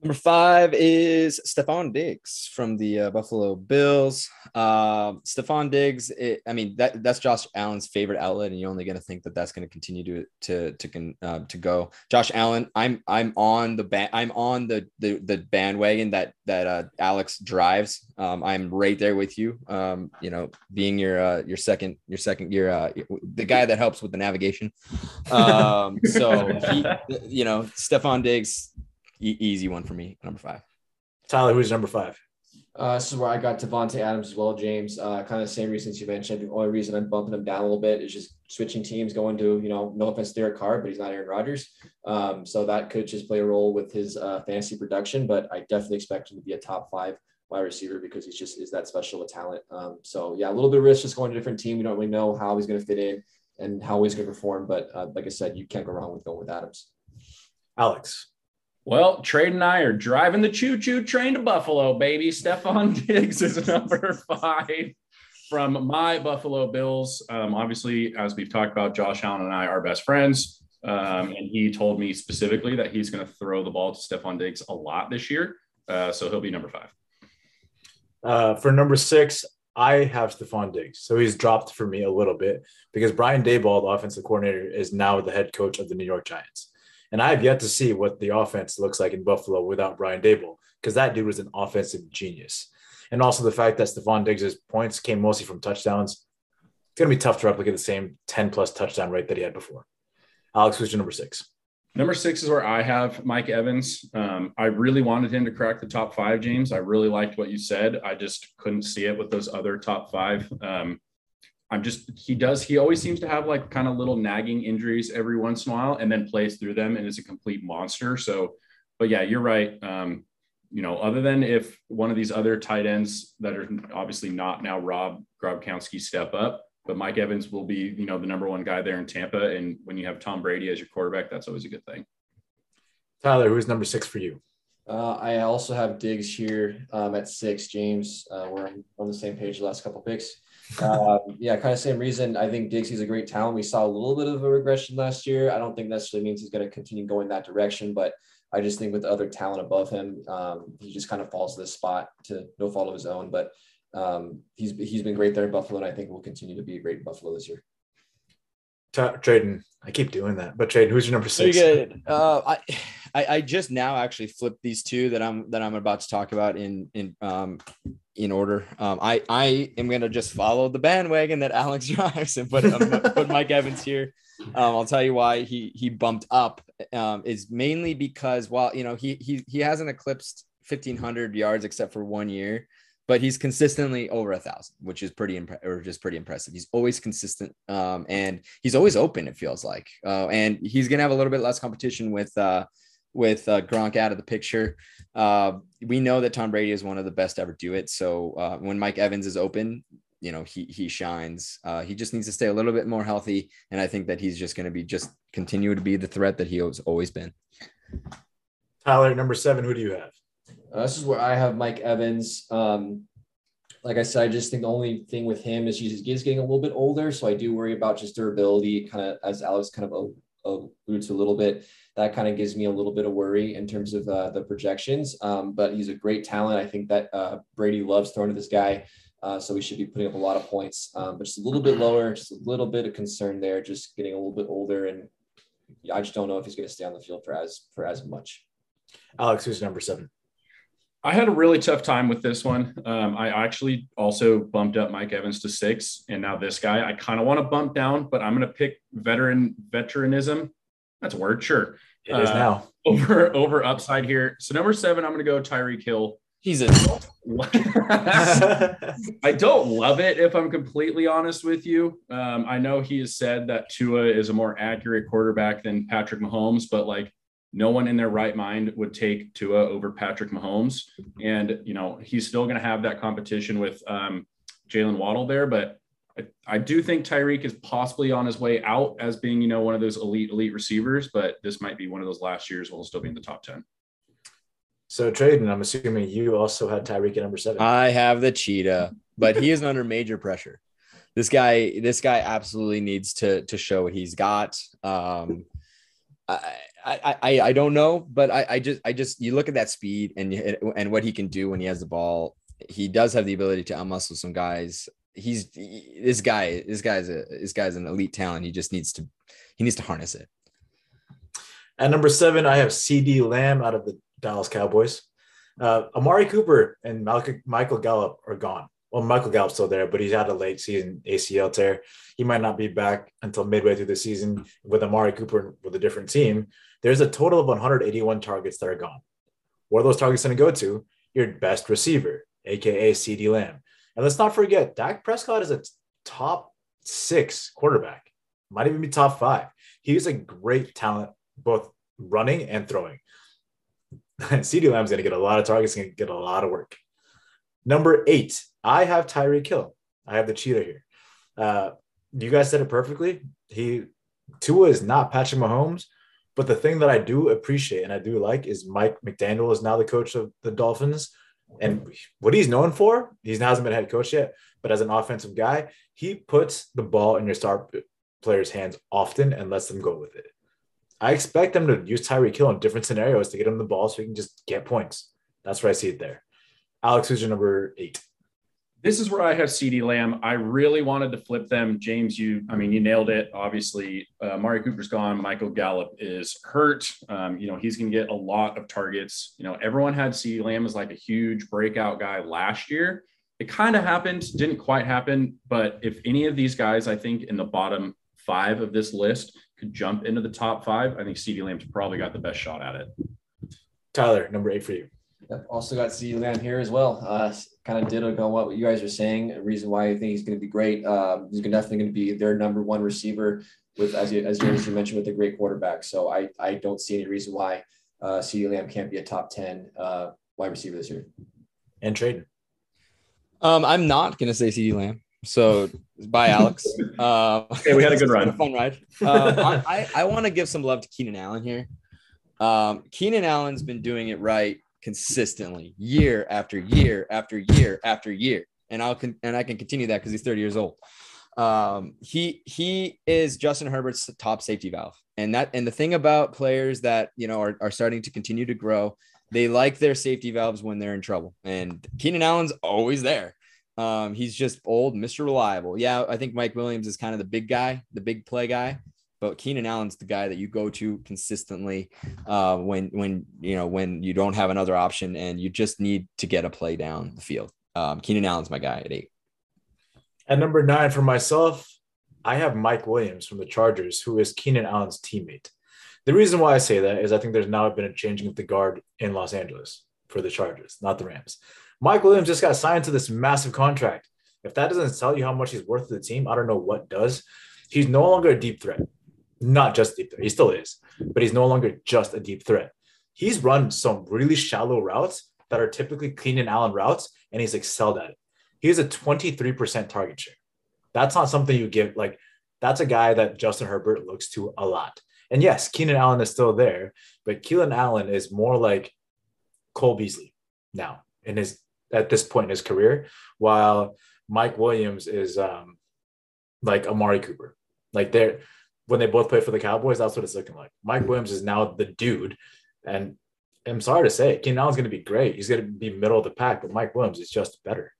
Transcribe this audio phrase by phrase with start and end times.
[0.02, 4.30] Number five is Stefon Diggs from the uh, Buffalo Bills.
[4.54, 8.86] Uh, Stefon Diggs, it, I mean that that's Josh Allen's favorite outlet, and you're only
[8.86, 11.90] going to think that that's going to continue to to to uh, to go.
[12.10, 16.66] Josh Allen, I'm I'm on the ba- I'm on the the, the bandwagon that that
[16.66, 18.06] uh, Alex drives.
[18.16, 19.58] Um, I'm right there with you.
[19.68, 22.90] Um, you know, being your uh, your second your second your uh,
[23.34, 24.72] the guy that helps with the navigation.
[25.30, 26.84] Um, so he,
[27.26, 28.72] you know, Stefon Diggs
[29.20, 30.62] E- easy one for me, number five.
[31.28, 32.18] Tyler, who's number five?
[32.76, 34.98] Uh, this is where I got Davante Adams as well, James.
[34.98, 36.40] Uh, kind of the same reasons you mentioned.
[36.40, 39.36] The only reason I'm bumping him down a little bit is just switching teams, going
[39.38, 41.70] to, you know, no offense to Derek Carr, but he's not Aaron Rodgers.
[42.04, 45.60] Um, so that could just play a role with his uh, fantasy production, but I
[45.68, 47.16] definitely expect him to be a top five
[47.50, 49.62] wide receiver because he's just is that special a talent.
[49.70, 51.76] Um, so yeah, a little bit of risk just going to a different team.
[51.76, 53.22] We don't really know how he's going to fit in
[53.58, 56.12] and how he's going to perform, but uh, like I said, you can't go wrong
[56.12, 56.88] with going with Adams.
[57.76, 58.30] Alex.
[58.84, 62.28] Well, Trade and I are driving the choo-choo train to Buffalo, baby.
[62.30, 64.94] Stefon Diggs is number five
[65.48, 67.22] from my Buffalo Bills.
[67.28, 70.62] Um, obviously, as we've talked about, Josh Allen and I are best friends.
[70.82, 74.38] Um, and he told me specifically that he's going to throw the ball to Stefon
[74.38, 75.56] Diggs a lot this year.
[75.86, 76.88] Uh, so he'll be number five.
[78.22, 79.44] Uh, for number six,
[79.76, 81.00] I have Stefon Diggs.
[81.00, 82.62] So he's dropped for me a little bit
[82.92, 86.24] because Brian Daboll, the offensive coordinator, is now the head coach of the New York
[86.24, 86.69] Giants.
[87.12, 90.20] And I have yet to see what the offense looks like in Buffalo without Brian
[90.20, 92.68] Daboll, because that dude was an offensive genius.
[93.10, 96.24] And also the fact that Stefon Diggs' points came mostly from touchdowns.
[96.62, 99.42] It's going to be tough to replicate the same 10 plus touchdown rate that he
[99.42, 99.86] had before.
[100.54, 101.50] Alex, who's your number six?
[101.96, 104.08] Number six is where I have Mike Evans.
[104.14, 106.70] Um, I really wanted him to crack the top five, James.
[106.70, 108.00] I really liked what you said.
[108.04, 110.50] I just couldn't see it with those other top five.
[110.62, 111.00] Um,
[111.70, 115.12] I'm just, he does, he always seems to have like kind of little nagging injuries
[115.12, 118.16] every once in a while and then plays through them and is a complete monster.
[118.16, 118.54] So,
[118.98, 119.78] but yeah, you're right.
[119.82, 120.24] Um,
[120.72, 124.62] you know, other than if one of these other tight ends that are obviously not
[124.62, 128.64] now Rob Gronkowski step up, but Mike Evans will be, you know, the number one
[128.64, 129.54] guy there in Tampa.
[129.56, 132.04] And when you have Tom Brady as your quarterback, that's always a good thing.
[133.22, 134.40] Tyler, who's number six for you?
[134.88, 137.68] Uh, I also have Diggs here um, at six.
[137.68, 140.40] James, uh, we're on the same page the last couple picks.
[140.78, 142.36] Uh, yeah, kind of same reason.
[142.36, 143.54] I think Diggs is a great talent.
[143.54, 145.50] We saw a little bit of a regression last year.
[145.50, 148.14] I don't think necessarily means he's going to continue going that direction, but
[148.52, 151.62] I just think with other talent above him, um, he just kind of falls to
[151.62, 153.30] this spot to no fault of his own.
[153.30, 153.50] But
[153.94, 156.78] um, he's he's been great there in Buffalo, and I think will continue to be
[156.78, 157.62] great in Buffalo this year.
[158.92, 161.56] Tradon, I keep doing that, but Tradon, who's your number six?
[161.56, 162.02] Pretty good.
[162.06, 162.58] Uh, I,
[163.14, 166.32] I, I just now actually flipped these two that I'm that I'm about to talk
[166.32, 167.58] about in in um
[168.20, 168.66] in order.
[168.78, 173.00] Um, I I am gonna just follow the bandwagon that Alex drives and put um,
[173.12, 174.14] put Mike Evans here.
[174.40, 176.60] Um, I'll tell you why he he bumped up.
[176.92, 181.92] Um, is mainly because while you know he he he hasn't eclipsed 1500 yards except
[181.92, 182.68] for one year
[183.10, 186.54] but he's consistently over a thousand, which is pretty impre- or just pretty impressive.
[186.54, 189.26] He's always consistent, um, and he's always open.
[189.26, 192.66] It feels like, uh, and he's gonna have a little bit less competition with uh,
[193.12, 194.76] with uh, Gronk out of the picture.
[195.14, 195.52] Uh,
[195.84, 197.90] we know that Tom Brady is one of the best to ever do it.
[197.90, 199.84] So uh, when Mike Evans is open,
[200.20, 201.58] you know he he shines.
[201.64, 204.20] Uh, he just needs to stay a little bit more healthy, and I think that
[204.20, 207.10] he's just going to be just continue to be the threat that he has always
[207.10, 207.32] been.
[208.84, 209.64] Tyler, number seven.
[209.64, 210.10] Who do you have?
[210.72, 212.46] Uh, this is where I have Mike Evans.
[212.50, 213.04] Um,
[213.82, 216.38] like I said, I just think the only thing with him is he's, he's getting
[216.38, 217.10] a little bit older.
[217.10, 220.12] So I do worry about just durability, kind of as Alex kind of
[220.44, 221.66] alluded to a little bit.
[221.96, 224.42] That kind of gives me a little bit of worry in terms of uh, the
[224.42, 225.16] projections.
[225.22, 226.58] Um, but he's a great talent.
[226.58, 228.84] I think that uh, Brady loves throwing to this guy.
[229.22, 231.42] Uh, so we should be putting up a lot of points, um, but just a
[231.42, 234.46] little bit lower, just a little bit of concern there, just getting a little bit
[234.48, 234.86] older.
[234.86, 235.08] And
[235.92, 237.84] I just don't know if he's going to stay on the field for as, for
[237.84, 238.46] as much.
[239.18, 240.08] Alex, who's number seven?
[241.02, 242.74] I had a really tough time with this one.
[242.84, 246.92] Um, I actually also bumped up Mike Evans to six, and now this guy I
[246.92, 250.50] kind of want to bump down, but I'm going to pick veteran veteranism.
[251.00, 251.76] That's a word, sure.
[252.04, 254.36] It is uh, now over over upside here.
[254.40, 256.18] So number seven, I'm going to go Tyreek Hill.
[256.40, 256.68] He's a.
[259.22, 262.00] I don't love it if I'm completely honest with you.
[262.08, 266.22] Um, I know he has said that Tua is a more accurate quarterback than Patrick
[266.22, 267.12] Mahomes, but like
[267.52, 270.84] no one in their right mind would take Tua over Patrick Mahomes.
[271.22, 274.26] And, you know, he's still going to have that competition with um,
[274.68, 275.46] Jaylen Waddle there.
[275.46, 275.79] But
[276.46, 279.60] I, I, do think Tyreek is possibly on his way out as being, you know,
[279.60, 281.08] one of those elite, elite receivers.
[281.12, 283.20] But this might be one of those last years where he'll still be in the
[283.20, 283.64] top 10.
[284.88, 287.62] So, Tradon, I'm assuming you also had Tyreek at number seven.
[287.62, 290.60] I have the cheetah, but he is under major pressure.
[291.14, 294.56] This guy, this guy absolutely needs to to show what he's got.
[294.82, 295.44] Um,
[296.28, 299.54] I, I, I, I don't know, but I, I just, I just, you look at
[299.54, 300.32] that speed and
[300.76, 302.36] and what he can do when he has the ball.
[302.68, 304.88] He does have the ability to outmuscle some guys.
[305.14, 306.62] He's this guy.
[306.66, 308.44] This guy's a this guy's an elite talent.
[308.44, 309.06] He just needs to,
[309.56, 310.28] he needs to harness it.
[311.78, 315.02] At number seven, I have CeeDee Lamb out of the Dallas Cowboys.
[315.58, 317.04] Uh, Amari Cooper and
[317.44, 318.68] Michael Gallup are gone.
[318.90, 321.82] Well, Michael Gallup's still there, but he's had a late season ACL tear.
[322.16, 325.78] He might not be back until midway through the season with Amari Cooper with a
[325.78, 326.48] different team.
[326.82, 329.00] There's a total of 181 targets that are gone.
[329.68, 330.84] What are those targets going to go to?
[331.14, 333.62] Your best receiver, aka CeeDee Lamb.
[333.96, 335.62] And let's not forget, Dak Prescott is a
[336.04, 336.52] top
[336.84, 338.10] six quarterback,
[338.50, 339.48] might even be top five.
[339.82, 342.98] He He's a great talent, both running and throwing.
[344.30, 346.50] And CeeDee Lamb's going to get a lot of targets and get a lot of
[346.50, 346.76] work.
[347.64, 349.74] Number eight, I have Tyreek Hill.
[350.06, 350.84] I have the cheetah here.
[351.36, 351.70] Uh,
[352.12, 353.20] you guys said it perfectly.
[353.48, 353.84] He
[354.40, 355.86] Tua is not Patrick Mahomes,
[356.36, 359.62] but the thing that I do appreciate and I do like is Mike McDaniel is
[359.62, 361.10] now the coach of the Dolphins.
[361.60, 365.34] And what he's known for, he hasn't been head coach yet, but as an offensive
[365.34, 367.68] guy, he puts the ball in your star
[368.22, 370.26] players' hands often and lets them go with it.
[371.00, 373.88] I expect them to use Tyreek Hill in different scenarios to get him the ball
[373.88, 375.10] so he can just get points.
[375.44, 376.22] That's where I see it there.
[376.82, 378.00] Alex, who's your number eight?
[378.82, 380.20] This is where I have CeeDee Lamb.
[380.22, 381.78] I really wanted to flip them.
[381.78, 383.30] James, you, I mean, you nailed it.
[383.34, 385.20] Obviously, uh, Mari Cooper's gone.
[385.20, 386.90] Michael Gallup is hurt.
[387.10, 389.34] Um, you know, he's going to get a lot of targets.
[389.36, 393.04] You know, everyone had CeeDee Lamb as like a huge breakout guy last year.
[393.38, 395.36] It kind of happened, didn't quite happen.
[395.46, 399.36] But if any of these guys, I think in the bottom five of this list
[399.58, 402.62] could jump into the top five, I think CeeDee Lamb's probably got the best shot
[402.62, 402.88] at it.
[403.92, 404.88] Tyler, number eight for you.
[405.32, 407.04] I've also got CeeDee Lamb here as well.
[407.06, 407.32] Uh,
[407.64, 409.32] kind of ditto on what you guys are saying.
[409.32, 410.84] A reason why I think he's going to be great.
[410.84, 413.42] Um, he's definitely going to be their number one receiver
[413.78, 415.84] with, as you, as you mentioned, with a great quarterback.
[415.84, 417.62] So I, I don't see any reason why
[418.02, 421.06] uh, CeeDee Lamb can't be a top 10 uh, wide receiver this year.
[421.82, 422.24] And Tradon.
[423.42, 425.02] Um, I'm not going to say CeeDee Lamb.
[425.24, 425.70] So
[426.06, 426.66] bye, Alex.
[426.98, 428.28] Uh, okay, we had a good run.
[428.28, 428.74] A fun ride.
[429.00, 431.66] Um, I, I, I want to give some love to Keenan Allen here.
[432.38, 438.44] Um, Keenan Allen's been doing it right consistently, year after year after year after year,
[438.68, 440.76] and I'll con- and I can continue that because he's 30 years old.
[441.36, 446.32] Um, he he is Justin Herbert's top safety valve, and that and the thing about
[446.32, 448.96] players that you know are, are starting to continue to grow,
[449.30, 453.34] they like their safety valves when they're in trouble, and Keenan Allen's always there.
[453.78, 455.24] Um, he's just old, Mr.
[455.24, 455.78] Reliable.
[455.78, 458.78] Yeah, I think Mike Williams is kind of the big guy, the big play guy,
[459.20, 461.90] but Keenan Allen's the guy that you go to consistently
[462.26, 466.08] uh, when when you know when you don't have another option and you just need
[466.18, 467.52] to get a play down the field.
[467.74, 469.10] Um, Keenan Allen's my guy at eight.
[470.26, 471.68] At number nine for myself,
[472.24, 475.48] I have Mike Williams from the Chargers, who is Keenan Allen's teammate.
[476.06, 478.36] The reason why I say that is I think there's now been a changing of
[478.36, 481.38] the guard in Los Angeles for the Chargers, not the Rams.
[481.80, 484.08] Mike Williams just got signed to this massive contract.
[484.42, 486.56] If that doesn't tell you how much he's worth to the team, I don't know
[486.56, 487.22] what does.
[487.68, 488.80] He's no longer a deep threat.
[489.40, 490.22] Not just deep threat.
[490.22, 492.72] He still is, but he's no longer just a deep threat.
[493.12, 497.98] He's run some really shallow routes that are typically Keenan Allen routes, and he's excelled
[497.98, 498.18] at it.
[498.60, 500.34] He has a 23% target share.
[500.92, 502.18] That's not something you give, like,
[502.60, 505.00] that's a guy that Justin Herbert looks to a lot.
[505.30, 506.92] And yes, Keenan Allen is still there,
[507.24, 508.92] but Keenan Allen is more like
[509.74, 510.34] Cole Beasley
[510.74, 511.58] now in his
[511.92, 513.06] at this point in his career,
[513.38, 513.96] while
[514.28, 515.76] Mike Williams is um,
[516.62, 517.56] like Amari Cooper.
[517.92, 518.40] Like they're
[518.90, 520.70] when they both play for the Cowboys, that's what it's looking like.
[520.82, 522.36] Mike Williams is now the dude,
[522.84, 523.16] and
[523.66, 525.36] I'm sorry to say, Keenan Allen's going to be great.
[525.36, 527.92] He's going to be middle of the pack, but Mike Williams is just better.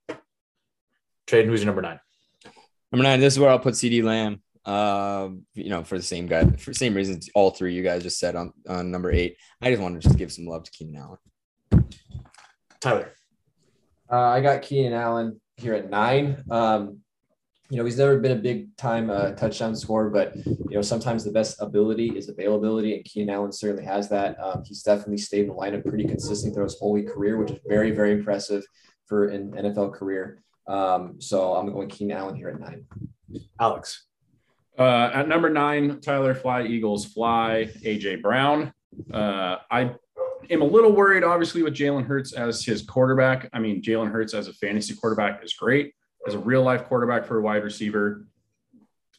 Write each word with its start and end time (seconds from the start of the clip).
Trade 1.27 1.45
who's 1.45 1.61
your 1.61 1.67
number 1.67 1.81
nine? 1.81 1.99
Number 2.91 3.03
nine. 3.03 3.19
This 3.21 3.33
is 3.33 3.39
where 3.39 3.49
I'll 3.49 3.59
put 3.59 3.75
CeeDee 3.75 4.03
Lamb. 4.03 4.41
Uh, 4.65 5.29
you 5.53 5.69
know, 5.69 5.83
for 5.83 5.97
the 5.97 6.03
same 6.03 6.27
guy, 6.27 6.43
for 6.45 6.71
the 6.71 6.75
same 6.75 6.93
reasons 6.93 7.29
all 7.33 7.51
three 7.51 7.73
you 7.73 7.83
guys 7.83 8.03
just 8.03 8.19
said 8.19 8.35
on 8.35 8.51
on 8.67 8.91
number 8.91 9.11
eight. 9.11 9.37
I 9.61 9.69
just 9.71 9.81
wanted 9.81 10.01
to 10.01 10.07
just 10.07 10.19
give 10.19 10.31
some 10.31 10.45
love 10.45 10.63
to 10.63 10.71
Keenan 10.71 11.01
Allen. 11.01 11.87
Tyler. 12.79 13.11
Uh, 14.11 14.19
I 14.19 14.41
got 14.41 14.61
Keenan 14.61 14.93
Allen 14.93 15.39
here 15.57 15.73
at 15.73 15.89
nine. 15.89 16.43
Um, 16.51 16.99
you 17.71 17.77
know, 17.77 17.85
he's 17.85 17.97
never 17.97 18.19
been 18.19 18.33
a 18.33 18.41
big 18.41 18.75
time 18.75 19.09
uh, 19.09 19.31
touchdown 19.31 19.77
scorer, 19.77 20.09
but 20.09 20.35
you 20.45 20.71
know, 20.71 20.81
sometimes 20.81 21.23
the 21.23 21.31
best 21.31 21.55
ability 21.61 22.09
is 22.17 22.27
availability, 22.27 22.97
and 22.97 23.05
Keenan 23.05 23.33
Allen 23.33 23.53
certainly 23.53 23.85
has 23.85 24.09
that. 24.09 24.37
Um, 24.43 24.61
he's 24.65 24.83
definitely 24.83 25.19
stayed 25.19 25.43
in 25.43 25.47
the 25.47 25.53
lineup 25.53 25.85
pretty 25.85 26.03
consistently 26.03 26.53
throughout 26.53 26.71
his 26.71 26.79
whole 26.79 27.01
career, 27.01 27.37
which 27.37 27.51
is 27.51 27.59
very, 27.65 27.91
very 27.91 28.11
impressive 28.11 28.65
for 29.05 29.29
an 29.29 29.53
NFL 29.53 29.93
career. 29.93 30.43
Um, 30.67 31.21
so 31.21 31.53
I'm 31.53 31.71
going 31.71 31.87
Keenan 31.87 32.17
Allen 32.17 32.35
here 32.35 32.49
at 32.49 32.59
nine. 32.59 32.83
Alex. 33.57 34.05
Uh, 34.77 35.09
at 35.13 35.29
number 35.29 35.49
nine, 35.49 36.01
Tyler 36.01 36.35
Fly 36.35 36.63
Eagles 36.63 37.05
Fly 37.05 37.69
AJ 37.85 38.21
Brown. 38.21 38.73
Uh, 39.13 39.59
I 39.71 39.95
am 40.49 40.61
a 40.61 40.65
little 40.65 40.91
worried, 40.91 41.23
obviously, 41.23 41.63
with 41.63 41.73
Jalen 41.73 42.05
Hurts 42.05 42.33
as 42.33 42.65
his 42.65 42.81
quarterback. 42.81 43.49
I 43.53 43.59
mean, 43.59 43.81
Jalen 43.81 44.11
Hurts 44.11 44.33
as 44.33 44.49
a 44.49 44.53
fantasy 44.55 44.93
quarterback 44.93 45.41
is 45.41 45.53
great. 45.53 45.93
As 46.27 46.33
a 46.35 46.39
real 46.39 46.63
life 46.63 46.85
quarterback 46.85 47.25
for 47.25 47.39
a 47.39 47.41
wide 47.41 47.63
receiver, 47.63 48.25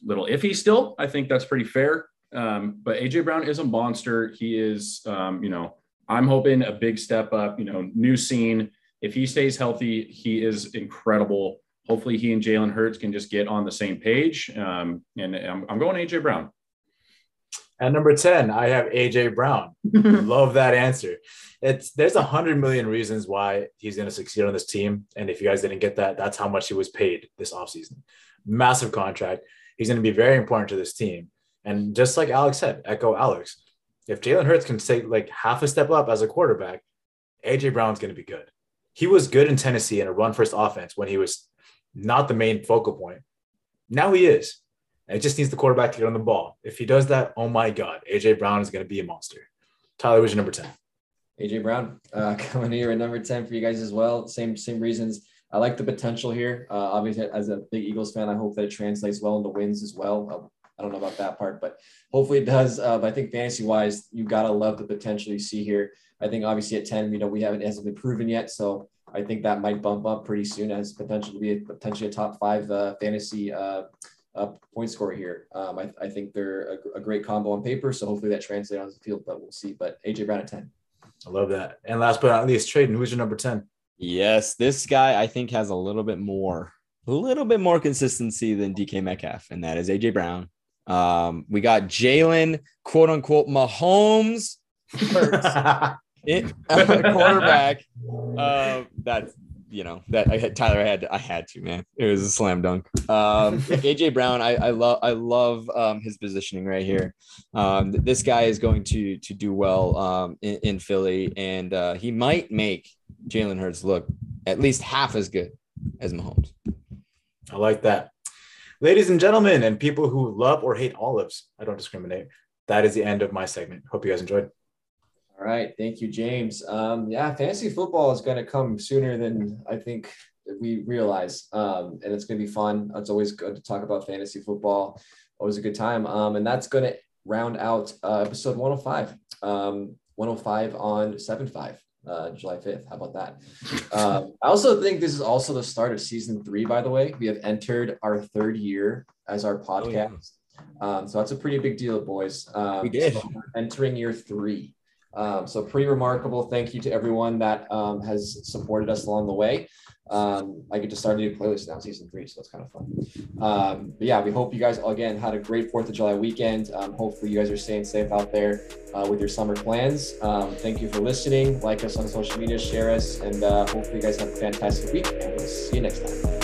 little 0.04 0.26
iffy 0.26 0.54
still. 0.54 0.94
I 0.98 1.06
think 1.06 1.28
that's 1.28 1.44
pretty 1.44 1.64
fair. 1.64 2.06
Um, 2.32 2.78
but 2.82 2.98
AJ 2.98 3.24
Brown 3.24 3.46
is 3.46 3.58
a 3.58 3.64
monster. 3.64 4.28
He 4.28 4.58
is, 4.58 5.02
um, 5.06 5.42
you 5.42 5.50
know, 5.50 5.74
I'm 6.08 6.26
hoping 6.26 6.62
a 6.62 6.72
big 6.72 6.98
step 6.98 7.32
up, 7.32 7.58
you 7.58 7.64
know, 7.64 7.90
new 7.94 8.16
scene. 8.16 8.70
If 9.00 9.14
he 9.14 9.26
stays 9.26 9.56
healthy, 9.56 10.04
he 10.04 10.44
is 10.44 10.74
incredible. 10.74 11.60
Hopefully, 11.88 12.16
he 12.16 12.32
and 12.32 12.42
Jalen 12.42 12.72
Hurts 12.72 12.98
can 12.98 13.12
just 13.12 13.30
get 13.30 13.48
on 13.48 13.64
the 13.64 13.72
same 13.72 13.96
page. 13.96 14.50
Um, 14.56 15.02
and 15.18 15.34
I'm, 15.34 15.66
I'm 15.68 15.78
going 15.78 15.96
AJ 15.96 16.22
Brown. 16.22 16.50
At 17.82 17.92
number 17.92 18.14
10, 18.14 18.48
I 18.48 18.68
have 18.68 18.92
AJ 18.92 19.34
Brown. 19.34 19.74
Love 19.92 20.54
that 20.54 20.72
answer. 20.72 21.16
It's 21.60 21.90
there's 21.90 22.14
a 22.14 22.22
hundred 22.22 22.60
million 22.60 22.86
reasons 22.86 23.26
why 23.26 23.66
he's 23.76 23.96
going 23.96 24.06
to 24.06 24.14
succeed 24.14 24.44
on 24.44 24.52
this 24.52 24.66
team. 24.66 25.06
And 25.16 25.28
if 25.28 25.40
you 25.40 25.48
guys 25.48 25.62
didn't 25.62 25.80
get 25.80 25.96
that, 25.96 26.16
that's 26.16 26.36
how 26.36 26.48
much 26.48 26.68
he 26.68 26.74
was 26.74 26.90
paid 26.90 27.28
this 27.38 27.52
offseason. 27.52 27.96
Massive 28.46 28.92
contract. 28.92 29.42
He's 29.76 29.88
going 29.88 29.96
to 29.96 30.02
be 30.02 30.12
very 30.12 30.36
important 30.36 30.68
to 30.68 30.76
this 30.76 30.94
team. 30.94 31.32
And 31.64 31.96
just 31.96 32.16
like 32.16 32.28
Alex 32.28 32.58
said, 32.58 32.82
echo 32.84 33.16
Alex, 33.16 33.60
if 34.06 34.20
Jalen 34.20 34.46
Hurts 34.46 34.64
can 34.64 34.78
take 34.78 35.08
like 35.08 35.28
half 35.30 35.64
a 35.64 35.66
step 35.66 35.90
up 35.90 36.08
as 36.08 36.22
a 36.22 36.28
quarterback, 36.28 36.84
AJ 37.44 37.72
Brown's 37.72 37.98
going 37.98 38.14
to 38.14 38.16
be 38.16 38.22
good. 38.22 38.48
He 38.92 39.08
was 39.08 39.26
good 39.26 39.48
in 39.48 39.56
Tennessee 39.56 40.00
in 40.00 40.06
a 40.06 40.12
run 40.12 40.34
first 40.34 40.54
offense 40.56 40.96
when 40.96 41.08
he 41.08 41.16
was 41.16 41.48
not 41.96 42.28
the 42.28 42.34
main 42.34 42.62
focal 42.62 42.92
point. 42.92 43.22
Now 43.90 44.12
he 44.12 44.26
is. 44.26 44.61
It 45.12 45.20
just 45.20 45.36
needs 45.36 45.50
the 45.50 45.56
quarterback 45.56 45.92
to 45.92 45.98
get 45.98 46.06
on 46.06 46.12
the 46.12 46.18
ball. 46.18 46.58
If 46.64 46.78
he 46.78 46.86
does 46.86 47.06
that, 47.08 47.32
oh 47.36 47.48
my 47.48 47.70
God, 47.70 48.00
AJ 48.10 48.38
Brown 48.38 48.60
is 48.60 48.70
going 48.70 48.84
to 48.84 48.88
be 48.88 49.00
a 49.00 49.04
monster. 49.04 49.48
Tyler, 49.98 50.20
who's 50.20 50.32
your 50.32 50.36
number 50.36 50.52
10? 50.52 50.66
AJ 51.40 51.62
Brown 51.62 52.00
uh, 52.12 52.34
coming 52.38 52.72
here 52.72 52.90
at 52.90 52.98
number 52.98 53.18
10 53.18 53.46
for 53.46 53.54
you 53.54 53.60
guys 53.60 53.80
as 53.80 53.92
well. 53.92 54.26
Same, 54.26 54.56
same 54.56 54.80
reasons. 54.80 55.26
I 55.52 55.58
like 55.58 55.76
the 55.76 55.84
potential 55.84 56.30
here. 56.30 56.66
Uh, 56.70 56.92
obviously, 56.92 57.28
as 57.30 57.50
a 57.50 57.58
big 57.70 57.84
Eagles 57.84 58.12
fan, 58.12 58.28
I 58.28 58.34
hope 58.34 58.56
that 58.56 58.64
it 58.64 58.70
translates 58.70 59.20
well 59.20 59.36
into 59.36 59.50
wins 59.50 59.82
as 59.82 59.94
well. 59.94 60.28
Uh, 60.30 60.48
I 60.78 60.82
don't 60.82 60.92
know 60.92 60.98
about 60.98 61.18
that 61.18 61.38
part, 61.38 61.60
but 61.60 61.78
hopefully 62.10 62.38
it 62.38 62.46
does. 62.46 62.78
Uh, 62.78 62.98
but 62.98 63.08
I 63.08 63.10
think 63.10 63.30
fantasy 63.30 63.64
wise, 63.64 64.08
you 64.12 64.24
got 64.24 64.44
to 64.44 64.52
love 64.52 64.78
the 64.78 64.84
potential 64.84 65.32
you 65.32 65.38
see 65.38 65.62
here. 65.62 65.92
I 66.20 66.28
think 66.28 66.44
obviously 66.44 66.78
at 66.78 66.86
10, 66.86 67.12
you 67.12 67.18
know, 67.18 67.26
we 67.26 67.42
haven't, 67.42 67.62
hasn't 67.62 67.84
been 67.84 67.94
proven 67.94 68.28
yet. 68.28 68.50
So 68.50 68.88
I 69.12 69.22
think 69.22 69.42
that 69.42 69.60
might 69.60 69.82
bump 69.82 70.06
up 70.06 70.24
pretty 70.24 70.44
soon 70.44 70.70
as 70.70 70.94
potential 70.94 71.34
to 71.34 71.38
be 71.38 71.52
a, 71.52 71.56
potentially 71.56 72.08
a 72.08 72.12
top 72.12 72.38
five 72.38 72.70
uh, 72.70 72.94
fantasy 73.00 73.52
uh, 73.52 73.82
uh, 74.34 74.48
point 74.74 74.90
scorer 74.90 75.12
here. 75.12 75.46
Um, 75.54 75.78
I, 75.78 75.90
I, 76.00 76.08
think 76.08 76.32
they're 76.32 76.78
a, 76.94 76.98
a, 76.98 77.00
great 77.00 77.24
combo 77.24 77.52
on 77.52 77.62
paper, 77.62 77.92
so 77.92 78.06
hopefully 78.06 78.30
that 78.30 78.40
translates 78.40 78.80
on 78.80 78.88
the 78.88 78.94
field, 78.94 79.24
but 79.26 79.40
we'll 79.40 79.52
see. 79.52 79.74
But 79.74 79.98
AJ 80.06 80.26
Brown 80.26 80.40
at 80.40 80.46
10. 80.46 80.70
I 81.26 81.30
love 81.30 81.50
that. 81.50 81.78
And 81.84 82.00
last 82.00 82.20
but 82.20 82.28
not 82.28 82.46
least, 82.46 82.72
Tradon, 82.72 82.96
who's 82.96 83.10
your 83.10 83.18
number 83.18 83.36
10? 83.36 83.66
Yes, 83.98 84.54
this 84.54 84.86
guy 84.86 85.20
I 85.20 85.26
think 85.26 85.50
has 85.50 85.70
a 85.70 85.74
little 85.74 86.02
bit 86.02 86.18
more, 86.18 86.72
a 87.06 87.12
little 87.12 87.44
bit 87.44 87.60
more 87.60 87.78
consistency 87.78 88.54
than 88.54 88.74
DK 88.74 89.02
Metcalf, 89.02 89.48
and 89.50 89.62
that 89.64 89.76
is 89.76 89.88
AJ 89.88 90.14
Brown. 90.14 90.48
Um, 90.86 91.44
we 91.48 91.60
got 91.60 91.82
Jalen, 91.82 92.60
quote 92.84 93.10
unquote, 93.10 93.46
Mahomes. 93.48 94.56
it, 96.24 96.52
quarterback. 96.68 97.84
Uh, 98.36 98.84
that's 99.02 99.34
you 99.72 99.84
know 99.84 100.02
that 100.08 100.30
I 100.30 100.36
had 100.36 100.54
Tyler. 100.54 100.80
I 100.80 100.84
had 100.84 101.00
to, 101.00 101.14
I 101.14 101.18
had 101.18 101.48
to 101.48 101.62
man. 101.62 101.84
It 101.96 102.04
was 102.04 102.22
a 102.22 102.30
slam 102.30 102.60
dunk. 102.60 102.86
Um, 103.08 103.58
AJ 103.62 104.12
Brown. 104.12 104.42
I, 104.42 104.56
I 104.56 104.70
love 104.70 104.98
I 105.02 105.12
love 105.12 105.70
um, 105.70 106.00
his 106.02 106.18
positioning 106.18 106.66
right 106.66 106.84
here. 106.84 107.14
Um, 107.54 107.90
this 107.90 108.22
guy 108.22 108.42
is 108.42 108.58
going 108.58 108.84
to 108.84 109.16
to 109.16 109.34
do 109.34 109.52
well 109.52 109.96
um, 109.96 110.36
in, 110.42 110.58
in 110.62 110.78
Philly, 110.78 111.32
and 111.36 111.72
uh, 111.72 111.94
he 111.94 112.10
might 112.10 112.50
make 112.50 112.90
Jalen 113.28 113.58
Hurts 113.58 113.82
look 113.82 114.06
at 114.46 114.60
least 114.60 114.82
half 114.82 115.14
as 115.14 115.30
good 115.30 115.52
as 116.00 116.12
Mahomes. 116.12 116.52
I 117.50 117.56
like 117.56 117.82
that. 117.82 118.10
Ladies 118.80 119.08
and 119.08 119.20
gentlemen, 119.20 119.62
and 119.62 119.80
people 119.80 120.08
who 120.08 120.36
love 120.38 120.62
or 120.64 120.74
hate 120.74 120.94
olives, 120.96 121.48
I 121.58 121.64
don't 121.64 121.78
discriminate. 121.78 122.26
That 122.68 122.84
is 122.84 122.94
the 122.94 123.04
end 123.04 123.22
of 123.22 123.32
my 123.32 123.46
segment. 123.46 123.84
Hope 123.90 124.04
you 124.04 124.10
guys 124.10 124.20
enjoyed. 124.20 124.50
All 125.42 125.48
right. 125.48 125.74
Thank 125.76 126.00
you, 126.00 126.06
James. 126.06 126.64
Um, 126.68 127.10
yeah, 127.10 127.34
fantasy 127.34 127.68
football 127.68 128.12
is 128.12 128.20
going 128.20 128.36
to 128.36 128.44
come 128.44 128.78
sooner 128.78 129.18
than 129.18 129.60
I 129.68 129.74
think 129.74 130.08
we 130.60 130.84
realize. 130.86 131.48
Um, 131.52 131.98
and 132.04 132.14
it's 132.14 132.26
going 132.26 132.38
to 132.38 132.46
be 132.46 132.52
fun. 132.52 132.92
It's 132.94 133.10
always 133.10 133.32
good 133.32 133.56
to 133.56 133.60
talk 133.60 133.82
about 133.82 134.06
fantasy 134.06 134.40
football. 134.40 135.00
Always 135.40 135.56
a 135.56 135.60
good 135.60 135.74
time. 135.74 136.06
Um, 136.06 136.36
and 136.36 136.46
that's 136.46 136.68
going 136.68 136.84
to 136.84 136.96
round 137.24 137.56
out 137.56 137.92
uh, 138.04 138.20
episode 138.20 138.56
105. 138.56 139.16
Um, 139.42 139.96
105 140.14 140.76
on 140.76 141.18
7 141.18 141.48
5. 141.48 141.82
Uh, 142.06 142.30
July 142.30 142.58
5th. 142.58 142.88
How 142.88 142.94
about 142.94 143.14
that? 143.14 143.36
Um, 143.92 144.34
I 144.44 144.46
also 144.46 144.80
think 144.80 145.00
this 145.00 145.12
is 145.12 145.20
also 145.20 145.52
the 145.54 145.62
start 145.64 145.90
of 145.90 146.00
season 146.00 146.44
three, 146.44 146.64
by 146.64 146.82
the 146.82 146.90
way. 146.90 147.14
We 147.18 147.26
have 147.26 147.40
entered 147.42 147.98
our 148.04 148.20
third 148.20 148.56
year 148.56 149.06
as 149.28 149.44
our 149.44 149.58
podcast. 149.58 150.30
Oh, 150.56 150.62
yeah. 150.80 150.98
um, 150.98 151.08
so 151.08 151.18
that's 151.18 151.32
a 151.32 151.36
pretty 151.36 151.58
big 151.58 151.78
deal, 151.78 152.00
boys. 152.00 152.48
Um, 152.54 152.82
we 152.82 152.90
did. 152.90 153.14
So 153.14 153.28
entering 153.56 153.96
year 153.96 154.12
three. 154.12 154.76
Um, 155.14 155.46
so 155.46 155.62
pretty 155.62 155.86
remarkable. 155.86 156.44
Thank 156.44 156.74
you 156.74 156.80
to 156.82 156.92
everyone 156.92 157.38
that 157.40 157.70
um, 157.70 158.00
has 158.02 158.40
supported 158.44 158.88
us 158.88 159.06
along 159.06 159.26
the 159.26 159.34
way. 159.34 159.68
Um, 160.10 160.64
I 160.70 160.78
get 160.78 160.90
to 160.90 160.96
start 160.96 161.16
a 161.16 161.18
new 161.18 161.34
playlist 161.34 161.68
now, 161.68 161.78
season 161.78 162.10
three, 162.10 162.26
so 162.26 162.40
it's 162.40 162.50
kind 162.50 162.64
of 162.64 162.70
fun. 162.70 162.86
Um, 163.40 163.92
but 163.98 164.06
yeah, 164.06 164.20
we 164.20 164.30
hope 164.30 164.52
you 164.52 164.60
guys 164.60 164.78
again 164.84 165.16
had 165.16 165.32
a 165.32 165.38
great 165.38 165.70
Fourth 165.70 165.88
of 165.88 165.94
July 165.94 166.14
weekend. 166.14 166.70
Um, 166.74 166.92
hopefully, 166.92 167.30
you 167.30 167.38
guys 167.38 167.50
are 167.50 167.56
staying 167.56 167.84
safe 167.84 168.12
out 168.12 168.32
there 168.32 168.68
uh, 168.94 169.06
with 169.08 169.20
your 169.20 169.28
summer 169.28 169.54
plans. 169.54 170.14
Um, 170.20 170.50
thank 170.56 170.82
you 170.82 170.88
for 170.88 171.00
listening. 171.00 171.60
Like 171.60 171.82
us 171.84 171.96
on 171.96 172.08
social 172.08 172.38
media, 172.38 172.58
share 172.58 172.90
us, 172.90 173.20
and 173.20 173.42
uh, 173.42 173.66
hopefully, 173.66 173.96
you 173.96 174.02
guys 174.02 174.18
have 174.18 174.28
a 174.28 174.36
fantastic 174.36 174.92
week. 174.92 175.06
And 175.06 175.36
we'll 175.36 175.38
see 175.38 175.76
you 175.76 175.82
next 175.82 176.00
time. 176.00 176.41